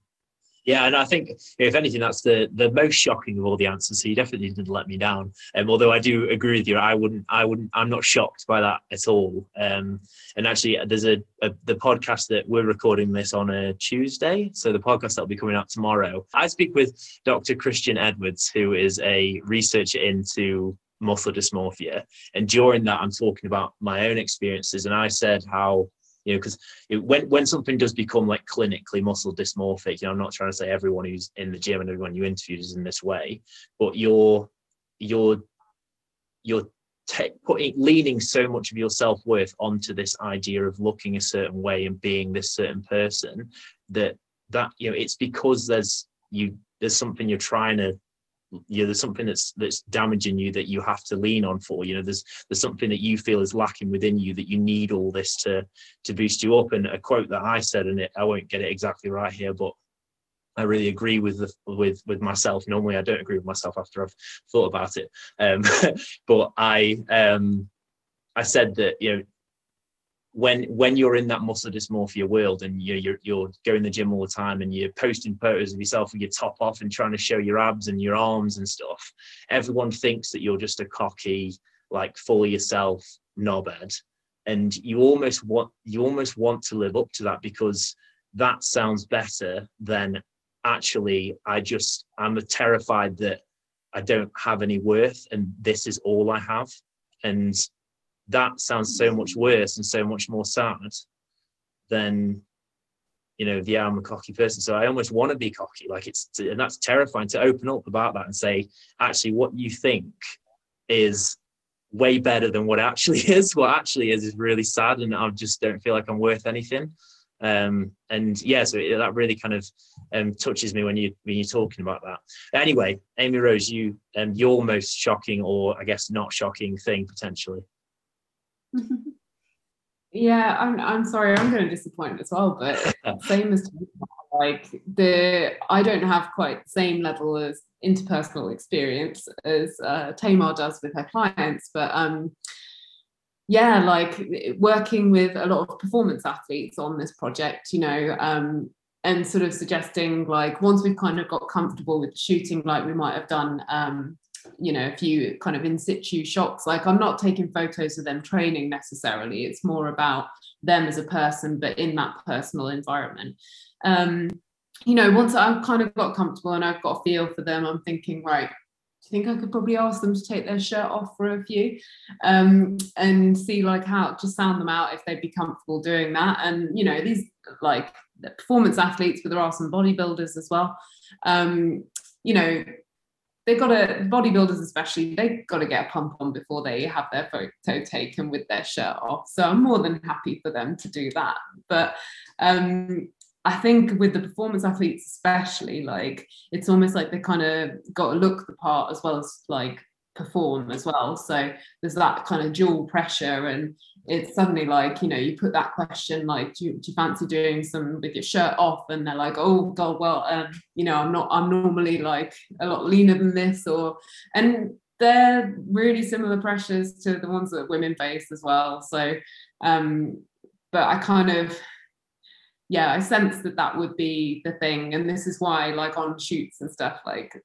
Yeah, 0.65 0.85
and 0.87 0.95
I 0.95 1.05
think 1.05 1.31
if 1.59 1.75
anything, 1.75 2.01
that's 2.01 2.23
the 2.23 2.49
the 2.55 2.71
most 2.71 2.95
shocking 2.95 3.39
of 3.39 3.45
all 3.45 3.57
the 3.57 3.67
answers. 3.67 4.01
So 4.01 4.09
you 4.09 4.15
definitely 4.15 4.49
didn't 4.49 4.69
let 4.69 4.87
me 4.87 4.97
down. 4.97 5.33
Um, 5.57 5.69
although 5.69 5.91
I 5.91 5.99
do 5.99 6.31
agree 6.31 6.59
with 6.59 6.69
you, 6.69 6.77
I 6.77 6.95
wouldn't, 6.95 7.25
I 7.29 7.45
wouldn't, 7.45 7.71
I'm 7.73 7.91
not 7.91 8.05
shocked 8.05 8.47
by 8.47 8.61
that 8.61 8.81
at 8.93 9.09
all. 9.09 9.49
Um, 9.57 10.01
and 10.37 10.47
actually, 10.47 10.79
there's 10.87 11.05
a, 11.05 11.23
a, 11.43 11.51
the 11.65 11.75
podcast 11.75 12.29
that 12.29 12.49
we're 12.49 12.65
recording 12.65 13.11
this 13.11 13.35
on 13.35 13.51
a 13.51 13.73
Tuesday, 13.75 14.51
so 14.55 14.73
the 14.73 14.79
podcast 14.79 15.17
that'll 15.17 15.27
be 15.27 15.37
coming 15.37 15.57
out 15.57 15.69
tomorrow. 15.69 16.25
I 16.33 16.47
speak 16.47 16.75
with 16.75 16.97
Dr. 17.25 17.57
Christian 17.57 17.99
Edwards, 17.99 18.49
who 18.49 18.75
is 18.75 19.01
a 19.01 19.41
researcher 19.45 19.99
into 19.99 20.77
muscle 21.01 21.33
dysmorphia, 21.33 22.05
and 22.35 22.49
during 22.49 22.85
that, 22.85 23.01
I'm 23.01 23.11
talking 23.11 23.49
about 23.49 23.75
my 23.81 24.07
own 24.07 24.17
experiences, 24.17 24.87
and 24.87 24.95
I 24.95 25.09
said 25.09 25.43
how 25.51 25.89
you 26.25 26.35
know, 26.35 26.39
because 26.39 26.59
when 26.91 27.29
when 27.29 27.47
something 27.47 27.77
does 27.77 27.93
become 27.93 28.27
like 28.27 28.45
clinically 28.47 29.03
muscle 29.03 29.35
dysmorphic, 29.35 30.01
you 30.01 30.07
know, 30.07 30.13
I'm 30.13 30.19
not 30.19 30.33
trying 30.33 30.51
to 30.51 30.57
say 30.57 30.71
everyone 30.71 31.05
who's 31.05 31.31
in 31.37 31.51
the 31.51 31.59
gym 31.59 31.81
and 31.81 31.91
everyone 31.91 32.15
you 32.15 32.25
interview 32.25 32.59
is 32.59 32.75
in 32.75 32.85
this 32.85 33.03
way, 33.03 33.41
but 33.79 33.97
you're 33.97 34.49
you're 34.99 35.43
you're 36.45 36.69
te- 37.09 37.33
putting 37.45 37.75
leaning 37.77 38.21
so 38.21 38.49
much 38.49 38.71
of 38.71 38.79
your 38.79 38.91
self 38.91 39.21
worth 39.27 39.55
onto 39.59 39.95
this 39.95 40.17
idea 40.21 40.63
of 40.65 40.79
looking 40.81 41.17
a 41.17 41.21
certain 41.21 41.61
way 41.61 41.87
and 41.87 42.01
being 42.01 42.33
this 42.33 42.53
certain 42.53 42.83
person 42.83 43.51
that 43.91 44.17
that 44.51 44.71
you 44.79 44.91
know 44.91 44.97
it's 44.97 45.17
because 45.17 45.67
there's 45.67 46.09
you 46.31 46.57
there's 46.81 46.97
something 46.97 47.29
you're 47.29 47.39
trying 47.39 47.77
to 47.77 47.99
you 48.69 48.83
know, 48.83 48.87
there's 48.87 49.01
something 49.01 49.27
that's 49.27 49.53
that's 49.53 49.83
damaging 49.83 50.39
you 50.39 50.53
that 50.53 50.69
you 50.69 50.81
have 50.81 51.03
to 51.05 51.17
lean 51.17 51.45
on 51.45 51.59
for 51.61 51.85
you 51.85 51.95
know 51.95 52.03
there's 52.03 52.25
there's 52.49 52.61
something 52.61 52.91
that 52.91 53.01
you 53.01 53.17
feel 53.17 53.41
is 53.41 53.55
lacking 53.55 53.91
within 53.91 54.19
you 54.19 54.35
that 54.35 54.49
you 54.49 54.59
need 54.59 54.93
all 54.93 55.11
this 55.11 55.37
to 55.37 55.67
to 56.05 56.13
boost 56.13 56.43
you 56.43 56.59
up 56.59 56.73
and 56.73 56.87
a 56.87 56.99
quote 56.99 57.29
that 57.29 57.43
i 57.43 57.59
said 57.59 57.87
and 57.87 57.99
it 57.99 58.13
i 58.17 58.25
won't 58.25 58.49
get 58.49 58.61
it 58.61 58.71
exactly 58.71 59.11
right 59.11 59.33
here 59.33 59.55
but 59.55 59.73
I 60.55 60.65
really 60.65 60.89
agree 60.89 61.19
with 61.19 61.39
the, 61.39 61.51
with 61.67 62.03
with 62.07 62.21
myself. 62.21 62.65
Normally, 62.69 62.99
I 62.99 63.01
don't 63.03 63.23
agree 63.23 63.39
with 63.39 63.47
myself 63.47 63.79
after 63.79 64.03
I've 64.03 64.15
thought 64.51 64.67
about 64.67 64.99
it. 64.99 65.11
Um, 65.39 65.63
but 66.27 66.53
I 66.59 66.99
um, 67.09 67.71
I 68.37 68.43
said 68.43 68.75
that 68.75 68.97
you 69.01 69.17
know 69.17 69.23
when 70.33 70.65
when 70.65 70.97
you're 70.97 71.17
in 71.17 71.29
that 71.29 71.43
muscle 71.43 71.71
dysmorphia 71.71 72.27
world 72.27 72.63
and 72.63 72.83
you're, 72.83 72.97
you're 72.97 73.19
you're 73.23 73.51
going 73.65 73.83
to 73.83 73.89
the 73.89 73.91
gym 73.91 74.13
all 74.13 74.23
the 74.23 74.27
time 74.27 74.63
and 74.63 74.75
you're 74.75 74.93
posting 74.93 75.37
photos 75.37 75.75
of 75.75 75.79
yourself 75.79 76.13
with 76.13 76.23
your 76.23 76.31
top 76.31 76.57
off 76.61 76.81
and 76.81 76.91
trying 76.91 77.13
to 77.13 77.19
show 77.19 77.37
your 77.37 77.59
abs 77.59 77.89
and 77.89 78.01
your 78.01 78.17
arms 78.17 78.57
and 78.57 78.69
stuff, 78.69 79.13
everyone 79.51 79.91
thinks 79.91 80.31
that 80.31 80.41
you're 80.41 80.57
just 80.57 80.81
a 80.81 80.87
cocky, 80.87 81.55
like 81.91 82.17
full 82.17 82.45
of 82.45 82.51
yourself 82.51 83.05
knobhead, 83.39 83.95
and 84.47 84.75
you 84.77 85.01
almost 85.01 85.45
want 85.45 85.71
you 85.85 86.03
almost 86.03 86.39
want 86.39 86.63
to 86.63 86.77
live 86.77 86.97
up 86.97 87.13
to 87.13 87.25
that 87.25 87.43
because 87.43 87.95
that 88.35 88.65
sounds 88.65 89.05
better 89.05 89.69
than 89.81 90.23
actually 90.65 91.35
I 91.47 91.61
just 91.61 92.07
I'm 92.17 92.41
terrified 92.47 93.19
that 93.19 93.41
I 93.93 94.01
don't 94.01 94.33
have 94.39 94.63
any 94.63 94.79
worth 94.79 95.27
and 95.31 95.53
this 95.61 95.87
is 95.87 95.99
all 95.99 96.31
I 96.31 96.39
have. 96.39 96.71
And 97.23 97.55
that 98.29 98.61
sounds 98.61 98.97
so 98.97 99.15
much 99.15 99.37
worse 99.37 99.77
and 99.77 99.87
so 99.87 100.05
much 100.05 100.29
more 100.29 100.45
sad 100.45 100.77
than 101.91 102.41
you 103.39 103.47
know 103.47 103.61
the 103.63 103.79
i'm 103.79 103.99
a 103.99 104.03
cocky 104.03 104.33
person. 104.33 104.61
So 104.61 104.75
i 104.75 104.87
almost 104.87 105.13
want 105.13 105.33
to 105.33 105.39
be 105.39 105.51
cocky. 105.51 105.87
Like 105.89 106.07
it's 106.07 106.29
and 106.39 106.59
that's 106.59 106.79
terrifying 106.79 107.29
to 107.29 107.41
open 107.41 107.69
up 107.69 107.87
about 107.87 108.15
that 108.15 108.27
and 108.27 108.37
say 108.37 108.69
actually 109.01 109.33
what 109.33 109.55
you 109.55 109.71
think 109.71 110.07
is 110.89 111.37
way 111.93 112.19
better 112.19 112.51
than 112.51 112.67
what 112.67 112.79
actually 112.79 113.19
is. 113.39 113.57
What 113.57 113.77
actually 113.77 114.13
is 114.13 114.25
is 114.25 114.37
really 114.37 114.63
sad 114.63 115.01
and 115.01 115.15
i 115.15 115.29
just 115.31 115.61
don't 115.61 115.83
feel 115.83 115.95
like 115.95 116.09
i'm 116.09 116.19
worth 116.19 116.47
anything. 116.47 116.93
Um, 117.41 117.91
and 118.09 118.41
yeah 118.43 118.63
so 118.63 118.79
it, 118.79 118.99
that 118.99 119.15
really 119.15 119.35
kind 119.35 119.55
of 119.55 119.67
um, 120.15 120.33
touches 120.35 120.73
me 120.75 120.85
when 120.85 120.97
you 120.97 121.13
when 121.25 121.37
you're 121.37 121.45
talking 121.45 121.83
about 121.83 122.03
that. 122.05 122.19
Anyway 122.55 123.01
amy 123.19 123.39
rose 123.39 123.69
you 123.69 123.99
um, 124.17 124.33
your 124.35 124.65
most 124.65 124.97
shocking 124.97 125.43
or 125.43 125.77
i 125.81 125.83
guess 125.83 126.09
not 126.11 126.33
shocking 126.33 126.77
thing 126.77 127.05
potentially 127.09 127.63
yeah, 130.13 130.57
I'm 130.59 130.81
I'm 130.81 131.05
sorry, 131.05 131.37
I'm 131.37 131.51
going 131.51 131.65
to 131.65 131.71
disappoint 131.71 132.21
as 132.21 132.31
well, 132.31 132.57
but 132.59 132.95
same 133.23 133.53
as 133.53 133.71
like 134.33 134.83
the 134.95 135.53
I 135.71 135.83
don't 135.83 136.03
have 136.03 136.31
quite 136.35 136.65
the 136.65 136.71
same 136.71 137.03
level 137.03 137.37
of 137.37 137.59
interpersonal 137.85 138.53
experience 138.53 139.29
as 139.45 139.77
uh, 139.85 140.13
Tamar 140.13 140.55
does 140.55 140.81
with 140.83 140.95
her 140.95 141.05
clients, 141.05 141.71
but 141.75 141.91
um, 141.93 142.33
yeah, 143.49 143.85
like 143.85 144.57
working 144.59 145.11
with 145.11 145.37
a 145.37 145.47
lot 145.47 145.69
of 145.69 145.79
performance 145.79 146.25
athletes 146.25 146.79
on 146.79 146.99
this 146.99 147.13
project, 147.13 147.73
you 147.73 147.81
know, 147.81 148.17
um, 148.19 148.71
and 149.05 149.27
sort 149.27 149.45
of 149.45 149.53
suggesting 149.53 150.27
like 150.27 150.63
once 150.63 150.83
we've 150.83 150.97
kind 150.97 151.19
of 151.19 151.29
got 151.29 151.49
comfortable 151.49 152.01
with 152.01 152.17
shooting, 152.17 152.63
like 152.65 152.87
we 152.87 152.95
might 152.95 153.15
have 153.15 153.29
done, 153.29 153.63
um, 153.69 154.17
you 154.59 154.73
know, 154.73 154.89
a 154.89 154.97
few 154.97 155.37
kind 155.39 155.57
of 155.57 155.65
in 155.65 155.79
situ 155.79 156.25
shots. 156.25 156.67
Like 156.67 156.87
I'm 156.87 156.99
not 156.99 157.19
taking 157.19 157.53
photos 157.53 157.99
of 157.99 158.05
them 158.05 158.23
training 158.23 158.69
necessarily. 158.69 159.45
It's 159.45 159.65
more 159.65 159.89
about 159.89 160.27
them 160.63 160.87
as 160.87 160.99
a 160.99 161.05
person, 161.05 161.59
but 161.59 161.79
in 161.79 161.95
that 161.97 162.17
personal 162.27 162.69
environment. 162.69 163.37
Um, 163.85 164.31
you 164.85 164.95
know, 164.95 165.11
once 165.11 165.35
I've 165.35 165.65
kind 165.65 165.83
of 165.83 165.95
got 165.95 166.17
comfortable 166.17 166.55
and 166.55 166.65
I've 166.65 166.83
got 166.83 167.01
a 167.01 167.03
feel 167.03 167.29
for 167.29 167.43
them, 167.43 167.65
I'm 167.65 167.83
thinking, 167.83 168.25
right, 168.25 168.51
I 168.51 169.09
think 169.09 169.29
I 169.29 169.37
could 169.37 169.53
probably 169.53 169.77
ask 169.77 170.01
them 170.01 170.15
to 170.15 170.25
take 170.25 170.47
their 170.47 170.61
shirt 170.61 170.91
off 170.91 171.17
for 171.17 171.35
a 171.35 171.45
few 171.45 171.79
um, 172.25 172.79
and 172.97 173.37
see 173.37 173.63
like 173.63 173.85
how 173.85 174.13
to 174.13 174.29
sound 174.29 174.61
them 174.61 174.69
out 174.69 174.95
if 174.95 175.05
they'd 175.05 175.21
be 175.21 175.31
comfortable 175.31 175.81
doing 175.81 176.13
that. 176.15 176.39
And 176.43 176.77
you 176.77 176.85
know, 176.85 177.01
these 177.01 177.25
like 177.61 177.93
performance 178.39 178.79
athletes, 178.79 179.21
but 179.23 179.31
there 179.31 179.41
are 179.41 179.53
some 179.53 179.71
bodybuilders 179.71 180.37
as 180.37 180.49
well. 180.51 180.77
Um, 181.25 181.85
you 182.23 182.35
know, 182.35 182.65
they've 183.47 183.59
got 183.59 183.69
to 183.69 184.07
bodybuilders 184.11 184.61
especially 184.61 185.15
they've 185.15 185.47
got 185.47 185.59
to 185.59 185.67
get 185.67 185.87
a 185.87 185.91
pump 185.91 186.15
on 186.21 186.33
before 186.33 186.63
they 186.63 186.85
have 186.85 187.07
their 187.13 187.29
photo 187.33 187.85
taken 187.85 188.31
with 188.31 188.47
their 188.49 188.65
shirt 188.65 188.97
off. 189.03 189.29
So 189.29 189.43
i'm 189.43 189.63
more 189.63 189.79
than 189.79 190.01
happy 190.05 190.41
for 190.43 190.51
them 190.51 190.77
to 190.77 190.89
do 190.89 191.11
that. 191.15 191.37
But 191.69 191.95
um, 192.39 193.09
I 193.45 193.57
think 193.57 193.99
with 193.99 194.13
the 194.13 194.21
performance 194.21 194.65
athletes, 194.65 195.07
especially, 195.07 195.83
like 195.83 196.29
it's 196.53 196.69
almost 196.69 196.95
like 196.95 197.11
they 197.11 197.19
kind 197.19 197.43
of 197.43 197.71
got 197.93 198.13
to 198.13 198.19
look 198.19 198.47
the 198.47 198.53
part 198.55 198.93
as 198.93 199.03
well 199.03 199.19
as 199.19 199.43
like 199.49 199.83
perform 200.15 200.71
as 200.71 200.85
well. 200.85 201.17
So 201.17 201.53
there's 201.81 201.95
that 201.95 202.25
kind 202.25 202.47
of 202.47 202.53
dual 202.53 202.85
pressure, 202.85 203.49
and 203.49 203.75
it's 204.07 204.35
suddenly 204.35 204.67
like 204.67 205.03
you 205.03 205.09
know 205.09 205.17
you 205.17 205.37
put 205.37 205.53
that 205.53 205.75
question 205.75 206.27
like, 206.27 206.55
do 206.55 206.67
you, 206.67 206.73
do 206.75 206.91
you 206.91 206.95
fancy 206.95 207.27
doing 207.27 207.63
some 207.63 208.01
with 208.01 208.15
your 208.15 208.23
shirt 208.23 208.55
off? 208.59 208.85
And 208.89 209.07
they're 209.07 209.15
like, 209.15 209.35
oh 209.37 209.71
god, 209.71 210.01
well, 210.01 210.25
um, 210.29 210.49
you 210.75 210.85
know, 210.85 210.97
I'm 210.97 211.13
not. 211.13 211.29
I'm 211.31 211.51
normally 211.51 211.99
like 211.99 212.35
a 212.61 212.67
lot 212.67 212.87
leaner 212.87 213.17
than 213.17 213.35
this, 213.35 213.67
or 213.67 213.97
and 214.35 214.73
they're 214.99 215.55
really 215.69 216.03
similar 216.03 216.41
pressures 216.41 216.95
to 217.01 217.19
the 217.19 217.29
ones 217.29 217.51
that 217.51 217.69
women 217.69 217.95
face 217.97 218.31
as 218.31 218.43
well. 218.43 218.83
So, 218.83 219.15
um, 219.63 220.23
but 220.71 220.85
I 220.85 220.99
kind 220.99 221.31
of 221.31 221.59
yeah, 222.73 222.91
I 222.91 223.01
sense 223.01 223.43
that 223.43 223.57
that 223.57 223.77
would 223.77 223.99
be 223.99 224.41
the 224.47 224.53
thing. 224.53 224.95
And 224.95 225.07
this 225.07 225.27
is 225.27 225.39
why, 225.39 225.75
like 225.75 225.99
on 225.99 226.19
shoots 226.19 226.63
and 226.63 226.71
stuff, 226.71 227.01
like 227.05 227.39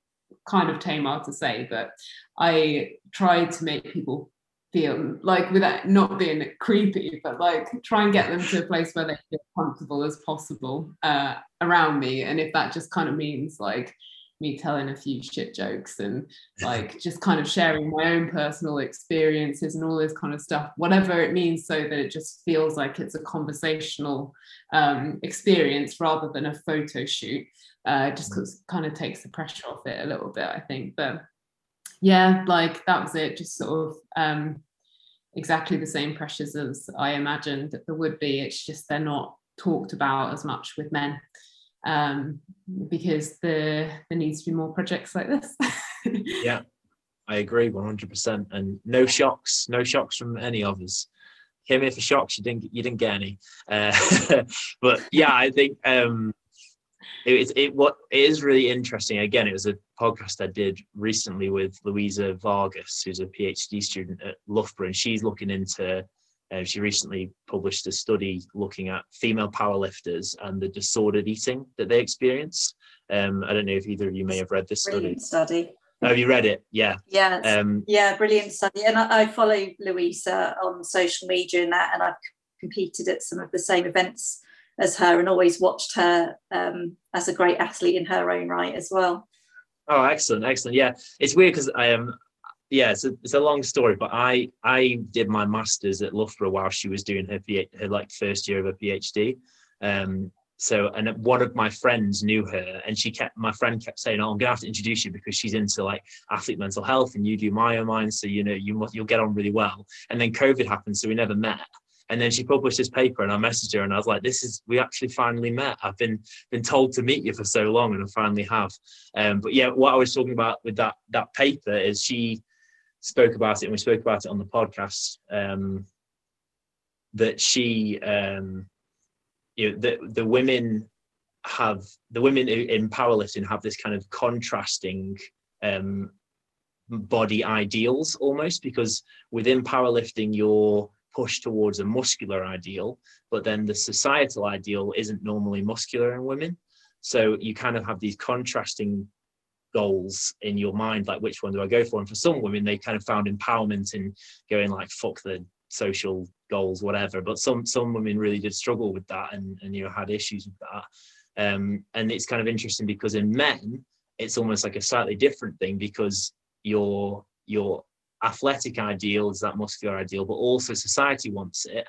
kind 0.48 0.70
of 0.70 0.80
Tamar 0.80 1.22
to 1.26 1.34
say, 1.34 1.68
but 1.70 1.90
I 2.38 2.94
try 3.12 3.46
to 3.46 3.64
make 3.64 3.92
people 3.92 4.32
feel 4.74 5.18
like 5.24 5.50
without 5.52 5.88
not 5.88 6.20
being 6.20 6.46
creepy, 6.60 7.22
but 7.24 7.40
like 7.40 7.68
try 7.84 8.04
and 8.04 8.14
get 8.14 8.30
them 8.30 8.42
to 8.42 8.64
a 8.64 8.68
place 8.68 8.94
where 8.94 9.08
they 9.08 9.18
feel 9.30 9.40
comfortable 9.58 10.04
as 10.04 10.22
possible 10.26 10.94
uh, 11.04 11.36
around 11.62 12.00
me. 12.00 12.24
And 12.24 12.40
if 12.40 12.54
that 12.54 12.74
just 12.74 12.92
kind 12.92 13.10
of 13.10 13.16
means 13.16 13.60
like 13.60 13.96
me 14.40 14.58
telling 14.58 14.90
a 14.90 14.96
few 14.96 15.24
shit 15.24 15.56
jokes 15.56 16.00
and 16.00 16.30
like 16.62 17.00
just 17.02 17.22
kind 17.22 17.40
of 17.40 17.50
sharing 17.50 17.90
my 17.90 18.12
own 18.12 18.30
personal 18.30 18.80
experiences 18.80 19.76
and 19.76 19.84
all 19.84 19.98
this 19.98 20.14
kind 20.14 20.34
of 20.34 20.42
stuff, 20.42 20.72
whatever 20.78 21.22
it 21.22 21.34
means, 21.34 21.66
so 21.66 21.82
that 21.82 21.94
it 21.94 22.12
just 22.12 22.42
feels 22.46 22.78
like 22.78 23.00
it's 23.00 23.16
a 23.16 23.24
conversational 23.24 24.34
um, 24.74 25.20
experience 25.24 26.00
rather 26.00 26.30
than 26.34 26.48
a 26.48 26.54
photo 26.54 27.06
shoot. 27.06 27.46
Uh, 27.86 28.12
just 28.12 28.32
because 28.32 28.64
kind 28.68 28.86
of 28.86 28.94
takes 28.94 29.24
the 29.24 29.30
pressure 29.30 29.66
off 29.66 29.80
it 29.88 30.04
a 30.04 30.10
little 30.10 30.28
bit, 30.28 30.44
I 30.44 30.60
think. 30.60 30.94
But 30.98 31.22
yeah, 32.02 32.44
like 32.48 32.86
that 32.86 33.02
was 33.02 33.16
it. 33.16 33.38
Just 33.38 33.58
sort 33.58 33.90
of 33.90 33.98
um, 34.16 34.62
exactly 35.36 35.78
the 35.78 35.88
same 35.88 36.16
pressures 36.16 36.56
as 36.56 36.90
I 36.98 37.12
imagined 37.12 37.72
that 37.72 37.86
there 37.86 37.96
would 37.96 38.20
be. 38.20 38.42
It's 38.42 38.66
just 38.66 38.88
they're 38.88 39.00
not 39.00 39.36
talked 39.58 39.94
about 39.94 40.34
as 40.34 40.46
much 40.46 40.76
with 40.78 40.92
men 40.92 41.20
um, 41.86 42.40
because 42.90 43.40
there 43.40 44.06
there 44.10 44.18
needs 44.18 44.44
to 44.44 44.52
be 44.52 44.56
more 44.56 44.74
projects 44.74 45.16
like 45.16 45.28
this. 45.28 45.56
yeah, 46.44 46.62
I 47.28 47.38
agree 47.38 47.70
100%. 47.70 48.48
And 48.52 48.80
no 48.86 49.06
shocks, 49.06 49.68
no 49.70 49.84
shocks 49.84 50.18
from 50.18 50.38
any 50.38 50.64
of 50.64 50.82
us. 50.82 51.08
Came 51.68 51.82
here 51.82 51.92
for 51.92 52.02
shocks, 52.02 52.38
you 52.38 52.44
didn't 52.44 52.66
you 52.72 52.84
didn't 52.84 53.00
get 53.00 53.14
any. 53.14 53.40
Uh, 53.70 53.94
but 54.82 55.02
yeah, 55.12 55.34
I 55.34 55.50
think 55.50 55.78
um, 55.86 56.34
it, 57.26 57.52
it 57.56 57.76
what 57.76 57.98
it 58.12 58.20
is 58.20 58.44
really 58.44 58.70
interesting. 58.70 59.20
Again, 59.20 59.48
it 59.48 59.54
was 59.54 59.66
a 59.66 59.76
podcast 60.00 60.42
I 60.42 60.48
did 60.48 60.80
recently 60.96 61.50
with 61.50 61.78
Louisa 61.84 62.34
Vargas, 62.34 63.02
who's 63.04 63.20
a 63.20 63.26
PhD 63.26 63.82
student 63.82 64.22
at 64.24 64.36
Loughborough, 64.48 64.88
and 64.88 64.96
she's 64.96 65.24
looking 65.24 65.50
into 65.50 66.06
uh, 66.52 66.64
she 66.64 66.80
recently 66.80 67.32
published 67.48 67.88
a 67.88 67.92
study 67.92 68.42
looking 68.54 68.88
at 68.88 69.04
female 69.12 69.52
powerlifters 69.52 70.36
and 70.44 70.62
the 70.62 70.70
disordered 70.70 71.28
eating 71.28 71.66
that 71.78 71.90
they 71.90 72.00
experience. 72.00 72.74
Um, 73.10 73.44
I 73.44 73.54
don't 73.54 73.66
know 73.66 73.74
if 73.74 73.88
either 73.88 74.08
of 74.08 74.16
you 74.16 74.26
may 74.26 74.38
have 74.38 74.52
read 74.52 74.68
this 74.68 74.86
brilliant 74.86 75.22
study. 75.22 75.64
study. 75.64 75.74
Oh, 76.02 76.08
have 76.08 76.18
you 76.18 76.28
read 76.28 76.46
it? 76.46 76.64
Yeah. 76.72 76.96
Yeah. 77.08 77.42
Um, 77.44 77.84
yeah, 77.88 78.16
brilliant 78.16 78.52
study. 78.52 78.86
And 78.86 78.98
I, 78.98 79.22
I, 79.22 79.26
follow 79.26 79.58
Louisa 79.80 80.56
on 80.64 80.84
social 80.84 81.28
media 81.28 81.64
and 81.64 81.74
that, 81.74 81.92
and 81.94 82.04
I've 82.04 82.14
competed 82.60 83.08
at 83.08 83.24
some 83.24 83.40
of 83.40 83.52
the 83.52 83.60
same 83.60 83.86
events 83.86 84.42
as 84.80 84.98
her 84.98 85.20
and 85.20 85.28
always 85.28 85.60
watched 85.60 85.96
her 85.96 86.36
um, 86.52 86.98
as 87.14 87.28
a 87.28 87.34
great 87.34 87.58
athlete 87.58 87.96
in 87.96 88.06
her 88.06 88.30
own 88.32 88.48
right 88.48 88.76
as 88.76 88.90
well. 88.92 89.28
Oh, 89.88 90.04
excellent, 90.04 90.46
excellent. 90.46 90.76
Yeah, 90.76 90.94
it's 91.20 91.36
weird 91.36 91.54
because 91.54 91.70
I 91.76 91.88
am. 91.88 92.10
Um, 92.10 92.16
yeah, 92.70 92.92
it's 92.92 93.06
a, 93.06 93.14
it's 93.24 93.34
a 93.34 93.40
long 93.40 93.64
story, 93.64 93.96
but 93.96 94.10
I 94.12 94.50
I 94.64 95.00
did 95.12 95.30
my 95.30 95.46
masters 95.46 96.02
at 96.02 96.14
Loughborough 96.14 96.50
while 96.50 96.70
she 96.70 96.90
was 96.90 97.04
doing 97.04 97.26
her 97.28 97.40
her 97.80 97.88
like 97.88 98.12
first 98.12 98.48
year 98.48 98.60
of 98.60 98.66
her 98.66 98.74
PhD. 98.74 99.38
Um, 99.82 100.32
so 100.58 100.90
and 100.90 101.16
one 101.24 101.42
of 101.42 101.56
my 101.56 101.70
friends 101.70 102.24
knew 102.24 102.46
her, 102.46 102.82
and 102.86 102.98
she 102.98 103.12
kept 103.12 103.38
my 103.38 103.52
friend 103.54 103.84
kept 103.84 104.00
saying, 104.00 104.20
"Oh, 104.20 104.32
I'm 104.32 104.38
gonna 104.38 104.50
have 104.50 104.60
to 104.62 104.68
introduce 104.68 105.06
you 105.06 105.12
because 105.12 105.36
she's 105.36 105.54
into 105.54 105.84
like 105.84 106.04
athlete 106.32 106.60
mental 106.60 106.84
health, 106.84 107.16
and 107.16 107.26
you 107.26 107.38
do 107.38 107.52
myomine, 107.52 108.12
so 108.12 108.28
you 108.28 108.44
know 108.44 108.54
you 108.54 108.74
must 108.74 108.94
you'll 108.94 109.06
get 109.06 109.20
on 109.20 109.34
really 109.34 109.52
well." 109.52 109.86
And 110.10 110.20
then 110.20 110.34
COVID 110.34 110.66
happened, 110.66 110.98
so 110.98 111.08
we 111.08 111.16
never 111.16 111.36
met. 111.36 111.62
And 112.10 112.22
then 112.22 112.32
she 112.32 112.44
published 112.44 112.78
this 112.78 112.90
paper, 112.90 113.24
and 113.24 113.32
I 113.32 113.36
messaged 113.36 113.76
her, 113.76 113.84
and 113.84 113.94
I 113.94 113.98
was 113.98 114.08
like, 114.08 114.24
"This 114.24 114.44
is 114.44 114.62
we 114.66 114.80
actually 114.80 115.10
finally 115.10 115.52
met. 115.52 115.78
I've 115.84 115.98
been 115.98 116.20
been 116.52 116.62
told 116.62 116.94
to 116.94 117.02
meet 117.02 117.24
you 117.26 117.34
for 117.34 117.44
so 117.44 117.64
long, 117.64 117.94
and 117.94 118.04
I 118.04 118.08
finally 118.08 118.44
have." 118.44 118.72
Um, 119.16 119.42
but 119.42 119.54
yeah, 119.54 119.68
what 119.70 119.94
I 119.94 119.98
was 119.98 120.14
talking 120.14 120.34
about 120.34 120.60
with 120.64 120.78
that 120.78 120.96
that 121.10 121.34
paper 121.34 121.76
is 121.76 122.02
she 122.02 122.42
spoke 123.02 123.36
about 123.36 123.62
it 123.62 123.66
and 123.66 123.72
we 123.72 123.78
spoke 123.78 124.02
about 124.02 124.26
it 124.26 124.30
on 124.30 124.38
the 124.38 124.46
podcast 124.46 125.18
um, 125.32 125.86
that 127.14 127.40
she 127.40 128.00
um, 128.00 128.68
you 129.56 129.72
know 129.72 129.78
the 129.78 129.98
the 130.14 130.26
women 130.26 130.88
have 131.46 131.84
the 132.12 132.22
women 132.22 132.48
in 132.50 132.90
powerlifting 132.90 133.48
have 133.48 133.62
this 133.62 133.78
kind 133.78 133.96
of 133.96 134.10
contrasting 134.10 135.18
um, 135.64 136.12
body 136.90 137.44
ideals 137.44 138.16
almost 138.16 138.62
because 138.62 139.04
within 139.32 139.64
powerlifting 139.64 140.36
you're 140.36 140.90
pushed 141.18 141.44
towards 141.44 141.80
a 141.80 141.86
muscular 141.86 142.46
ideal 142.46 143.00
but 143.30 143.44
then 143.44 143.66
the 143.66 143.76
societal 143.76 144.46
ideal 144.46 144.94
isn't 144.96 145.24
normally 145.24 145.62
muscular 145.62 146.16
in 146.16 146.24
women. 146.24 146.58
So 147.02 147.38
you 147.40 147.54
kind 147.54 147.78
of 147.78 147.86
have 147.86 148.00
these 148.00 148.16
contrasting 148.16 149.08
goals 149.74 150.34
in 150.42 150.58
your 150.58 150.74
mind 150.74 151.08
like 151.08 151.22
which 151.22 151.44
one 151.44 151.52
do 151.52 151.62
i 151.62 151.68
go 151.68 151.84
for? 151.84 152.00
And 152.00 152.08
for 152.08 152.16
some 152.16 152.42
women 152.42 152.64
they 152.64 152.78
kind 152.78 152.96
of 152.96 153.04
found 153.04 153.28
empowerment 153.28 153.94
in 153.94 154.16
going 154.50 154.72
like 154.72 154.90
fuck 154.90 155.22
the 155.24 155.46
social 155.70 156.28
goals 156.50 156.82
whatever. 156.82 157.22
But 157.22 157.38
some 157.38 157.66
some 157.66 157.94
women 157.94 158.18
really 158.18 158.40
did 158.40 158.56
struggle 158.56 158.94
with 158.94 159.06
that 159.08 159.34
and 159.34 159.58
and 159.62 159.76
you 159.76 159.84
know 159.84 159.90
had 159.90 160.10
issues 160.10 160.48
with 160.48 160.58
that. 160.60 161.46
Um 161.46 161.84
and 161.94 162.12
it's 162.12 162.26
kind 162.26 162.42
of 162.42 162.48
interesting 162.48 162.88
because 162.88 163.16
in 163.16 163.30
men 163.30 163.84
it's 164.18 164.38
almost 164.38 164.64
like 164.64 164.78
a 164.78 164.82
slightly 164.82 165.16
different 165.16 165.60
thing 165.60 165.78
because 165.78 166.34
your 166.64 167.26
your 167.46 167.84
athletic 168.24 168.80
ideal 168.80 169.30
is 169.30 169.40
that 169.40 169.58
muscular 169.58 169.98
ideal 169.98 170.26
but 170.26 170.34
also 170.34 170.74
society 170.74 171.32
wants 171.32 171.66
it. 171.66 171.88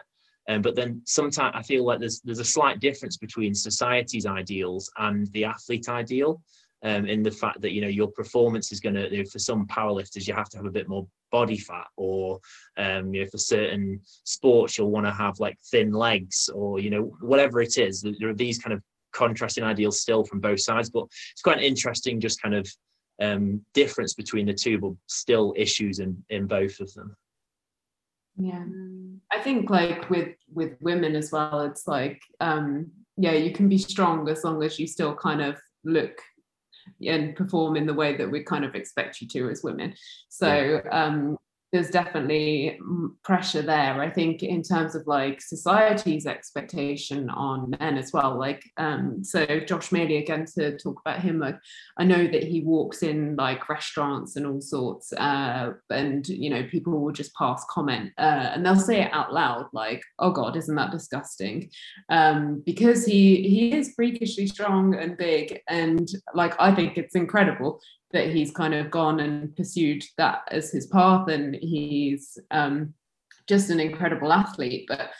Um, 0.48 0.62
but 0.62 0.74
then 0.74 1.02
sometimes 1.04 1.54
I 1.54 1.62
feel 1.62 1.84
like 1.84 2.00
there's 2.00 2.20
there's 2.20 2.38
a 2.38 2.44
slight 2.44 2.80
difference 2.80 3.16
between 3.18 3.54
society's 3.54 4.26
ideals 4.26 4.90
and 4.96 5.26
the 5.32 5.44
athlete 5.44 5.88
ideal 5.88 6.40
um, 6.84 7.06
in 7.06 7.22
the 7.22 7.30
fact 7.30 7.60
that 7.60 7.72
you 7.72 7.82
know 7.82 7.88
your 7.88 8.08
performance 8.08 8.72
is 8.72 8.80
going 8.80 8.94
to 8.94 9.24
for 9.26 9.38
some 9.38 9.66
powerlifters 9.66 10.26
you 10.26 10.34
have 10.34 10.48
to 10.50 10.56
have 10.56 10.66
a 10.66 10.70
bit 10.70 10.88
more 10.88 11.06
body 11.30 11.58
fat 11.58 11.86
or 11.96 12.40
um, 12.78 13.12
you 13.12 13.22
know 13.22 13.30
for 13.30 13.38
certain 13.38 14.00
sports 14.24 14.78
you'll 14.78 14.90
want 14.90 15.04
to 15.04 15.12
have 15.12 15.38
like 15.38 15.58
thin 15.70 15.92
legs 15.92 16.48
or 16.54 16.78
you 16.78 16.90
know 16.90 17.14
whatever 17.20 17.60
it 17.60 17.76
is. 17.76 18.00
There 18.18 18.30
are 18.30 18.34
these 18.34 18.58
kind 18.58 18.72
of 18.72 18.82
contrasting 19.12 19.64
ideals 19.64 20.00
still 20.00 20.24
from 20.24 20.38
both 20.38 20.60
sides 20.60 20.90
but 20.90 21.04
it's 21.32 21.42
quite 21.42 21.62
interesting 21.62 22.20
just 22.20 22.40
kind 22.40 22.54
of 22.54 22.66
um, 23.20 23.62
difference 23.74 24.14
between 24.14 24.46
the 24.46 24.54
two 24.54 24.78
but 24.78 24.92
still 25.06 25.54
issues 25.56 25.98
in 25.98 26.22
in 26.30 26.46
both 26.46 26.80
of 26.80 26.92
them. 26.94 27.16
Yeah. 28.36 28.64
I 29.32 29.40
think 29.40 29.68
like 29.70 30.08
with 30.10 30.36
with 30.52 30.76
women 30.80 31.16
as 31.16 31.32
well 31.32 31.62
it's 31.62 31.88
like 31.88 32.22
um 32.40 32.92
yeah 33.16 33.32
you 33.32 33.52
can 33.52 33.68
be 33.68 33.78
strong 33.78 34.28
as 34.28 34.44
long 34.44 34.62
as 34.62 34.78
you 34.78 34.86
still 34.86 35.14
kind 35.16 35.42
of 35.42 35.56
look 35.84 36.22
and 37.06 37.36
perform 37.36 37.76
in 37.76 37.86
the 37.86 37.94
way 37.94 38.16
that 38.16 38.30
we 38.30 38.42
kind 38.42 38.64
of 38.64 38.74
expect 38.74 39.20
you 39.20 39.28
to 39.28 39.50
as 39.50 39.62
women. 39.62 39.94
So 40.28 40.80
um, 40.90 41.36
there's 41.72 41.90
definitely 41.90 42.78
pressure 43.22 43.62
there 43.62 44.00
i 44.00 44.08
think 44.08 44.42
in 44.42 44.62
terms 44.62 44.94
of 44.94 45.06
like 45.06 45.40
society's 45.40 46.26
expectation 46.26 47.28
on 47.30 47.74
men 47.78 47.98
as 47.98 48.12
well 48.12 48.38
like 48.38 48.62
um 48.78 49.22
so 49.22 49.44
josh 49.60 49.90
Maley 49.90 50.20
again 50.22 50.46
to 50.46 50.78
talk 50.78 51.00
about 51.04 51.20
him 51.20 51.38
like 51.38 51.58
i 51.98 52.04
know 52.04 52.26
that 52.26 52.42
he 52.42 52.60
walks 52.60 53.02
in 53.02 53.36
like 53.36 53.68
restaurants 53.68 54.36
and 54.36 54.46
all 54.46 54.60
sorts 54.60 55.12
uh 55.14 55.72
and 55.90 56.28
you 56.28 56.48
know 56.50 56.64
people 56.64 56.98
will 56.98 57.12
just 57.12 57.34
pass 57.34 57.64
comment 57.68 58.12
uh 58.18 58.50
and 58.54 58.64
they'll 58.64 58.76
say 58.76 59.02
it 59.02 59.12
out 59.12 59.32
loud 59.32 59.66
like 59.72 60.02
oh 60.18 60.30
god 60.30 60.56
isn't 60.56 60.76
that 60.76 60.90
disgusting? 60.90 61.70
Um 62.08 62.62
because 62.64 63.04
he 63.04 63.48
he 63.48 63.76
is 63.76 63.92
freakishly 63.94 64.46
strong 64.46 64.94
and 64.94 65.16
big 65.16 65.60
and 65.68 66.08
like 66.34 66.54
i 66.58 66.74
think 66.74 66.96
it's 66.96 67.14
incredible 67.14 67.80
that 68.12 68.30
he's 68.30 68.50
kind 68.50 68.74
of 68.74 68.90
gone 68.90 69.20
and 69.20 69.54
pursued 69.56 70.02
that 70.16 70.42
as 70.50 70.70
his 70.70 70.86
path 70.86 71.28
and 71.28 71.54
he's 71.56 72.38
um, 72.50 72.94
just 73.46 73.70
an 73.70 73.80
incredible 73.80 74.32
athlete. 74.32 74.86
But 74.88 75.10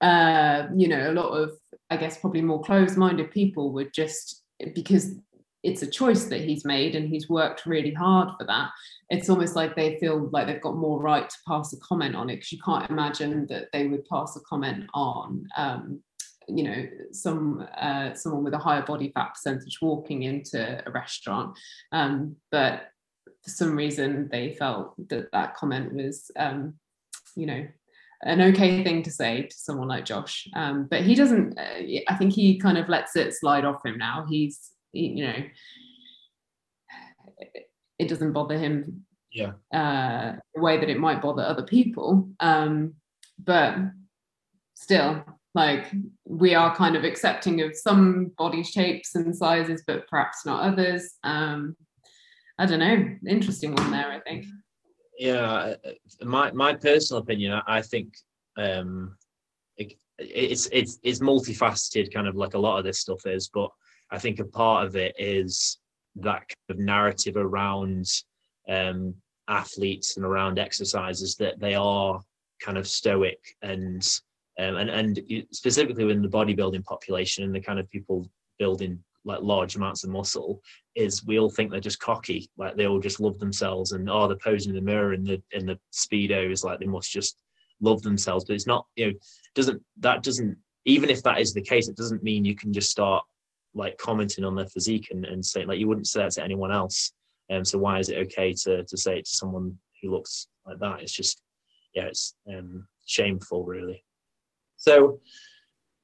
uh, 0.00 0.68
you 0.74 0.88
know 0.88 1.10
a 1.10 1.12
lot 1.12 1.30
of 1.30 1.52
i 1.90 1.96
guess 1.96 2.18
probably 2.18 2.40
more 2.40 2.62
closed-minded 2.62 3.30
people 3.30 3.72
would 3.72 3.92
just 3.92 4.42
because 4.74 5.16
it's 5.62 5.82
a 5.82 5.86
choice 5.86 6.24
that 6.24 6.40
he's 6.40 6.64
made 6.64 6.96
and 6.96 7.08
he's 7.08 7.28
worked 7.28 7.66
really 7.66 7.92
hard 7.92 8.28
for 8.38 8.44
that 8.44 8.70
it's 9.10 9.30
almost 9.30 9.54
like 9.54 9.76
they 9.76 9.98
feel 9.98 10.28
like 10.32 10.46
they've 10.46 10.62
got 10.62 10.76
more 10.76 11.00
right 11.00 11.28
to 11.28 11.36
pass 11.46 11.72
a 11.72 11.76
comment 11.78 12.16
on 12.16 12.30
it 12.30 12.36
because 12.36 12.52
you 12.52 12.58
can't 12.64 12.90
imagine 12.90 13.46
that 13.48 13.66
they 13.72 13.86
would 13.86 14.04
pass 14.06 14.36
a 14.36 14.40
comment 14.40 14.84
on 14.94 15.46
um, 15.56 16.00
you 16.48 16.64
know 16.64 16.86
some 17.12 17.66
uh, 17.76 18.14
someone 18.14 18.44
with 18.44 18.54
a 18.54 18.58
higher 18.58 18.82
body 18.82 19.10
fat 19.14 19.34
percentage 19.34 19.78
walking 19.80 20.22
into 20.22 20.82
a 20.86 20.90
restaurant. 20.90 21.56
Um, 21.92 22.36
but 22.50 22.88
for 23.42 23.50
some 23.50 23.76
reason 23.76 24.28
they 24.30 24.54
felt 24.54 24.94
that 25.08 25.30
that 25.32 25.54
comment 25.54 25.94
was 25.94 26.30
um, 26.36 26.74
you 27.36 27.46
know 27.46 27.66
an 28.24 28.40
okay 28.40 28.84
thing 28.84 29.02
to 29.02 29.10
say 29.10 29.42
to 29.42 29.56
someone 29.56 29.88
like 29.88 30.04
Josh. 30.04 30.46
Um, 30.54 30.86
but 30.90 31.02
he 31.02 31.14
doesn't 31.14 31.58
uh, 31.58 31.82
I 32.08 32.14
think 32.16 32.32
he 32.32 32.58
kind 32.58 32.78
of 32.78 32.88
lets 32.88 33.16
it 33.16 33.34
slide 33.34 33.64
off 33.64 33.84
him 33.84 33.98
now. 33.98 34.26
He's 34.28 34.70
he, 34.92 35.08
you 35.08 35.26
know 35.26 35.44
it 37.98 38.08
doesn't 38.08 38.32
bother 38.32 38.58
him 38.58 39.04
yeah. 39.32 39.52
uh, 39.72 40.36
the 40.54 40.60
way 40.60 40.78
that 40.78 40.90
it 40.90 40.98
might 40.98 41.22
bother 41.22 41.42
other 41.42 41.62
people. 41.62 42.28
Um, 42.40 42.94
but 43.38 43.76
still 44.74 45.24
like 45.54 45.92
we 46.24 46.54
are 46.54 46.74
kind 46.74 46.96
of 46.96 47.04
accepting 47.04 47.60
of 47.60 47.76
some 47.76 48.32
body 48.38 48.62
shapes 48.62 49.14
and 49.14 49.36
sizes 49.36 49.82
but 49.86 50.06
perhaps 50.08 50.46
not 50.46 50.62
others. 50.62 51.14
Um 51.24 51.76
i 52.58 52.66
don't 52.66 52.80
know. 52.80 53.16
Interesting 53.26 53.74
one 53.74 53.90
there 53.90 54.10
i 54.10 54.20
think. 54.20 54.46
Yeah 55.18 55.74
my 56.22 56.50
my 56.52 56.74
personal 56.74 57.22
opinion 57.22 57.60
i 57.66 57.82
think 57.82 58.14
um 58.56 59.16
it, 59.76 59.94
it's 60.18 60.68
it's 60.72 60.98
it's 61.02 61.20
multifaceted 61.20 62.12
kind 62.12 62.26
of 62.26 62.36
like 62.36 62.54
a 62.54 62.58
lot 62.58 62.78
of 62.78 62.84
this 62.84 63.00
stuff 63.00 63.26
is 63.26 63.48
but 63.52 63.70
i 64.10 64.18
think 64.18 64.40
a 64.40 64.44
part 64.44 64.86
of 64.86 64.96
it 64.96 65.14
is 65.18 65.78
that 66.16 66.40
kind 66.48 66.70
of 66.70 66.78
narrative 66.78 67.36
around 67.36 68.06
um 68.68 69.14
athletes 69.48 70.16
and 70.16 70.26
around 70.26 70.58
exercises 70.58 71.36
that 71.36 71.58
they 71.60 71.74
are 71.74 72.20
kind 72.60 72.78
of 72.78 72.86
stoic 72.86 73.38
and 73.62 74.20
um, 74.58 74.76
and 74.76 74.90
and 74.90 75.20
specifically 75.50 76.04
within 76.04 76.22
the 76.22 76.28
bodybuilding 76.28 76.84
population 76.84 77.44
and 77.44 77.54
the 77.54 77.60
kind 77.60 77.78
of 77.78 77.90
people 77.90 78.28
building 78.58 79.02
like 79.24 79.40
large 79.40 79.76
amounts 79.76 80.04
of 80.04 80.10
muscle 80.10 80.60
is 80.94 81.24
we 81.24 81.38
all 81.38 81.50
think 81.50 81.70
they're 81.70 81.80
just 81.80 82.00
cocky. 82.00 82.50
Like 82.56 82.76
they 82.76 82.86
all 82.86 82.98
just 82.98 83.20
love 83.20 83.38
themselves 83.38 83.92
and 83.92 84.08
oh 84.10 84.26
they're 84.26 84.36
posing 84.36 84.70
in 84.70 84.76
the 84.76 84.82
mirror 84.82 85.14
in 85.14 85.24
the 85.24 85.40
in 85.52 85.66
the 85.66 85.78
speedos 85.92 86.64
like 86.64 86.78
they 86.80 86.86
must 86.86 87.10
just 87.10 87.38
love 87.80 88.02
themselves. 88.02 88.44
But 88.44 88.54
it's 88.54 88.66
not 88.66 88.86
you 88.96 89.06
know 89.06 89.12
doesn't 89.54 89.82
that 90.00 90.22
doesn't 90.22 90.56
even 90.84 91.10
if 91.10 91.22
that 91.22 91.40
is 91.40 91.54
the 91.54 91.62
case 91.62 91.88
it 91.88 91.96
doesn't 91.96 92.22
mean 92.22 92.44
you 92.44 92.56
can 92.56 92.72
just 92.72 92.90
start 92.90 93.24
like 93.74 93.96
commenting 93.96 94.44
on 94.44 94.54
their 94.54 94.66
physique 94.66 95.08
and, 95.12 95.24
and 95.24 95.44
saying 95.44 95.68
like 95.68 95.78
you 95.78 95.88
wouldn't 95.88 96.08
say 96.08 96.20
that 96.20 96.32
to 96.32 96.44
anyone 96.44 96.72
else. 96.72 97.12
Um 97.50 97.64
so 97.64 97.78
why 97.78 97.98
is 98.00 98.08
it 98.08 98.18
okay 98.26 98.52
to 98.64 98.84
to 98.84 98.96
say 98.96 99.18
it 99.18 99.24
to 99.24 99.36
someone 99.36 99.78
who 100.02 100.10
looks 100.10 100.48
like 100.66 100.78
that? 100.80 101.00
It's 101.00 101.12
just 101.12 101.40
yeah 101.94 102.04
it's 102.04 102.34
um 102.48 102.86
shameful 103.06 103.64
really 103.64 104.04
so 104.82 105.20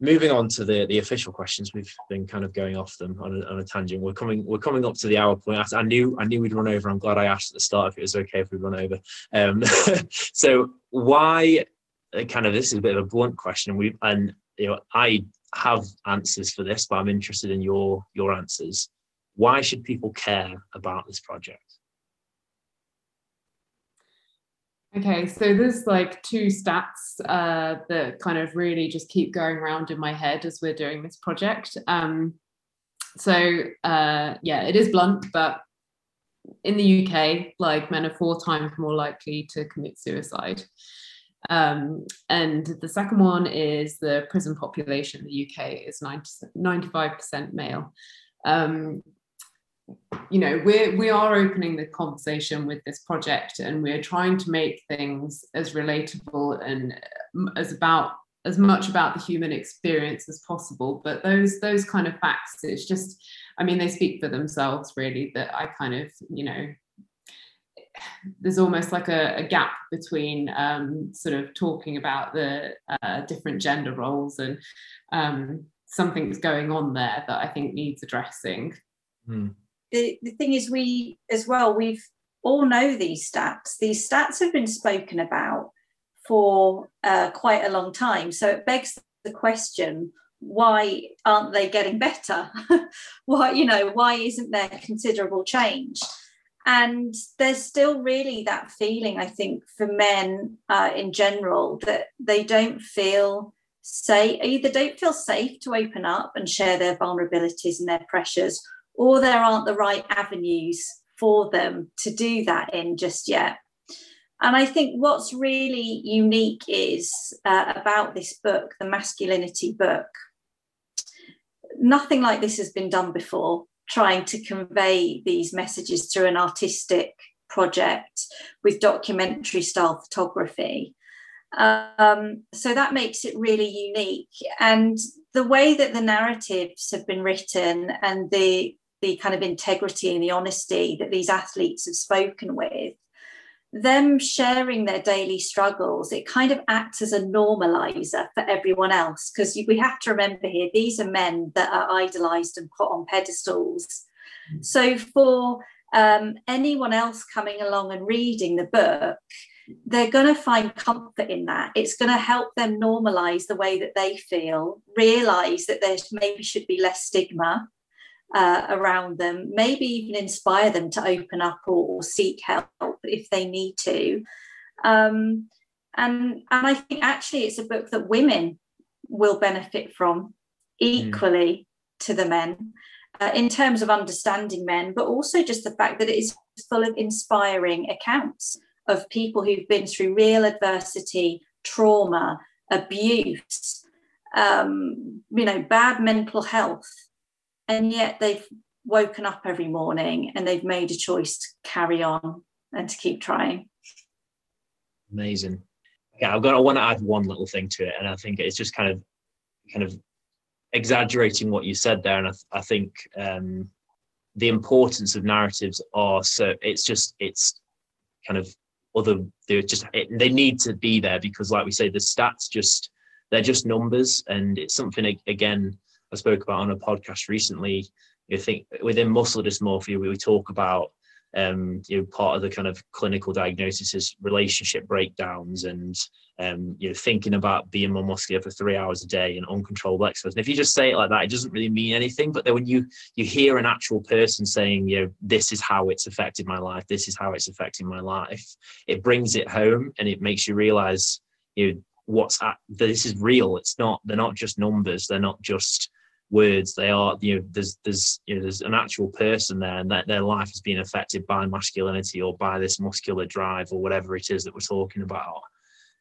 moving 0.00 0.30
on 0.30 0.48
to 0.48 0.64
the 0.64 0.86
the 0.86 0.98
official 0.98 1.32
questions, 1.32 1.72
we've 1.74 1.92
been 2.08 2.26
kind 2.26 2.44
of 2.44 2.52
going 2.52 2.76
off 2.76 2.96
them 2.98 3.20
on 3.20 3.42
a, 3.42 3.46
on 3.46 3.58
a 3.58 3.64
tangent. 3.64 4.00
We're 4.00 4.12
coming 4.12 4.44
we're 4.44 4.58
coming 4.58 4.84
up 4.84 4.94
to 4.98 5.08
the 5.08 5.18
hour 5.18 5.34
point. 5.34 5.58
I, 5.58 5.78
I, 5.78 5.82
knew 5.82 6.16
I 6.20 6.24
knew 6.24 6.40
we'd 6.40 6.54
run 6.54 6.68
over. 6.68 6.88
I'm 6.88 7.00
glad 7.00 7.18
I 7.18 7.24
asked 7.24 7.50
at 7.50 7.54
the 7.54 7.60
start 7.60 7.92
if 7.92 7.98
it 7.98 8.02
was 8.02 8.14
okay 8.14 8.40
if 8.40 8.52
we 8.52 8.58
run 8.58 8.78
over. 8.78 8.98
Um, 9.32 9.64
so 10.10 10.70
why? 10.90 11.64
Uh, 12.16 12.24
kind 12.24 12.46
of 12.46 12.52
this 12.52 12.72
is 12.72 12.78
a 12.78 12.80
bit 12.80 12.96
of 12.96 13.04
a 13.04 13.06
blunt 13.06 13.36
question. 13.36 13.76
We 13.76 13.96
and 14.02 14.32
you 14.58 14.68
know 14.68 14.78
I 14.94 15.24
have 15.56 15.84
answers 16.06 16.52
for 16.54 16.62
this, 16.62 16.86
but 16.86 16.96
I'm 16.96 17.08
interested 17.08 17.50
in 17.50 17.60
your 17.60 18.04
your 18.14 18.32
answers. 18.32 18.88
Why 19.34 19.60
should 19.60 19.82
people 19.82 20.12
care 20.12 20.54
about 20.74 21.06
this 21.06 21.20
project? 21.20 21.77
Okay, 24.96 25.26
so 25.26 25.54
there's 25.54 25.86
like 25.86 26.22
two 26.22 26.46
stats 26.46 27.20
uh, 27.26 27.76
that 27.88 28.18
kind 28.20 28.38
of 28.38 28.56
really 28.56 28.88
just 28.88 29.10
keep 29.10 29.34
going 29.34 29.56
around 29.56 29.90
in 29.90 29.98
my 29.98 30.14
head 30.14 30.46
as 30.46 30.60
we're 30.62 30.74
doing 30.74 31.02
this 31.02 31.16
project. 31.16 31.76
Um, 31.86 32.34
so 33.18 33.64
uh, 33.84 34.34
yeah, 34.42 34.62
it 34.62 34.76
is 34.76 34.88
blunt, 34.88 35.26
but 35.32 35.60
in 36.64 36.78
the 36.78 37.06
UK, 37.06 37.52
like 37.58 37.90
men 37.90 38.06
are 38.06 38.14
four 38.14 38.40
times 38.40 38.72
more 38.78 38.94
likely 38.94 39.46
to 39.52 39.66
commit 39.66 39.98
suicide. 39.98 40.64
Um, 41.50 42.06
and 42.28 42.66
the 42.80 42.88
second 42.88 43.18
one 43.18 43.46
is 43.46 43.98
the 43.98 44.26
prison 44.30 44.56
population 44.56 45.20
in 45.20 45.26
the 45.26 45.50
UK 45.50 45.86
is 45.86 46.02
90, 46.02 46.30
95% 46.56 47.52
male. 47.52 47.92
Um, 48.44 49.02
you 50.30 50.38
know 50.38 50.60
we're 50.64 50.96
we 50.96 51.10
are 51.10 51.34
opening 51.34 51.76
the 51.76 51.86
conversation 51.86 52.66
with 52.66 52.82
this 52.84 53.00
project 53.00 53.60
and 53.60 53.82
we're 53.82 54.02
trying 54.02 54.36
to 54.36 54.50
make 54.50 54.82
things 54.88 55.44
as 55.54 55.72
relatable 55.72 56.62
and 56.64 56.94
um, 57.36 57.50
as 57.56 57.72
about 57.72 58.12
as 58.44 58.58
much 58.58 58.88
about 58.88 59.14
the 59.14 59.22
human 59.22 59.52
experience 59.52 60.28
as 60.28 60.42
possible 60.46 61.00
but 61.04 61.22
those 61.22 61.60
those 61.60 61.84
kind 61.84 62.06
of 62.06 62.18
facts 62.20 62.58
it's 62.62 62.86
just 62.86 63.22
i 63.58 63.64
mean 63.64 63.78
they 63.78 63.88
speak 63.88 64.20
for 64.20 64.28
themselves 64.28 64.92
really 64.96 65.32
that 65.34 65.54
i 65.54 65.66
kind 65.66 65.94
of 65.94 66.10
you 66.30 66.44
know 66.44 66.66
there's 68.40 68.58
almost 68.58 68.92
like 68.92 69.08
a, 69.08 69.36
a 69.36 69.42
gap 69.42 69.72
between 69.90 70.48
um, 70.56 71.10
sort 71.12 71.34
of 71.34 71.52
talking 71.54 71.96
about 71.96 72.32
the 72.32 72.72
uh, 73.02 73.22
different 73.22 73.60
gender 73.60 73.92
roles 73.92 74.38
and 74.38 74.56
um, 75.12 75.64
something's 75.86 76.38
going 76.38 76.70
on 76.70 76.94
there 76.94 77.24
that 77.26 77.38
I 77.38 77.48
think 77.48 77.74
needs 77.74 78.04
addressing. 78.04 78.74
Mm 79.28 79.54
the, 79.92 80.18
the 80.22 80.32
thing 80.32 80.52
is, 80.52 80.70
we 80.70 81.18
as 81.30 81.46
well, 81.46 81.74
we've 81.74 82.04
all 82.42 82.66
know 82.66 82.96
these 82.96 83.30
stats. 83.30 83.78
These 83.80 84.08
stats 84.08 84.40
have 84.40 84.52
been 84.52 84.66
spoken 84.66 85.20
about 85.20 85.70
for 86.26 86.90
uh, 87.02 87.30
quite 87.30 87.64
a 87.64 87.70
long 87.70 87.92
time. 87.92 88.32
So 88.32 88.48
it 88.48 88.66
begs 88.66 88.98
the 89.24 89.32
question 89.32 90.12
why 90.40 91.02
aren't 91.24 91.52
they 91.52 91.68
getting 91.68 91.98
better? 92.08 92.50
why, 93.26 93.52
you 93.52 93.64
know, 93.64 93.90
why 93.92 94.14
isn't 94.14 94.50
there 94.50 94.68
considerable 94.82 95.44
change? 95.44 96.00
And 96.66 97.14
there's 97.38 97.62
still 97.62 98.02
really 98.02 98.42
that 98.42 98.70
feeling, 98.70 99.18
I 99.18 99.24
think, 99.24 99.62
for 99.76 99.86
men 99.86 100.58
uh, 100.68 100.90
in 100.94 101.12
general 101.12 101.78
that 101.86 102.08
they 102.20 102.44
don't 102.44 102.80
feel 102.80 103.54
safe, 103.80 104.38
either 104.42 104.68
don't 104.68 105.00
feel 105.00 105.14
safe 105.14 105.60
to 105.60 105.74
open 105.74 106.04
up 106.04 106.32
and 106.36 106.46
share 106.46 106.78
their 106.78 106.96
vulnerabilities 106.96 107.78
and 107.78 107.88
their 107.88 108.04
pressures, 108.06 108.62
or 108.98 109.20
there 109.20 109.38
aren't 109.38 109.64
the 109.64 109.74
right 109.74 110.04
avenues 110.10 110.84
for 111.18 111.50
them 111.50 111.90
to 111.98 112.12
do 112.12 112.44
that 112.44 112.74
in 112.74 112.96
just 112.96 113.28
yet. 113.28 113.58
And 114.42 114.54
I 114.54 114.66
think 114.66 115.00
what's 115.00 115.32
really 115.32 116.02
unique 116.04 116.62
is 116.68 117.12
uh, 117.44 117.72
about 117.74 118.14
this 118.14 118.38
book, 118.42 118.74
the 118.78 118.86
masculinity 118.86 119.72
book. 119.72 120.06
Nothing 121.78 122.22
like 122.22 122.40
this 122.40 122.58
has 122.58 122.70
been 122.70 122.90
done 122.90 123.12
before, 123.12 123.64
trying 123.88 124.24
to 124.26 124.44
convey 124.44 125.22
these 125.24 125.52
messages 125.52 126.12
through 126.12 126.26
an 126.26 126.36
artistic 126.36 127.14
project 127.48 128.26
with 128.62 128.80
documentary 128.80 129.62
style 129.62 130.00
photography. 130.04 130.94
Um, 131.56 132.42
so 132.52 132.74
that 132.74 132.92
makes 132.92 133.24
it 133.24 133.34
really 133.36 133.68
unique. 133.68 134.28
And 134.60 134.98
the 135.34 135.44
way 135.44 135.74
that 135.74 135.94
the 135.94 136.00
narratives 136.00 136.90
have 136.92 137.06
been 137.06 137.22
written 137.22 137.90
and 138.02 138.30
the 138.30 138.76
the 139.00 139.16
kind 139.16 139.34
of 139.34 139.42
integrity 139.42 140.14
and 140.14 140.22
the 140.22 140.30
honesty 140.30 140.96
that 141.00 141.10
these 141.10 141.28
athletes 141.28 141.86
have 141.86 141.94
spoken 141.94 142.56
with, 142.56 142.94
them 143.72 144.18
sharing 144.18 144.84
their 144.84 145.02
daily 145.02 145.38
struggles, 145.38 146.12
it 146.12 146.26
kind 146.26 146.50
of 146.50 146.60
acts 146.68 147.02
as 147.02 147.12
a 147.12 147.20
normalizer 147.20 148.26
for 148.34 148.40
everyone 148.48 148.92
else. 148.92 149.30
Because 149.30 149.58
we 149.66 149.78
have 149.78 149.98
to 150.00 150.10
remember 150.10 150.48
here, 150.48 150.70
these 150.72 150.98
are 150.98 151.10
men 151.10 151.52
that 151.54 151.72
are 151.72 151.90
idolized 151.90 152.56
and 152.56 152.70
put 152.76 152.90
on 152.90 153.06
pedestals. 153.06 154.04
Mm. 154.54 154.64
So 154.64 154.96
for 154.98 155.64
um, 155.92 156.34
anyone 156.46 156.92
else 156.92 157.24
coming 157.24 157.60
along 157.60 157.92
and 157.92 158.06
reading 158.06 158.56
the 158.56 158.64
book, 158.64 159.18
they're 159.84 160.10
going 160.10 160.34
to 160.34 160.34
find 160.34 160.74
comfort 160.74 161.28
in 161.28 161.44
that. 161.44 161.72
It's 161.74 161.96
going 161.96 162.10
to 162.10 162.16
help 162.16 162.54
them 162.56 162.80
normalize 162.80 163.46
the 163.46 163.56
way 163.56 163.78
that 163.80 163.92
they 163.94 164.16
feel, 164.16 164.80
realize 164.96 165.66
that 165.66 165.82
there 165.82 165.96
maybe 166.10 166.42
should 166.42 166.66
be 166.66 166.80
less 166.80 167.04
stigma 167.04 167.68
uh, 168.34 168.66
around 168.68 169.18
them, 169.18 169.50
maybe 169.52 169.86
even 169.86 170.14
inspire 170.14 170.70
them 170.70 170.90
to 170.90 171.06
open 171.06 171.40
up 171.40 171.60
or, 171.66 171.86
or 171.86 172.02
seek 172.02 172.40
help 172.44 172.68
if 173.02 173.28
they 173.30 173.46
need 173.46 173.76
to. 173.78 174.22
Um, 174.84 175.48
and, 175.96 176.42
and 176.50 176.66
I 176.66 176.74
think 176.74 177.02
actually 177.02 177.44
it's 177.44 177.58
a 177.58 177.64
book 177.64 177.90
that 177.90 178.08
women 178.08 178.58
will 179.08 179.38
benefit 179.38 179.94
from 179.94 180.20
hmm. 180.20 180.30
equally 180.80 181.66
mm. 181.66 182.06
to 182.06 182.14
the 182.14 182.26
men. 182.26 182.72
Uh, 183.20 183.32
in 183.34 183.48
terms 183.48 183.82
of 183.82 183.90
understanding 183.90 184.64
men, 184.64 184.92
but 184.94 185.06
also 185.06 185.42
just 185.42 185.64
the 185.64 185.72
fact 185.72 185.98
that 185.98 186.08
it 186.08 186.16
is 186.16 186.36
full 186.68 186.84
of 186.84 186.94
inspiring 186.96 187.90
accounts 187.90 188.60
of 188.86 189.08
people 189.08 189.42
who've 189.42 189.66
been 189.66 189.86
through 189.88 190.14
real 190.14 190.44
adversity, 190.44 191.40
trauma, 191.64 192.38
abuse, 192.70 193.84
um, 194.36 195.22
you 195.30 195.44
know, 195.44 195.62
bad 195.62 196.00
mental 196.00 196.42
health, 196.42 196.88
and 197.68 197.92
yet 197.92 198.18
they've 198.18 198.44
woken 198.84 199.26
up 199.26 199.42
every 199.44 199.68
morning 199.68 200.32
and 200.34 200.48
they've 200.48 200.64
made 200.64 200.90
a 200.90 200.96
choice 200.96 201.38
to 201.38 201.48
carry 201.62 202.02
on 202.02 202.42
and 202.72 202.88
to 202.88 202.96
keep 202.96 203.20
trying. 203.20 203.68
Amazing. 205.12 205.62
Yeah, 206.20 206.34
I've 206.34 206.42
got. 206.42 206.54
I 206.54 206.58
want 206.58 206.78
to 206.78 206.82
add 206.82 207.00
one 207.00 207.24
little 207.24 207.46
thing 207.46 207.68
to 207.70 207.86
it, 207.86 207.94
and 207.98 208.08
I 208.08 208.16
think 208.16 208.40
it's 208.40 208.56
just 208.56 208.74
kind 208.74 208.90
of, 208.90 209.02
kind 209.72 209.84
of 209.84 209.94
exaggerating 210.72 211.50
what 211.50 211.64
you 211.64 211.74
said 211.74 212.02
there, 212.02 212.18
and 212.18 212.28
I, 212.28 212.58
I 212.58 212.60
think 212.60 212.92
um, 213.16 213.68
the 214.34 214.48
importance 214.48 215.14
of 215.14 215.22
narratives 215.24 215.80
are 215.94 216.24
so. 216.24 216.54
It's 216.60 216.82
just 216.82 217.14
it's 217.20 217.60
kind 218.26 218.36
of 218.36 218.48
other. 218.96 219.24
They're 219.46 219.62
just 219.62 219.86
it, 219.92 220.08
they 220.18 220.28
need 220.28 220.58
to 220.60 220.74
be 220.74 220.98
there 220.98 221.20
because, 221.20 221.52
like 221.52 221.64
we 221.64 221.70
say, 221.70 221.88
the 221.88 221.98
stats 221.98 222.50
just 222.50 222.90
they're 223.30 223.40
just 223.40 223.64
numbers, 223.64 224.24
and 224.26 224.58
it's 224.58 224.74
something 224.74 225.16
again 225.28 225.78
I 226.12 226.16
spoke 226.16 226.42
about 226.42 226.60
on 226.60 226.70
a 226.70 226.76
podcast 226.76 227.28
recently. 227.28 227.86
You 228.28 228.38
think 228.38 228.66
within 228.82 229.10
muscle 229.10 229.42
dysmorphia, 229.42 229.98
we 229.98 230.16
talk 230.16 230.50
about 230.50 230.92
um, 231.36 231.82
you 231.88 231.98
know, 231.98 232.04
part 232.04 232.36
of 232.36 232.42
the 232.42 232.48
kind 232.48 232.66
of 232.66 232.82
clinical 232.92 233.32
diagnosis 233.32 233.94
is 233.94 234.16
relationship 234.22 234.86
breakdowns 234.86 235.64
and 235.64 235.94
um, 236.40 236.76
you 236.78 236.88
know, 236.88 236.94
thinking 236.94 237.34
about 237.34 237.70
being 237.70 237.92
more 237.92 238.04
muscular 238.04 238.40
for 238.40 238.50
three 238.50 238.76
hours 238.76 239.02
a 239.02 239.08
day 239.08 239.36
and 239.36 239.46
uncontrollable 239.48 240.06
exercise. 240.06 240.34
And 240.34 240.40
if 240.40 240.48
you 240.48 240.54
just 240.54 240.72
say 240.72 240.92
it 240.92 240.96
like 240.96 241.10
that, 241.10 241.24
it 241.24 241.30
doesn't 241.30 241.50
really 241.50 241.68
mean 241.68 241.94
anything. 241.94 242.30
But 242.30 242.44
then 242.44 242.54
when 242.54 242.66
you 242.66 242.86
you 243.16 243.24
hear 243.24 243.58
an 243.58 243.66
actual 243.66 244.00
person 244.00 244.46
saying, 244.46 244.88
you 244.88 245.00
know, 245.00 245.10
this 245.20 245.52
is 245.52 245.60
how 245.60 245.88
it's 245.88 246.06
affected 246.06 246.46
my 246.46 246.58
life, 246.58 246.86
this 246.86 247.08
is 247.08 247.16
how 247.18 247.32
it's 247.32 247.48
affecting 247.48 247.88
my 247.88 248.00
life, 248.00 248.44
it 248.86 249.02
brings 249.02 249.34
it 249.34 249.48
home 249.48 249.92
and 249.98 250.08
it 250.08 250.22
makes 250.22 250.46
you 250.46 250.54
realize, 250.54 251.20
you 251.56 251.74
know, 251.74 251.80
what's 252.06 252.40
at, 252.42 252.56
this 252.68 253.04
is 253.04 253.16
real. 253.16 253.56
It's 253.56 253.78
not. 253.78 254.00
They're 254.04 254.16
not 254.16 254.34
just 254.34 254.58
numbers. 254.58 255.06
They're 255.06 255.18
not 255.18 255.42
just 255.42 255.90
words 256.30 256.74
they 256.74 256.90
are 256.90 257.16
you 257.20 257.36
know 257.36 257.44
there's 257.52 257.78
there's 257.84 258.20
you 258.26 258.34
know 258.34 258.42
there's 258.42 258.60
an 258.60 258.74
actual 258.74 259.08
person 259.08 259.58
there 259.58 259.78
and 259.78 259.90
that 259.90 260.06
their 260.06 260.20
life 260.20 260.48
has 260.48 260.60
been 260.60 260.80
affected 260.80 261.26
by 261.26 261.46
masculinity 261.46 262.20
or 262.20 262.36
by 262.36 262.58
this 262.58 262.78
muscular 262.78 263.24
drive 263.24 263.68
or 263.72 263.80
whatever 263.80 264.14
it 264.14 264.30
is 264.30 264.44
that 264.44 264.52
we're 264.52 264.60
talking 264.60 265.02
about. 265.02 265.40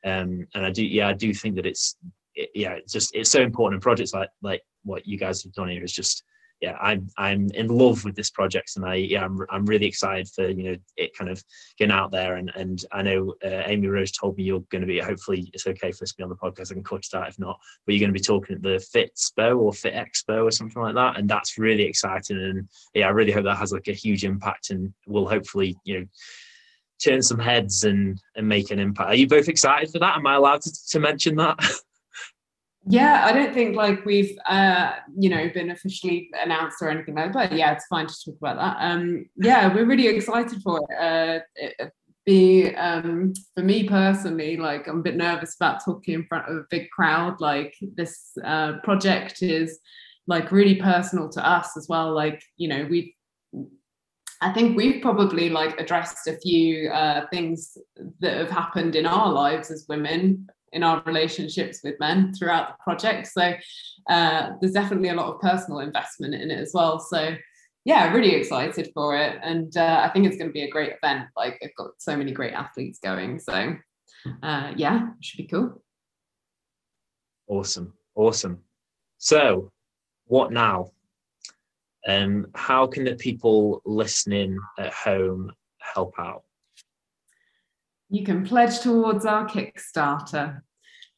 Um 0.06 0.46
and 0.54 0.66
i 0.66 0.70
do 0.70 0.86
yeah 0.86 1.08
i 1.08 1.14
do 1.14 1.34
think 1.34 1.56
that 1.56 1.66
it's 1.66 1.96
it, 2.36 2.50
yeah 2.54 2.74
it's 2.74 2.94
just 2.94 3.16
it's 3.16 3.32
so 3.32 3.42
important. 3.42 3.78
In 3.78 3.82
projects 3.82 4.14
like 4.14 4.30
like 4.42 4.62
what 4.84 5.08
you 5.08 5.18
guys 5.18 5.44
have 5.44 5.54
done 5.54 5.70
here 5.70 5.84
is 5.84 5.94
just 5.94 6.24
yeah, 6.60 6.76
I'm 6.82 7.08
I'm 7.18 7.50
in 7.54 7.68
love 7.68 8.04
with 8.04 8.16
this 8.16 8.32
project, 8.32 8.74
and 8.76 8.86
I 8.86 8.96
yeah, 8.96 9.24
I'm 9.24 9.40
I'm 9.50 9.66
really 9.66 9.86
excited 9.86 10.28
for 10.28 10.50
you 10.50 10.64
know 10.64 10.76
it 10.96 11.16
kind 11.16 11.30
of 11.30 11.44
getting 11.78 11.92
out 11.92 12.12
there. 12.12 12.36
And 12.38 12.52
and 12.56 12.84
I 12.92 13.04
know 13.04 13.36
uh, 13.46 13.64
Amy 13.66 13.88
Rose 13.88 14.12
told 14.12 14.38
me 14.38 14.44
you're 14.44 14.64
going 14.72 14.82
to 14.82 14.88
be. 14.88 15.00
Hopefully, 15.00 15.52
it's 15.54 15.68
okay 15.68 15.92
for 15.92 16.04
us 16.04 16.12
to 16.12 16.18
be 16.18 16.24
on 16.24 16.30
the 16.30 16.36
podcast. 16.36 16.72
I 16.72 16.76
can 16.76 16.84
cut 16.84 17.04
that 17.12 17.30
if 17.30 17.38
not. 17.38 17.60
But 17.86 17.94
you're 17.94 18.00
going 18.00 18.14
to 18.14 18.20
be 18.20 18.24
talking 18.24 18.56
at 18.56 18.64
the 18.64 18.80
Fit 18.92 19.12
Expo 19.16 19.60
or 19.60 19.72
Fit 19.72 19.94
Expo 19.94 20.44
or 20.46 20.52
something 20.52 20.82
like 20.82 20.96
that, 20.96 21.20
and 21.20 21.30
that's 21.30 21.60
really 21.60 21.84
exciting. 21.84 22.38
And 22.38 22.68
yeah, 22.96 23.08
I 23.08 23.12
really 23.12 23.32
hope 23.32 23.44
that 23.44 23.58
has 23.58 23.72
like 23.72 23.88
a 23.88 23.94
huge 23.94 24.24
impact, 24.24 24.72
and 24.72 24.92
will 25.06 25.30
hopefully 25.30 25.78
you 25.84 26.00
know 26.00 26.06
turn 27.04 27.22
some 27.22 27.40
heads 27.40 27.84
and 27.84 28.20
and 28.36 28.48
make 28.48 28.72
an 28.72 28.80
impact. 28.80 29.10
Are 29.10 29.16
you 29.16 29.28
both 29.28 29.48
excited 29.48 29.92
for 29.92 30.00
that? 30.00 30.18
Am 30.18 30.26
I 30.26 30.36
allowed 30.36 30.62
to, 30.64 30.72
to 30.90 31.00
mention 31.00 31.36
that? 31.36 31.60
Yeah, 32.90 33.26
I 33.26 33.34
don't 33.34 33.54
think 33.54 33.76
like 33.76 34.06
we've 34.06 34.38
uh, 34.48 34.94
you 35.18 35.30
know 35.30 35.50
been 35.54 35.72
officially 35.72 36.30
announced 36.42 36.82
or 36.82 36.90
anything 36.90 37.16
like 37.16 37.34
that. 37.34 37.50
But 37.50 37.58
yeah, 37.58 37.74
it's 37.74 37.86
fine 37.88 38.08
to 38.08 38.16
talk 38.26 38.38
about 38.38 38.58
that. 38.58 38.78
Um, 38.80 39.26
yeah, 39.36 39.74
we're 39.74 39.86
really 39.86 40.08
excited 40.08 40.62
for 40.62 40.82
it. 40.90 40.98
Uh, 40.98 41.40
it 41.56 41.92
be 42.28 42.76
um, 42.76 43.34
for 43.56 43.64
me 43.64 43.86
personally, 43.86 44.58
like 44.58 44.88
I'm 44.88 45.00
a 45.00 45.04
bit 45.04 45.16
nervous 45.16 45.56
about 45.56 45.84
talking 45.84 46.14
in 46.14 46.26
front 46.26 46.48
of 46.48 46.58
a 46.58 46.66
big 46.70 46.90
crowd. 46.92 47.40
Like 47.40 47.76
this 47.96 48.38
uh, 48.44 48.74
project 48.84 49.42
is 49.42 49.80
like 50.28 50.52
really 50.52 50.76
personal 50.76 51.30
to 51.30 51.48
us 51.48 51.76
as 51.78 51.88
well. 51.90 52.14
Like 52.14 52.44
you 52.58 52.68
know 52.68 52.86
we've 52.90 53.12
I 54.42 54.54
think 54.54 54.78
we've 54.78 55.02
probably 55.02 55.50
like 55.50 55.80
addressed 55.80 56.28
a 56.28 56.38
few 56.38 56.90
uh, 56.90 57.26
things 57.32 57.78
that 58.20 58.38
have 58.38 58.52
happened 58.52 58.96
in 58.96 59.06
our 59.06 59.32
lives 59.32 59.72
as 59.72 59.86
women 59.90 60.48
in 60.74 60.84
our 60.84 61.02
relationships 61.06 61.80
with 61.84 62.00
men 62.00 62.34
throughout 62.34 62.70
the 62.70 62.84
project. 62.84 63.28
So 63.28 63.54
uh, 64.10 64.50
there's 64.60 64.74
definitely 64.74 65.10
a 65.10 65.16
lot 65.16 65.34
of 65.34 65.42
personal 65.42 65.80
investment 65.80 66.36
in 66.36 66.52
it 66.52 66.60
as 66.60 66.72
well. 66.74 67.00
So 67.00 67.36
yeah, 67.86 68.12
really 68.12 68.36
excited 68.36 68.92
for 68.94 69.16
it, 69.16 69.40
and 69.42 69.76
uh, 69.78 70.02
I 70.04 70.10
think 70.10 70.26
it's 70.26 70.36
going 70.36 70.50
to 70.50 70.54
be 70.54 70.64
a 70.64 70.70
great 70.70 70.92
event. 71.02 71.30
Like 71.38 71.58
I've 71.64 71.76
got 71.78 71.92
so 72.00 72.18
many 72.18 72.34
great 72.34 72.52
athletes 72.52 73.00
going, 73.02 73.40
so 73.40 73.76
uh, 74.44 74.74
yeah, 74.76 75.08
it 75.18 75.24
should 75.24 75.38
be 75.38 75.48
cool. 75.48 75.82
Awesome, 77.48 77.94
awesome. 78.14 78.60
So, 79.20 79.72
what 80.26 80.52
now? 80.52 80.92
Um, 82.06 82.48
how 82.56 82.88
can 82.88 83.06
the 83.06 83.16
people 83.16 83.82
listening 83.86 84.60
at 84.78 84.94
home 84.94 85.54
help 85.80 86.14
out? 86.20 86.44
You 88.10 88.24
can 88.24 88.46
pledge 88.46 88.80
towards 88.80 89.26
our 89.26 89.48
Kickstarter. 89.48 90.62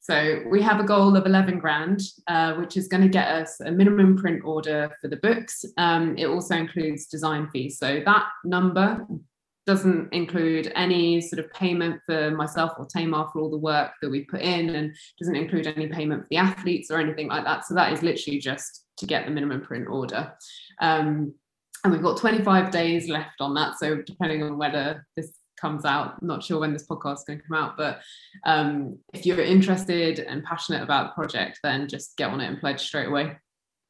So 0.02 0.44
we 0.50 0.62
have 0.62 0.80
a 0.80 0.86
goal 0.86 1.16
of 1.16 1.26
11 1.26 1.60
grand, 1.60 2.02
uh, 2.28 2.56
which 2.56 2.78
is 2.78 2.88
going 2.88 3.04
to 3.04 3.10
get 3.10 3.28
us 3.28 3.60
a 3.60 3.72
minimum 3.72 4.18
print 4.18 4.42
order 4.44 4.90
for 5.02 5.08
the 5.08 5.18
books. 5.18 5.64
Um, 5.78 6.18
it 6.18 6.26
also 6.26 6.56
includes 6.56 7.08
design 7.08 7.50
fees. 7.52 7.78
So 7.78 8.02
that 8.06 8.26
number 8.44 9.06
doesn't 9.68 10.12
include 10.12 10.72
any 10.76 11.22
sort 11.22 11.46
of 11.46 11.52
payment 11.54 12.02
for 12.08 12.32
myself 12.32 12.72
or 12.80 12.88
Tamar 12.88 13.28
for 13.32 13.40
all 13.40 13.52
the 13.52 13.58
work 13.58 13.92
that 14.02 14.10
we 14.10 14.24
put 14.24 14.42
in 14.42 14.76
and 14.76 14.96
doesn't 15.20 15.36
include 15.36 15.68
any 15.68 15.88
payment 15.88 16.24
for 16.24 16.28
the 16.32 16.38
athletes 16.38 16.90
or 16.90 16.98
anything 16.98 17.28
like 17.28 17.44
that. 17.44 17.66
So 17.66 17.76
that 17.76 17.94
is 17.94 18.02
literally 18.02 18.40
just 18.40 18.86
to 18.98 19.06
get 19.06 19.26
the 19.26 19.32
minimum 19.32 19.62
print 19.62 19.88
order. 19.88 20.34
Um, 20.82 21.36
and 21.84 21.94
we've 21.94 22.02
got 22.02 22.18
25 22.18 22.72
days 22.72 23.10
left 23.10 23.42
on 23.42 23.54
that. 23.54 23.78
So 23.78 24.02
depending 24.02 24.42
on 24.42 24.58
whether 24.58 25.06
this 25.16 25.34
comes 25.60 25.86
out. 25.86 26.16
I'm 26.22 26.28
not 26.28 26.44
sure 26.44 26.60
when 26.60 26.74
this 26.74 26.88
podcast 26.88 27.20
is 27.20 27.24
going 27.24 27.40
to 27.40 27.46
come 27.46 27.58
out, 27.58 27.78
but 27.78 28.02
um, 28.46 28.98
if 29.14 29.26
you're 29.26 29.40
interested 29.42 30.20
and 30.20 30.44
passionate 30.44 30.84
about 30.84 31.10
the 31.10 31.22
project, 31.22 31.60
then 31.64 31.88
just 31.88 32.18
get 32.18 32.30
on 32.30 32.42
it 32.42 32.48
and 32.48 32.60
pledge 32.60 32.82
straight 32.82 33.08
away. 33.08 33.38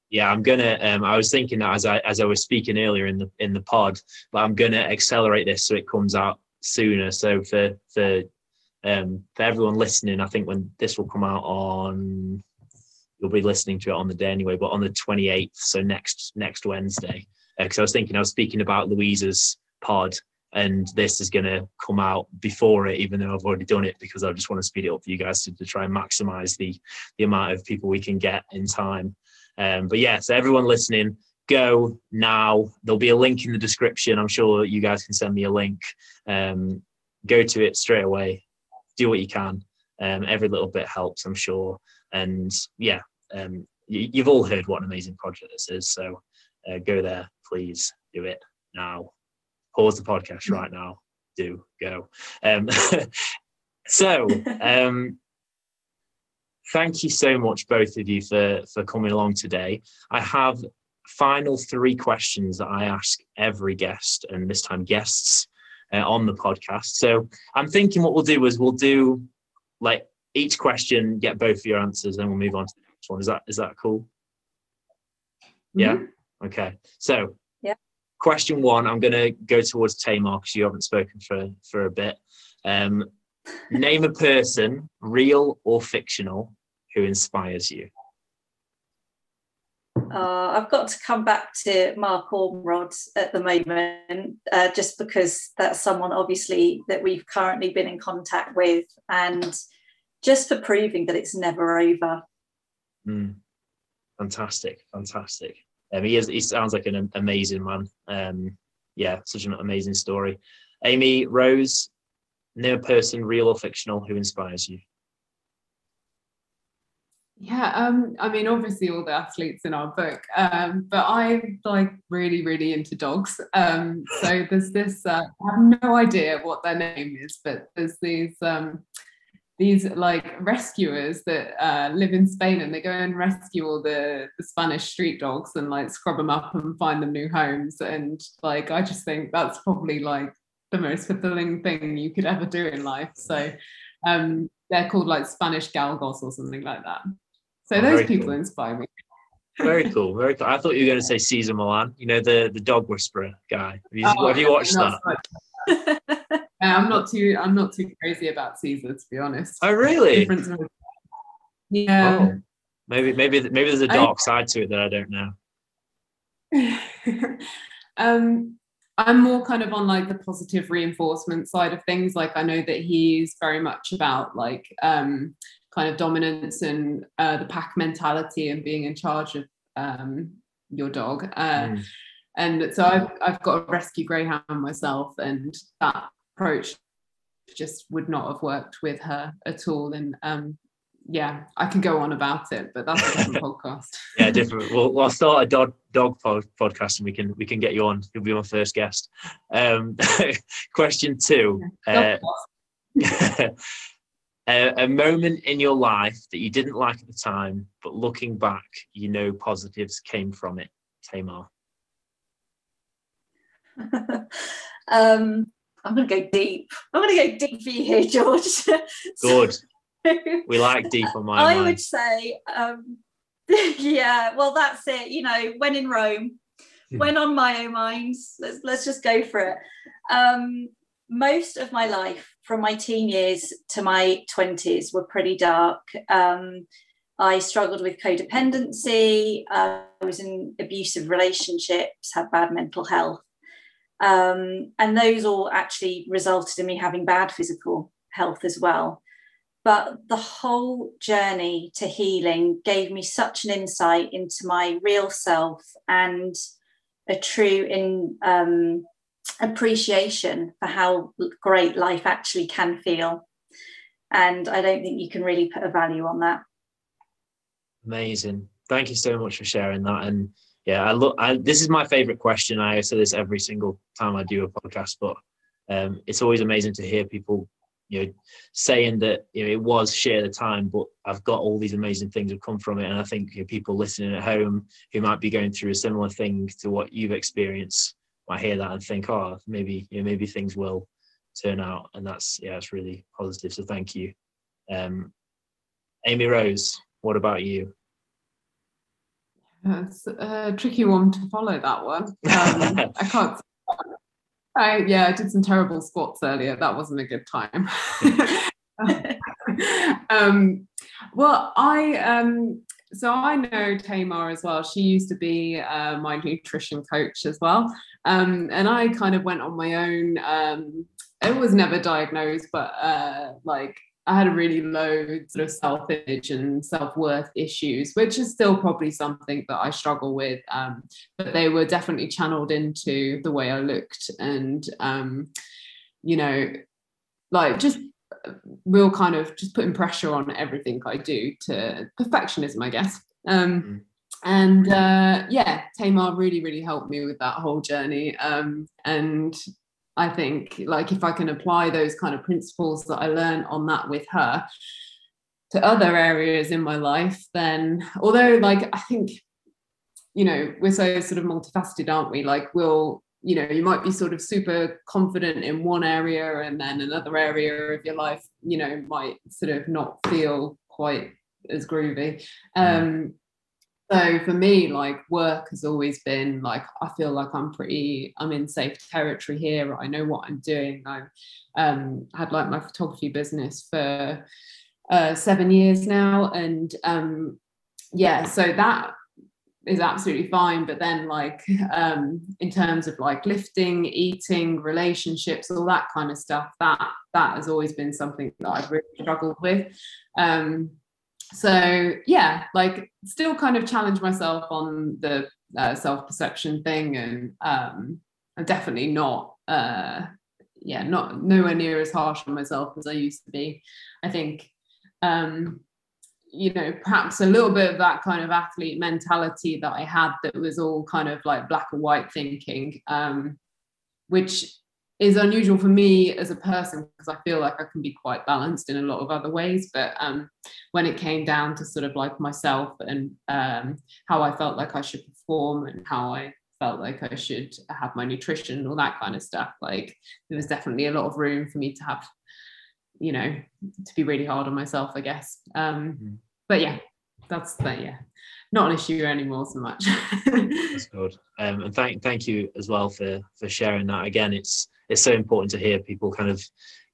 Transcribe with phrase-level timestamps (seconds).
[0.10, 0.78] Yeah, I'm gonna.
[0.82, 3.54] Um, I was thinking that as I as I was speaking earlier in the in
[3.54, 4.00] the pod,
[4.32, 7.12] but I'm gonna accelerate this so it comes out sooner.
[7.12, 8.24] So for for
[8.84, 12.44] um, for everyone listening, I think when this will come out on,
[13.20, 16.32] you'll be listening to it on the day anyway, but on the 28th, so next
[16.36, 17.28] next Wednesday.
[17.58, 20.16] Because uh, I was thinking, I was speaking about Louisa's pod
[20.54, 23.96] and this is going to come out before it even though i've already done it
[24.00, 25.96] because i just want to speed it up for you guys to, to try and
[25.96, 26.76] maximize the
[27.18, 29.16] the amount of people we can get in time.
[29.58, 31.18] Um, but yeah so everyone listening
[31.50, 32.70] go now.
[32.84, 34.20] There'll be a link in the description.
[34.20, 35.82] I'm sure you guys can send me a link.
[36.28, 36.82] Um,
[37.26, 38.46] go to it straight away.
[38.96, 39.64] Do what you can.
[40.02, 41.78] Um, every little bit helps i'm sure.
[42.14, 43.02] And yeah
[43.36, 46.22] um, you, you've all heard what an amazing project this is so
[46.72, 47.30] uh, go there.
[47.46, 48.40] Please do it
[48.76, 49.10] now
[49.76, 50.52] pause the podcast mm.
[50.52, 51.00] right now.
[51.38, 52.10] Do go.
[52.44, 52.70] Um,
[53.88, 54.28] so,
[54.62, 55.18] um,
[56.74, 59.82] thank you so much, both of you, for for coming along today.
[60.12, 60.64] I have
[61.08, 65.48] final three questions that I ask every guest, and this time guests.
[65.94, 66.86] uh, on the podcast.
[66.86, 69.22] So I'm thinking what we'll do is we'll do
[69.82, 73.10] like each question, get both of your answers, then we'll move on to the next
[73.10, 73.20] one.
[73.20, 74.06] Is that is that cool?
[75.74, 75.96] Yeah.
[75.96, 76.08] Mhm.
[76.46, 76.78] Okay.
[77.00, 77.26] So Yeah.
[78.20, 82.18] Question one, I'm gonna go towards Tamar because you haven't spoken for for a bit.
[82.66, 83.06] Um,
[83.72, 86.54] name a person, real or fictional,
[86.94, 87.90] who inspires you.
[90.14, 95.52] Uh, I've got to come back to Mark Ormrod at the moment, uh, just because
[95.58, 99.58] that's someone obviously that we've currently been in contact with, and
[100.24, 102.24] just for proving that it's never over.
[103.08, 103.36] Mm.
[104.18, 105.56] Fantastic, fantastic.
[105.94, 106.28] Um, he is.
[106.28, 107.88] He sounds like an amazing man.
[108.08, 108.58] Um,
[108.96, 110.40] yeah, such an amazing story.
[110.86, 111.90] Amy Rose,
[112.56, 114.80] name a person, real or fictional, who inspires you.
[117.42, 121.94] Yeah, um, I mean, obviously all the athletes in our book, um, but I'm like
[122.10, 123.40] really, really into dogs.
[123.54, 127.96] Um, so there's this, uh, I have no idea what their name is, but there's
[128.02, 128.84] these um,
[129.60, 134.30] these like rescuers that uh, live in Spain and they go and rescue all the,
[134.38, 137.82] the Spanish street dogs and like scrub them up and find them new homes.
[137.82, 140.34] And like, I just think that's probably like
[140.72, 143.10] the most fulfilling thing you could ever do in life.
[143.16, 143.52] So
[144.08, 147.02] um, they're called like Spanish galgos or something like that.
[147.66, 148.36] So Oh, those people cool.
[148.36, 148.88] inspire me.
[149.60, 150.48] Very cool, very cool.
[150.48, 151.94] I thought you were going to say Cesar Millan.
[151.98, 153.72] You know the the dog whisperer guy.
[153.72, 155.99] Have you, Oh, have you watched that?
[156.62, 159.58] I'm not too I'm not too crazy about Cesar to be honest.
[159.62, 160.28] Oh, really?
[161.70, 162.18] Yeah.
[162.20, 162.42] Oh,
[162.88, 165.32] maybe maybe maybe there's a dark side to it that I don't know.
[167.98, 168.58] um,
[168.98, 172.16] I'm more kind of on like the positive reinforcement side of things.
[172.16, 175.36] Like I know that he's very much about like um,
[175.74, 179.46] kind of dominance and uh, the pack mentality and being in charge of
[179.76, 180.32] um,
[180.70, 181.32] your dog.
[181.36, 181.84] Uh, Mm.
[182.38, 186.76] and so I've, I've got a rescue greyhound myself and that approach
[187.56, 190.58] just would not have worked with her at all and um
[191.10, 193.88] yeah i can go on about it but that's a different podcast
[194.18, 194.72] Yeah, different.
[194.72, 197.86] We'll, we'll start a dog dog pod, podcast and we can we can get you
[197.88, 198.04] on.
[198.14, 199.10] You'll be my first guest.
[199.52, 199.98] Um,
[200.76, 201.62] question two.
[201.88, 202.18] Uh,
[203.02, 203.52] a,
[204.78, 208.68] a moment in your life that you didn't like at the time, but looking back,
[208.94, 210.70] you know positives came from it.
[211.12, 211.48] Tamar.
[214.92, 215.52] um,
[215.86, 216.70] I'm going to go deep.
[216.94, 218.66] I'm going to go deep for you here, George.
[219.22, 219.54] Good.
[219.54, 219.66] So-
[220.48, 221.66] We like deep on my I mind.
[221.66, 222.98] would say, um,
[223.50, 225.10] yeah, well, that's it.
[225.10, 226.40] You know, when in Rome,
[226.92, 226.98] Hmm.
[226.98, 229.58] when on my own minds, let's, let's just go for it.
[230.12, 230.70] Um,
[231.08, 235.82] most of my life, from my teen years to my 20s, were pretty dark.
[236.10, 236.66] Um,
[237.20, 239.44] I struggled with codependency.
[239.52, 243.22] Uh, I was in abusive relationships, had bad mental health.
[244.02, 249.02] Um, and those all actually resulted in me having bad physical health as well
[249.66, 255.62] but the whole journey to healing gave me such an insight into my real self
[255.88, 256.34] and
[257.10, 258.86] a true in um,
[259.42, 263.28] appreciation for how great life actually can feel
[264.12, 266.42] and i don't think you can really put a value on that
[267.86, 268.48] Amazing.
[268.68, 270.04] Thank you so much for sharing that.
[270.04, 270.30] And
[270.70, 271.16] yeah, I look.
[271.18, 272.60] I, this is my favorite question.
[272.60, 275.18] I say this every single time I do a podcast, but
[275.68, 277.50] um, it's always amazing to hear people,
[277.88, 278.14] you know,
[278.54, 282.12] saying that you know it was share the time, but I've got all these amazing
[282.12, 282.86] things have come from it.
[282.86, 285.76] And I think you know, people listening at home who might be going through a
[285.76, 287.96] similar thing to what you've experienced
[288.30, 290.88] might hear that and think, oh, maybe you know, maybe things will
[291.42, 291.90] turn out.
[291.96, 293.54] And that's yeah, it's really positive.
[293.54, 294.14] So thank you,
[294.72, 295.12] um,
[296.06, 296.80] Amy Rose.
[297.02, 297.74] What about you?
[299.66, 302.04] It's a tricky one to follow that one.
[302.04, 303.42] Um, I can't.
[304.58, 306.56] I, yeah, I did some terrible squats earlier.
[306.56, 307.70] That wasn't a good time.
[310.10, 310.68] um,
[311.14, 312.62] well, I um,
[312.94, 314.64] so I know Tamar as well.
[314.64, 317.74] She used to be uh, my nutrition coach as well,
[318.06, 320.18] um, and I kind of went on my own.
[320.20, 320.86] Um,
[321.22, 323.78] it was never diagnosed, but uh, like
[324.10, 328.32] I had a really low sort of self image and self worth issues, which is
[328.32, 330.42] still probably something that I struggle with.
[330.52, 330.84] Um,
[331.18, 335.28] but they were definitely channeled into the way I looked and, um,
[336.02, 336.52] you know,
[337.32, 337.78] like just
[338.66, 343.00] real kind of just putting pressure on everything I do to perfectionism, I guess.
[343.28, 343.82] Um, Mm.
[344.24, 348.18] And uh, yeah, Tamar really, really helped me with that whole journey.
[348.18, 349.34] Um, and
[350.00, 353.66] I think like if I can apply those kind of principles that I learned on
[353.66, 354.46] that with her
[355.52, 359.12] to other areas in my life, then although like I think,
[360.14, 362.24] you know, we're so sort of multifaceted, aren't we?
[362.24, 366.60] Like we'll you know you might be sort of super confident in one area and
[366.60, 371.12] then another area of your life you know might sort of not feel quite
[371.50, 372.26] as groovy
[372.56, 373.14] um
[373.92, 378.32] so for me like work has always been like i feel like i'm pretty i'm
[378.32, 379.76] in safe territory here.
[379.76, 380.84] I know what i'm doing.
[380.86, 381.10] I've
[381.58, 384.26] um, had like my photography business for
[384.90, 387.40] uh, seven years now and um,
[387.94, 388.94] yeah so that
[389.68, 390.66] is absolutely fine.
[390.66, 396.18] But then like um in terms of like lifting eating relationships all that kind of
[396.18, 399.68] stuff that that has always been something that i've really struggled with.
[400.18, 400.72] Um
[401.32, 405.28] so yeah like still kind of challenge myself on the
[405.58, 408.00] uh, self-perception thing and um
[408.38, 410.02] i'm definitely not uh
[410.62, 413.62] yeah not nowhere near as harsh on myself as i used to be.
[414.04, 414.50] I think
[415.02, 415.62] um
[416.32, 420.12] you know perhaps a little bit of that kind of athlete mentality that i had
[420.24, 423.40] that was all kind of like black and white thinking um
[424.10, 424.46] which
[425.00, 428.26] is unusual for me as a person because I feel like I can be quite
[428.26, 429.72] balanced in a lot of other ways.
[429.74, 430.30] But um,
[430.74, 433.78] when it came down to sort of like myself and um,
[434.08, 437.96] how I felt like I should perform and how I felt like I should have
[437.96, 439.96] my nutrition and all that kind of stuff, like
[440.30, 442.06] there was definitely a lot of room for me to have,
[443.00, 443.36] you know,
[443.86, 445.40] to be really hard on myself, I guess.
[445.56, 446.16] Um, mm-hmm.
[446.50, 446.80] But yeah,
[447.30, 447.80] that's that.
[447.80, 448.00] Yeah,
[448.52, 449.86] not an issue anymore so much.
[450.26, 451.16] that's good.
[451.38, 454.04] Um, and thank thank you as well for for sharing that.
[454.06, 456.44] Again, it's it's so important to hear people kind of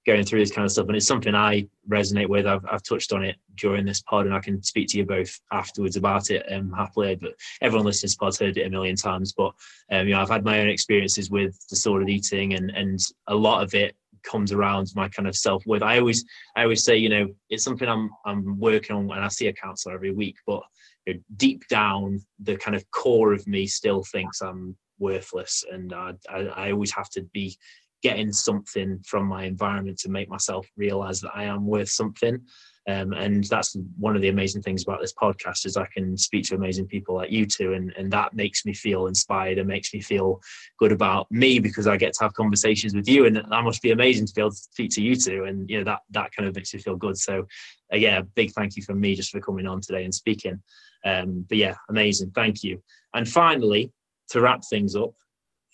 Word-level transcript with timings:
going 0.05 0.23
through 0.23 0.39
this 0.39 0.51
kind 0.51 0.65
of 0.65 0.71
stuff 0.71 0.87
and 0.87 0.95
it's 0.95 1.07
something 1.07 1.33
i 1.33 1.67
resonate 1.89 2.29
with. 2.29 2.45
I've, 2.45 2.63
I've 2.69 2.83
touched 2.83 3.11
on 3.11 3.23
it 3.23 3.37
during 3.55 3.85
this 3.85 4.01
pod 4.01 4.25
and 4.25 4.35
i 4.35 4.39
can 4.39 4.61
speak 4.61 4.87
to 4.89 4.97
you 4.97 5.05
both 5.05 5.39
afterwards 5.51 5.95
about 5.95 6.29
it 6.29 6.45
um, 6.51 6.71
happily 6.71 7.15
but 7.15 7.33
everyone 7.61 7.85
listening 7.85 8.11
to 8.11 8.17
pod's 8.17 8.39
heard 8.39 8.57
it 8.57 8.67
a 8.67 8.69
million 8.69 8.95
times 8.95 9.33
but 9.33 9.53
um, 9.91 10.07
you 10.07 10.13
know 10.13 10.21
i've 10.21 10.29
had 10.29 10.45
my 10.45 10.59
own 10.59 10.69
experiences 10.69 11.29
with 11.29 11.57
disordered 11.69 12.09
eating 12.09 12.53
and 12.53 12.69
and 12.71 12.99
a 13.27 13.35
lot 13.35 13.63
of 13.63 13.73
it 13.73 13.95
comes 14.23 14.51
around 14.51 14.91
my 14.95 15.07
kind 15.09 15.27
of 15.27 15.35
self-worth 15.35 15.83
i 15.83 15.99
always 15.99 16.25
i 16.55 16.63
always 16.63 16.83
say 16.83 16.95
you 16.95 17.09
know 17.09 17.27
it's 17.49 17.63
something 17.63 17.87
i'm 17.87 18.09
i'm 18.25 18.59
working 18.59 18.95
on 18.95 19.09
and 19.11 19.23
i 19.23 19.27
see 19.27 19.47
a 19.47 19.53
counselor 19.53 19.93
every 19.93 20.11
week 20.11 20.35
but 20.45 20.61
you 21.05 21.13
know, 21.13 21.19
deep 21.37 21.67
down 21.67 22.19
the 22.39 22.57
kind 22.57 22.75
of 22.75 22.89
core 22.91 23.33
of 23.33 23.45
me 23.47 23.67
still 23.67 24.03
thinks 24.03 24.41
i'm 24.41 24.75
worthless 24.97 25.63
and 25.71 25.93
I, 25.93 26.13
I, 26.29 26.39
I 26.39 26.71
always 26.71 26.91
have 26.93 27.09
to 27.11 27.21
be 27.33 27.57
getting 28.05 28.31
something 28.31 28.99
from 29.03 29.25
my 29.25 29.45
environment 29.45 29.97
to 29.97 30.09
make 30.09 30.29
myself 30.29 30.67
realize 30.77 31.19
that 31.21 31.31
I 31.33 31.45
am 31.45 31.65
worth 31.65 31.89
something. 31.89 32.39
Um, 32.87 33.13
and 33.13 33.43
that's 33.45 33.75
one 33.97 34.15
of 34.15 34.21
the 34.21 34.29
amazing 34.29 34.61
things 34.61 34.83
about 34.83 35.01
this 35.01 35.11
podcast 35.11 35.65
is 35.65 35.75
I 35.75 35.87
can 35.87 36.15
speak 36.15 36.45
to 36.45 36.55
amazing 36.55 36.85
people 36.85 37.15
like 37.15 37.31
you 37.31 37.47
two, 37.47 37.73
and, 37.73 37.91
and 37.97 38.13
that 38.13 38.35
makes 38.35 38.63
me 38.63 38.75
feel 38.75 39.07
inspired 39.07 39.57
and 39.57 39.67
makes 39.67 39.91
me 39.91 40.01
feel 40.01 40.39
good 40.77 40.91
about 40.91 41.25
me 41.31 41.57
because 41.57 41.87
I 41.87 41.97
get 41.97 42.13
to 42.13 42.25
have 42.25 42.35
conversations 42.35 42.93
with 42.93 43.09
you, 43.09 43.25
and 43.25 43.37
that 43.37 43.63
must 43.63 43.81
be 43.81 43.89
amazing 43.89 44.27
to 44.27 44.33
be 44.35 44.41
able 44.41 44.51
to 44.51 44.57
speak 44.57 44.91
to 44.91 45.01
you 45.01 45.15
two, 45.15 45.45
and 45.45 45.67
you 45.67 45.79
know 45.79 45.83
that 45.85 46.01
that 46.11 46.31
kind 46.35 46.47
of 46.47 46.55
makes 46.55 46.75
me 46.75 46.79
feel 46.79 46.95
good. 46.95 47.17
So, 47.17 47.47
uh, 47.91 47.97
yeah, 47.97 48.21
big 48.35 48.51
thank 48.51 48.75
you 48.75 48.83
from 48.83 48.99
me 48.99 49.15
just 49.15 49.31
for 49.31 49.41
coming 49.41 49.65
on 49.65 49.81
today 49.81 50.03
and 50.03 50.13
speaking. 50.13 50.61
Um, 51.03 51.43
but 51.49 51.57
yeah, 51.57 51.73
amazing, 51.89 52.33
thank 52.35 52.61
you. 52.61 52.83
And 53.15 53.27
finally, 53.27 53.91
to 54.29 54.41
wrap 54.41 54.61
things 54.63 54.95
up, 54.95 55.15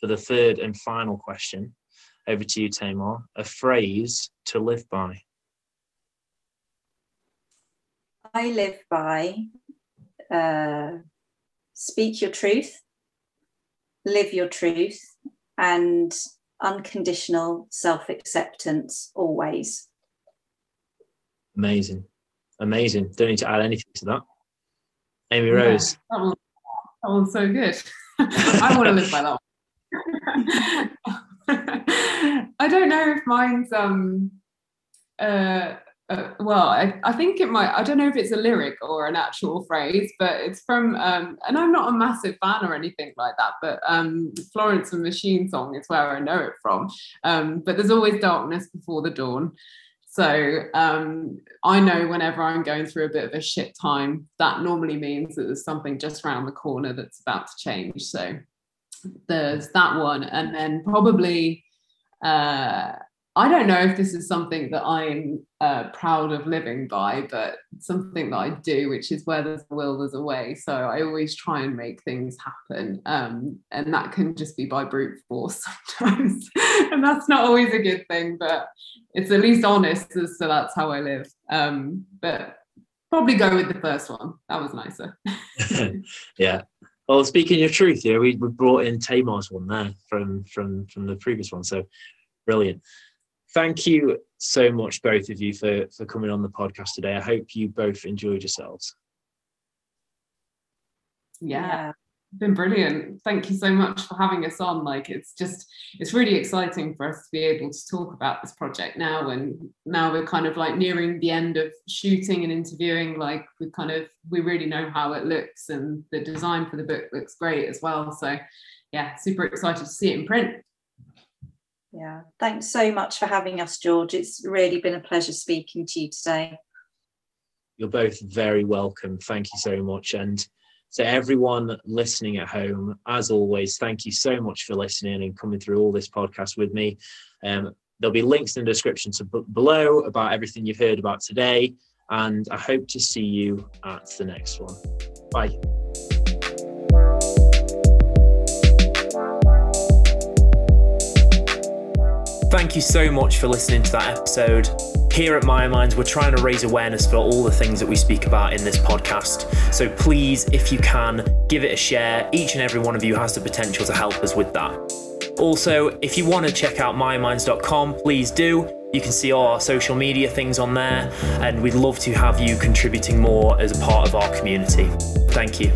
for 0.02 0.08
the 0.08 0.18
third 0.18 0.60
and 0.60 0.76
final 0.76 1.18
question, 1.18 1.74
over 2.32 2.44
to 2.44 2.62
you, 2.62 2.70
Tamar. 2.70 3.24
A 3.36 3.44
phrase 3.44 4.32
to 4.46 4.60
live 4.60 4.90
by. 4.90 5.22
I 8.34 8.52
live 8.52 8.80
by 8.90 9.36
uh, 10.34 10.92
speak 11.74 12.22
your 12.22 12.32
truth, 12.32 12.82
live 14.06 14.34
your 14.34 14.48
truth, 14.48 15.00
and 15.58 16.18
unconditional 16.62 17.68
self 17.70 18.08
acceptance 18.08 19.12
always. 19.14 19.90
Amazing. 21.58 22.06
Amazing. 22.62 23.12
Don't 23.16 23.30
need 23.30 23.40
to 23.40 23.50
add 23.50 23.62
anything 23.62 23.92
to 23.96 24.06
that. 24.06 24.22
Amy 25.32 25.50
Rose. 25.50 25.94
Yeah, 25.94 26.18
that, 26.18 26.24
one, 26.24 26.34
that 27.04 27.10
one's 27.10 27.34
so 27.34 27.48
good. 27.52 27.82
I 28.20 28.78
want 28.78 28.88
to 28.88 28.94
live 28.94 29.12
by 29.12 29.22
that 29.24 29.32
one. 29.32 31.18
I 32.62 32.68
don't 32.68 32.90
know 32.90 33.10
if 33.10 33.26
mine's 33.26 33.74
um 33.74 34.30
uh, 35.18 35.78
uh, 36.10 36.32
well, 36.40 36.68
I, 36.68 37.00
I 37.04 37.14
think 37.14 37.40
it 37.40 37.50
might. 37.50 37.74
I 37.74 37.84
don't 37.84 37.98
know 37.98 38.08
if 38.08 38.18
it's 38.18 38.34
a 38.34 38.36
lyric 38.36 38.76
or 38.82 39.08
an 39.08 39.16
actual 39.16 39.64
phrase, 39.64 40.12
but 40.20 40.42
it's 40.42 40.62
from. 40.62 40.96
Um, 40.96 41.38
and 41.48 41.58
I'm 41.58 41.72
not 41.72 41.90
a 41.90 41.98
massive 41.98 42.36
fan 42.44 42.66
or 42.66 42.76
anything 42.76 43.14
like 43.18 43.34
that, 43.38 43.54
but 43.62 43.80
um, 43.88 44.34
Florence 44.52 44.94
and 44.94 45.02
Machine 45.02 45.48
song 45.50 45.76
is 45.76 45.88
where 45.88 46.16
I 46.16 46.20
know 46.20 46.38
it 46.38 46.54
from. 46.62 46.90
Um, 47.24 47.64
but 47.66 47.78
there's 47.78 47.92
always 47.92 48.20
darkness 48.20 48.68
before 48.70 49.02
the 49.02 49.10
dawn. 49.10 49.54
So 50.08 50.64
um, 50.74 51.40
I 51.64 51.80
know 51.80 52.08
whenever 52.10 52.44
I'm 52.44 52.64
going 52.64 52.86
through 52.86 53.06
a 53.06 53.14
bit 53.14 53.24
of 53.24 53.34
a 53.34 53.42
shit 53.42 53.76
time, 53.82 54.28
that 54.38 54.62
normally 54.62 54.98
means 54.98 55.36
that 55.36 55.44
there's 55.44 55.64
something 55.64 55.98
just 55.98 56.26
around 56.26 56.46
the 56.46 56.52
corner 56.52 56.94
that's 56.94 57.22
about 57.22 57.48
to 57.48 57.54
change. 57.58 58.04
So 58.04 58.38
there's 59.28 59.70
that 59.70 59.98
one, 59.98 60.24
and 60.24 60.54
then 60.54 60.84
probably 60.84 61.64
uh, 62.24 62.94
I 63.34 63.48
don't 63.48 63.68
know 63.68 63.80
if 63.80 63.96
this 63.96 64.14
is 64.14 64.28
something 64.28 64.72
that 64.72 64.84
I'm 64.84 65.46
uh, 65.62 65.90
proud 65.92 66.34
of 66.34 66.48
living 66.48 66.90
by, 66.90 67.28
but 67.32 67.56
something 67.80 68.30
that 68.32 68.38
I 68.38 68.50
do, 68.50 68.90
which 68.90 69.10
is 69.10 69.26
where 69.26 69.42
there's 69.42 69.64
a 69.72 69.76
will, 69.76 69.98
there's 69.98 70.14
a 70.14 70.22
way. 70.22 70.54
So 70.54 70.74
I 70.74 71.02
always 71.02 71.34
try 71.34 71.62
and 71.62 71.78
make 71.78 72.04
things 72.04 72.36
happen. 72.44 73.02
Um, 73.06 73.60
and 73.72 73.94
that 73.94 74.12
can 74.12 74.36
just 74.36 74.58
be 74.58 74.66
by 74.66 74.84
brute 74.84 75.22
force 75.30 75.64
sometimes. 75.98 76.50
and 76.92 77.02
that's 77.02 77.30
not 77.30 77.46
always 77.46 77.74
a 77.74 77.80
good 77.80 78.06
thing, 78.10 78.36
but 78.38 78.68
it's 79.14 79.32
at 79.32 79.40
least 79.40 79.64
honest. 79.64 80.12
So 80.12 80.48
that's 80.48 80.76
how 80.76 80.92
I 80.92 81.00
live. 81.00 81.32
Um, 81.50 82.06
but 82.22 82.58
probably 83.10 83.36
go 83.36 83.56
with 83.56 83.70
the 83.70 83.80
first 83.80 84.10
one. 84.10 84.34
That 84.50 84.62
was 84.62 84.74
nicer. 84.74 85.18
yeah. 86.38 86.64
Well, 87.08 87.26
speaking 87.26 87.64
of 87.64 87.72
truth, 87.72 88.06
yeah, 88.06 88.18
we, 88.18 88.36
we 88.36 88.48
brought 88.50 88.86
in 88.86 89.00
Tamar's 89.00 89.52
one 89.52 89.68
there 89.68 89.94
from 90.08 90.44
from 90.46 90.86
from 90.88 91.08
the 91.08 91.16
previous 91.16 91.52
one. 91.52 91.64
So 91.64 91.84
brilliant. 92.46 92.82
Thank 93.54 93.86
you 93.86 94.20
so 94.38 94.72
much, 94.72 95.02
both 95.02 95.30
of 95.30 95.42
you, 95.42 95.54
for 95.54 95.88
for 95.88 96.06
coming 96.06 96.30
on 96.30 96.42
the 96.42 96.50
podcast 96.50 96.94
today. 96.96 97.16
I 97.16 97.22
hope 97.22 97.54
you 97.54 97.68
both 97.68 98.06
enjoyed 98.06 98.44
yourselves. 98.44 98.96
Yeah, 101.42 101.94
been 102.38 102.54
brilliant. 102.54 103.22
Thank 103.24 103.50
you 103.50 103.58
so 103.58 103.72
much 103.72 104.04
for 104.04 104.18
having 104.18 104.46
us 104.46 104.62
on. 104.62 104.84
Like 104.84 105.10
it's 105.10 105.34
just 105.34 105.68
it's 106.00 106.14
really 106.14 106.36
exciting 106.36 106.96
for 106.96 107.10
us 107.10 107.24
to 107.24 107.28
be 107.32 107.44
able 107.44 107.70
to 107.70 107.88
talk 107.90 108.14
about 108.14 108.42
this 108.42 108.54
project 108.54 108.98
now 108.98 109.30
and 109.30 109.70
now 109.86 110.12
we're 110.12 110.26
kind 110.26 110.46
of 110.46 110.56
like 110.56 110.78
nearing 110.78 111.20
the 111.20 111.30
end 111.30 111.58
of 111.58 111.74
shooting 111.90 112.44
and 112.44 112.52
interviewing 112.52 113.20
like 113.20 113.46
we 113.60 113.70
kind 113.72 113.92
of 113.92 114.08
we 114.30 114.40
really 114.40 114.66
know 114.66 114.90
how 114.90 115.14
it 115.14 115.26
looks 115.26 115.70
and 115.70 116.04
the 116.12 116.22
design 116.22 116.70
for 116.70 116.78
the 116.78 116.84
book 116.84 117.06
looks 117.12 117.36
great 117.36 117.68
as 117.68 117.82
well. 117.82 118.12
So 118.12 118.38
yeah, 118.92 119.16
super 119.16 119.44
excited 119.46 119.86
to 119.86 119.90
see 119.90 120.12
it 120.12 120.20
in 120.20 120.26
print. 120.26 120.64
Yeah, 121.92 122.22
thanks 122.40 122.68
so 122.68 122.92
much 122.94 123.20
for 123.20 123.26
having 123.26 123.60
us, 123.60 123.78
George. 123.78 124.14
It's 124.14 124.46
really 124.46 124.80
been 124.80 124.96
a 124.96 125.02
pleasure 125.02 125.34
speaking 125.34 125.86
to 125.88 126.00
you 126.00 126.10
today. 126.10 126.58
You're 127.76 127.90
both 127.90 128.22
very 128.22 128.64
welcome. 128.64 129.18
Thank 129.18 129.48
you 129.54 129.60
so 129.60 129.84
much. 129.84 130.14
And 130.14 130.46
so, 130.92 131.06
everyone 131.06 131.78
listening 131.86 132.38
at 132.38 132.50
home, 132.50 133.00
as 133.08 133.32
always, 133.32 133.78
thank 133.78 134.06
you 134.06 134.12
so 134.12 134.42
much 134.42 134.66
for 134.66 134.76
listening 134.76 135.24
and 135.24 135.40
coming 135.40 135.58
through 135.58 135.80
all 135.80 135.94
this 135.94 136.10
podcast 136.10 136.58
with 136.58 136.74
me. 136.74 136.98
Um, 137.46 137.74
there'll 138.02 138.12
be 138.12 138.22
links 138.22 138.58
in 138.58 138.66
the 138.66 138.72
description 138.72 139.14
to 139.14 139.24
b- 139.24 139.44
below 139.54 140.00
about 140.00 140.34
everything 140.34 140.66
you've 140.66 140.78
heard 140.78 141.00
about 141.00 141.22
today. 141.22 141.76
And 142.10 142.46
I 142.52 142.58
hope 142.58 142.90
to 142.90 143.00
see 143.00 143.24
you 143.24 143.70
at 143.86 144.06
the 144.18 144.26
next 144.26 144.60
one. 144.60 144.76
Bye. 145.32 145.81
Thank 152.52 152.76
you 152.76 152.82
so 152.82 153.10
much 153.10 153.38
for 153.38 153.48
listening 153.48 153.82
to 153.84 153.92
that 153.94 154.18
episode. 154.18 154.70
Here 155.14 155.38
at 155.38 155.46
My 155.46 155.70
Minds, 155.70 155.96
we're 155.96 156.04
trying 156.04 156.36
to 156.36 156.44
raise 156.44 156.66
awareness 156.66 157.10
for 157.10 157.16
all 157.16 157.44
the 157.44 157.52
things 157.52 157.80
that 157.80 157.88
we 157.88 157.96
speak 157.96 158.26
about 158.26 158.52
in 158.52 158.62
this 158.62 158.78
podcast. 158.78 159.74
So 159.74 159.88
please, 159.96 160.44
if 160.52 160.70
you 160.70 160.78
can, 160.80 161.26
give 161.48 161.64
it 161.64 161.72
a 161.72 161.78
share. 161.78 162.30
Each 162.34 162.52
and 162.52 162.62
every 162.62 162.82
one 162.82 162.94
of 162.94 163.06
you 163.06 163.16
has 163.16 163.34
the 163.34 163.40
potential 163.40 163.86
to 163.86 163.94
help 163.94 164.16
us 164.16 164.36
with 164.36 164.52
that. 164.52 164.74
Also, 165.40 165.98
if 166.02 166.18
you 166.18 166.26
want 166.26 166.46
to 166.46 166.52
check 166.52 166.82
out 166.82 166.94
myminds.com, 166.94 167.96
please 167.96 168.32
do. 168.32 168.70
You 168.94 169.00
can 169.00 169.14
see 169.14 169.32
all 169.32 169.48
our 169.48 169.62
social 169.62 169.96
media 169.96 170.30
things 170.30 170.60
on 170.60 170.74
there, 170.74 171.10
and 171.40 171.64
we'd 171.64 171.74
love 171.74 172.00
to 172.00 172.12
have 172.12 172.42
you 172.42 172.58
contributing 172.58 173.18
more 173.18 173.60
as 173.62 173.72
a 173.72 173.82
part 173.82 174.10
of 174.10 174.16
our 174.16 174.30
community. 174.36 174.90
Thank 175.30 175.62
you. 175.62 175.72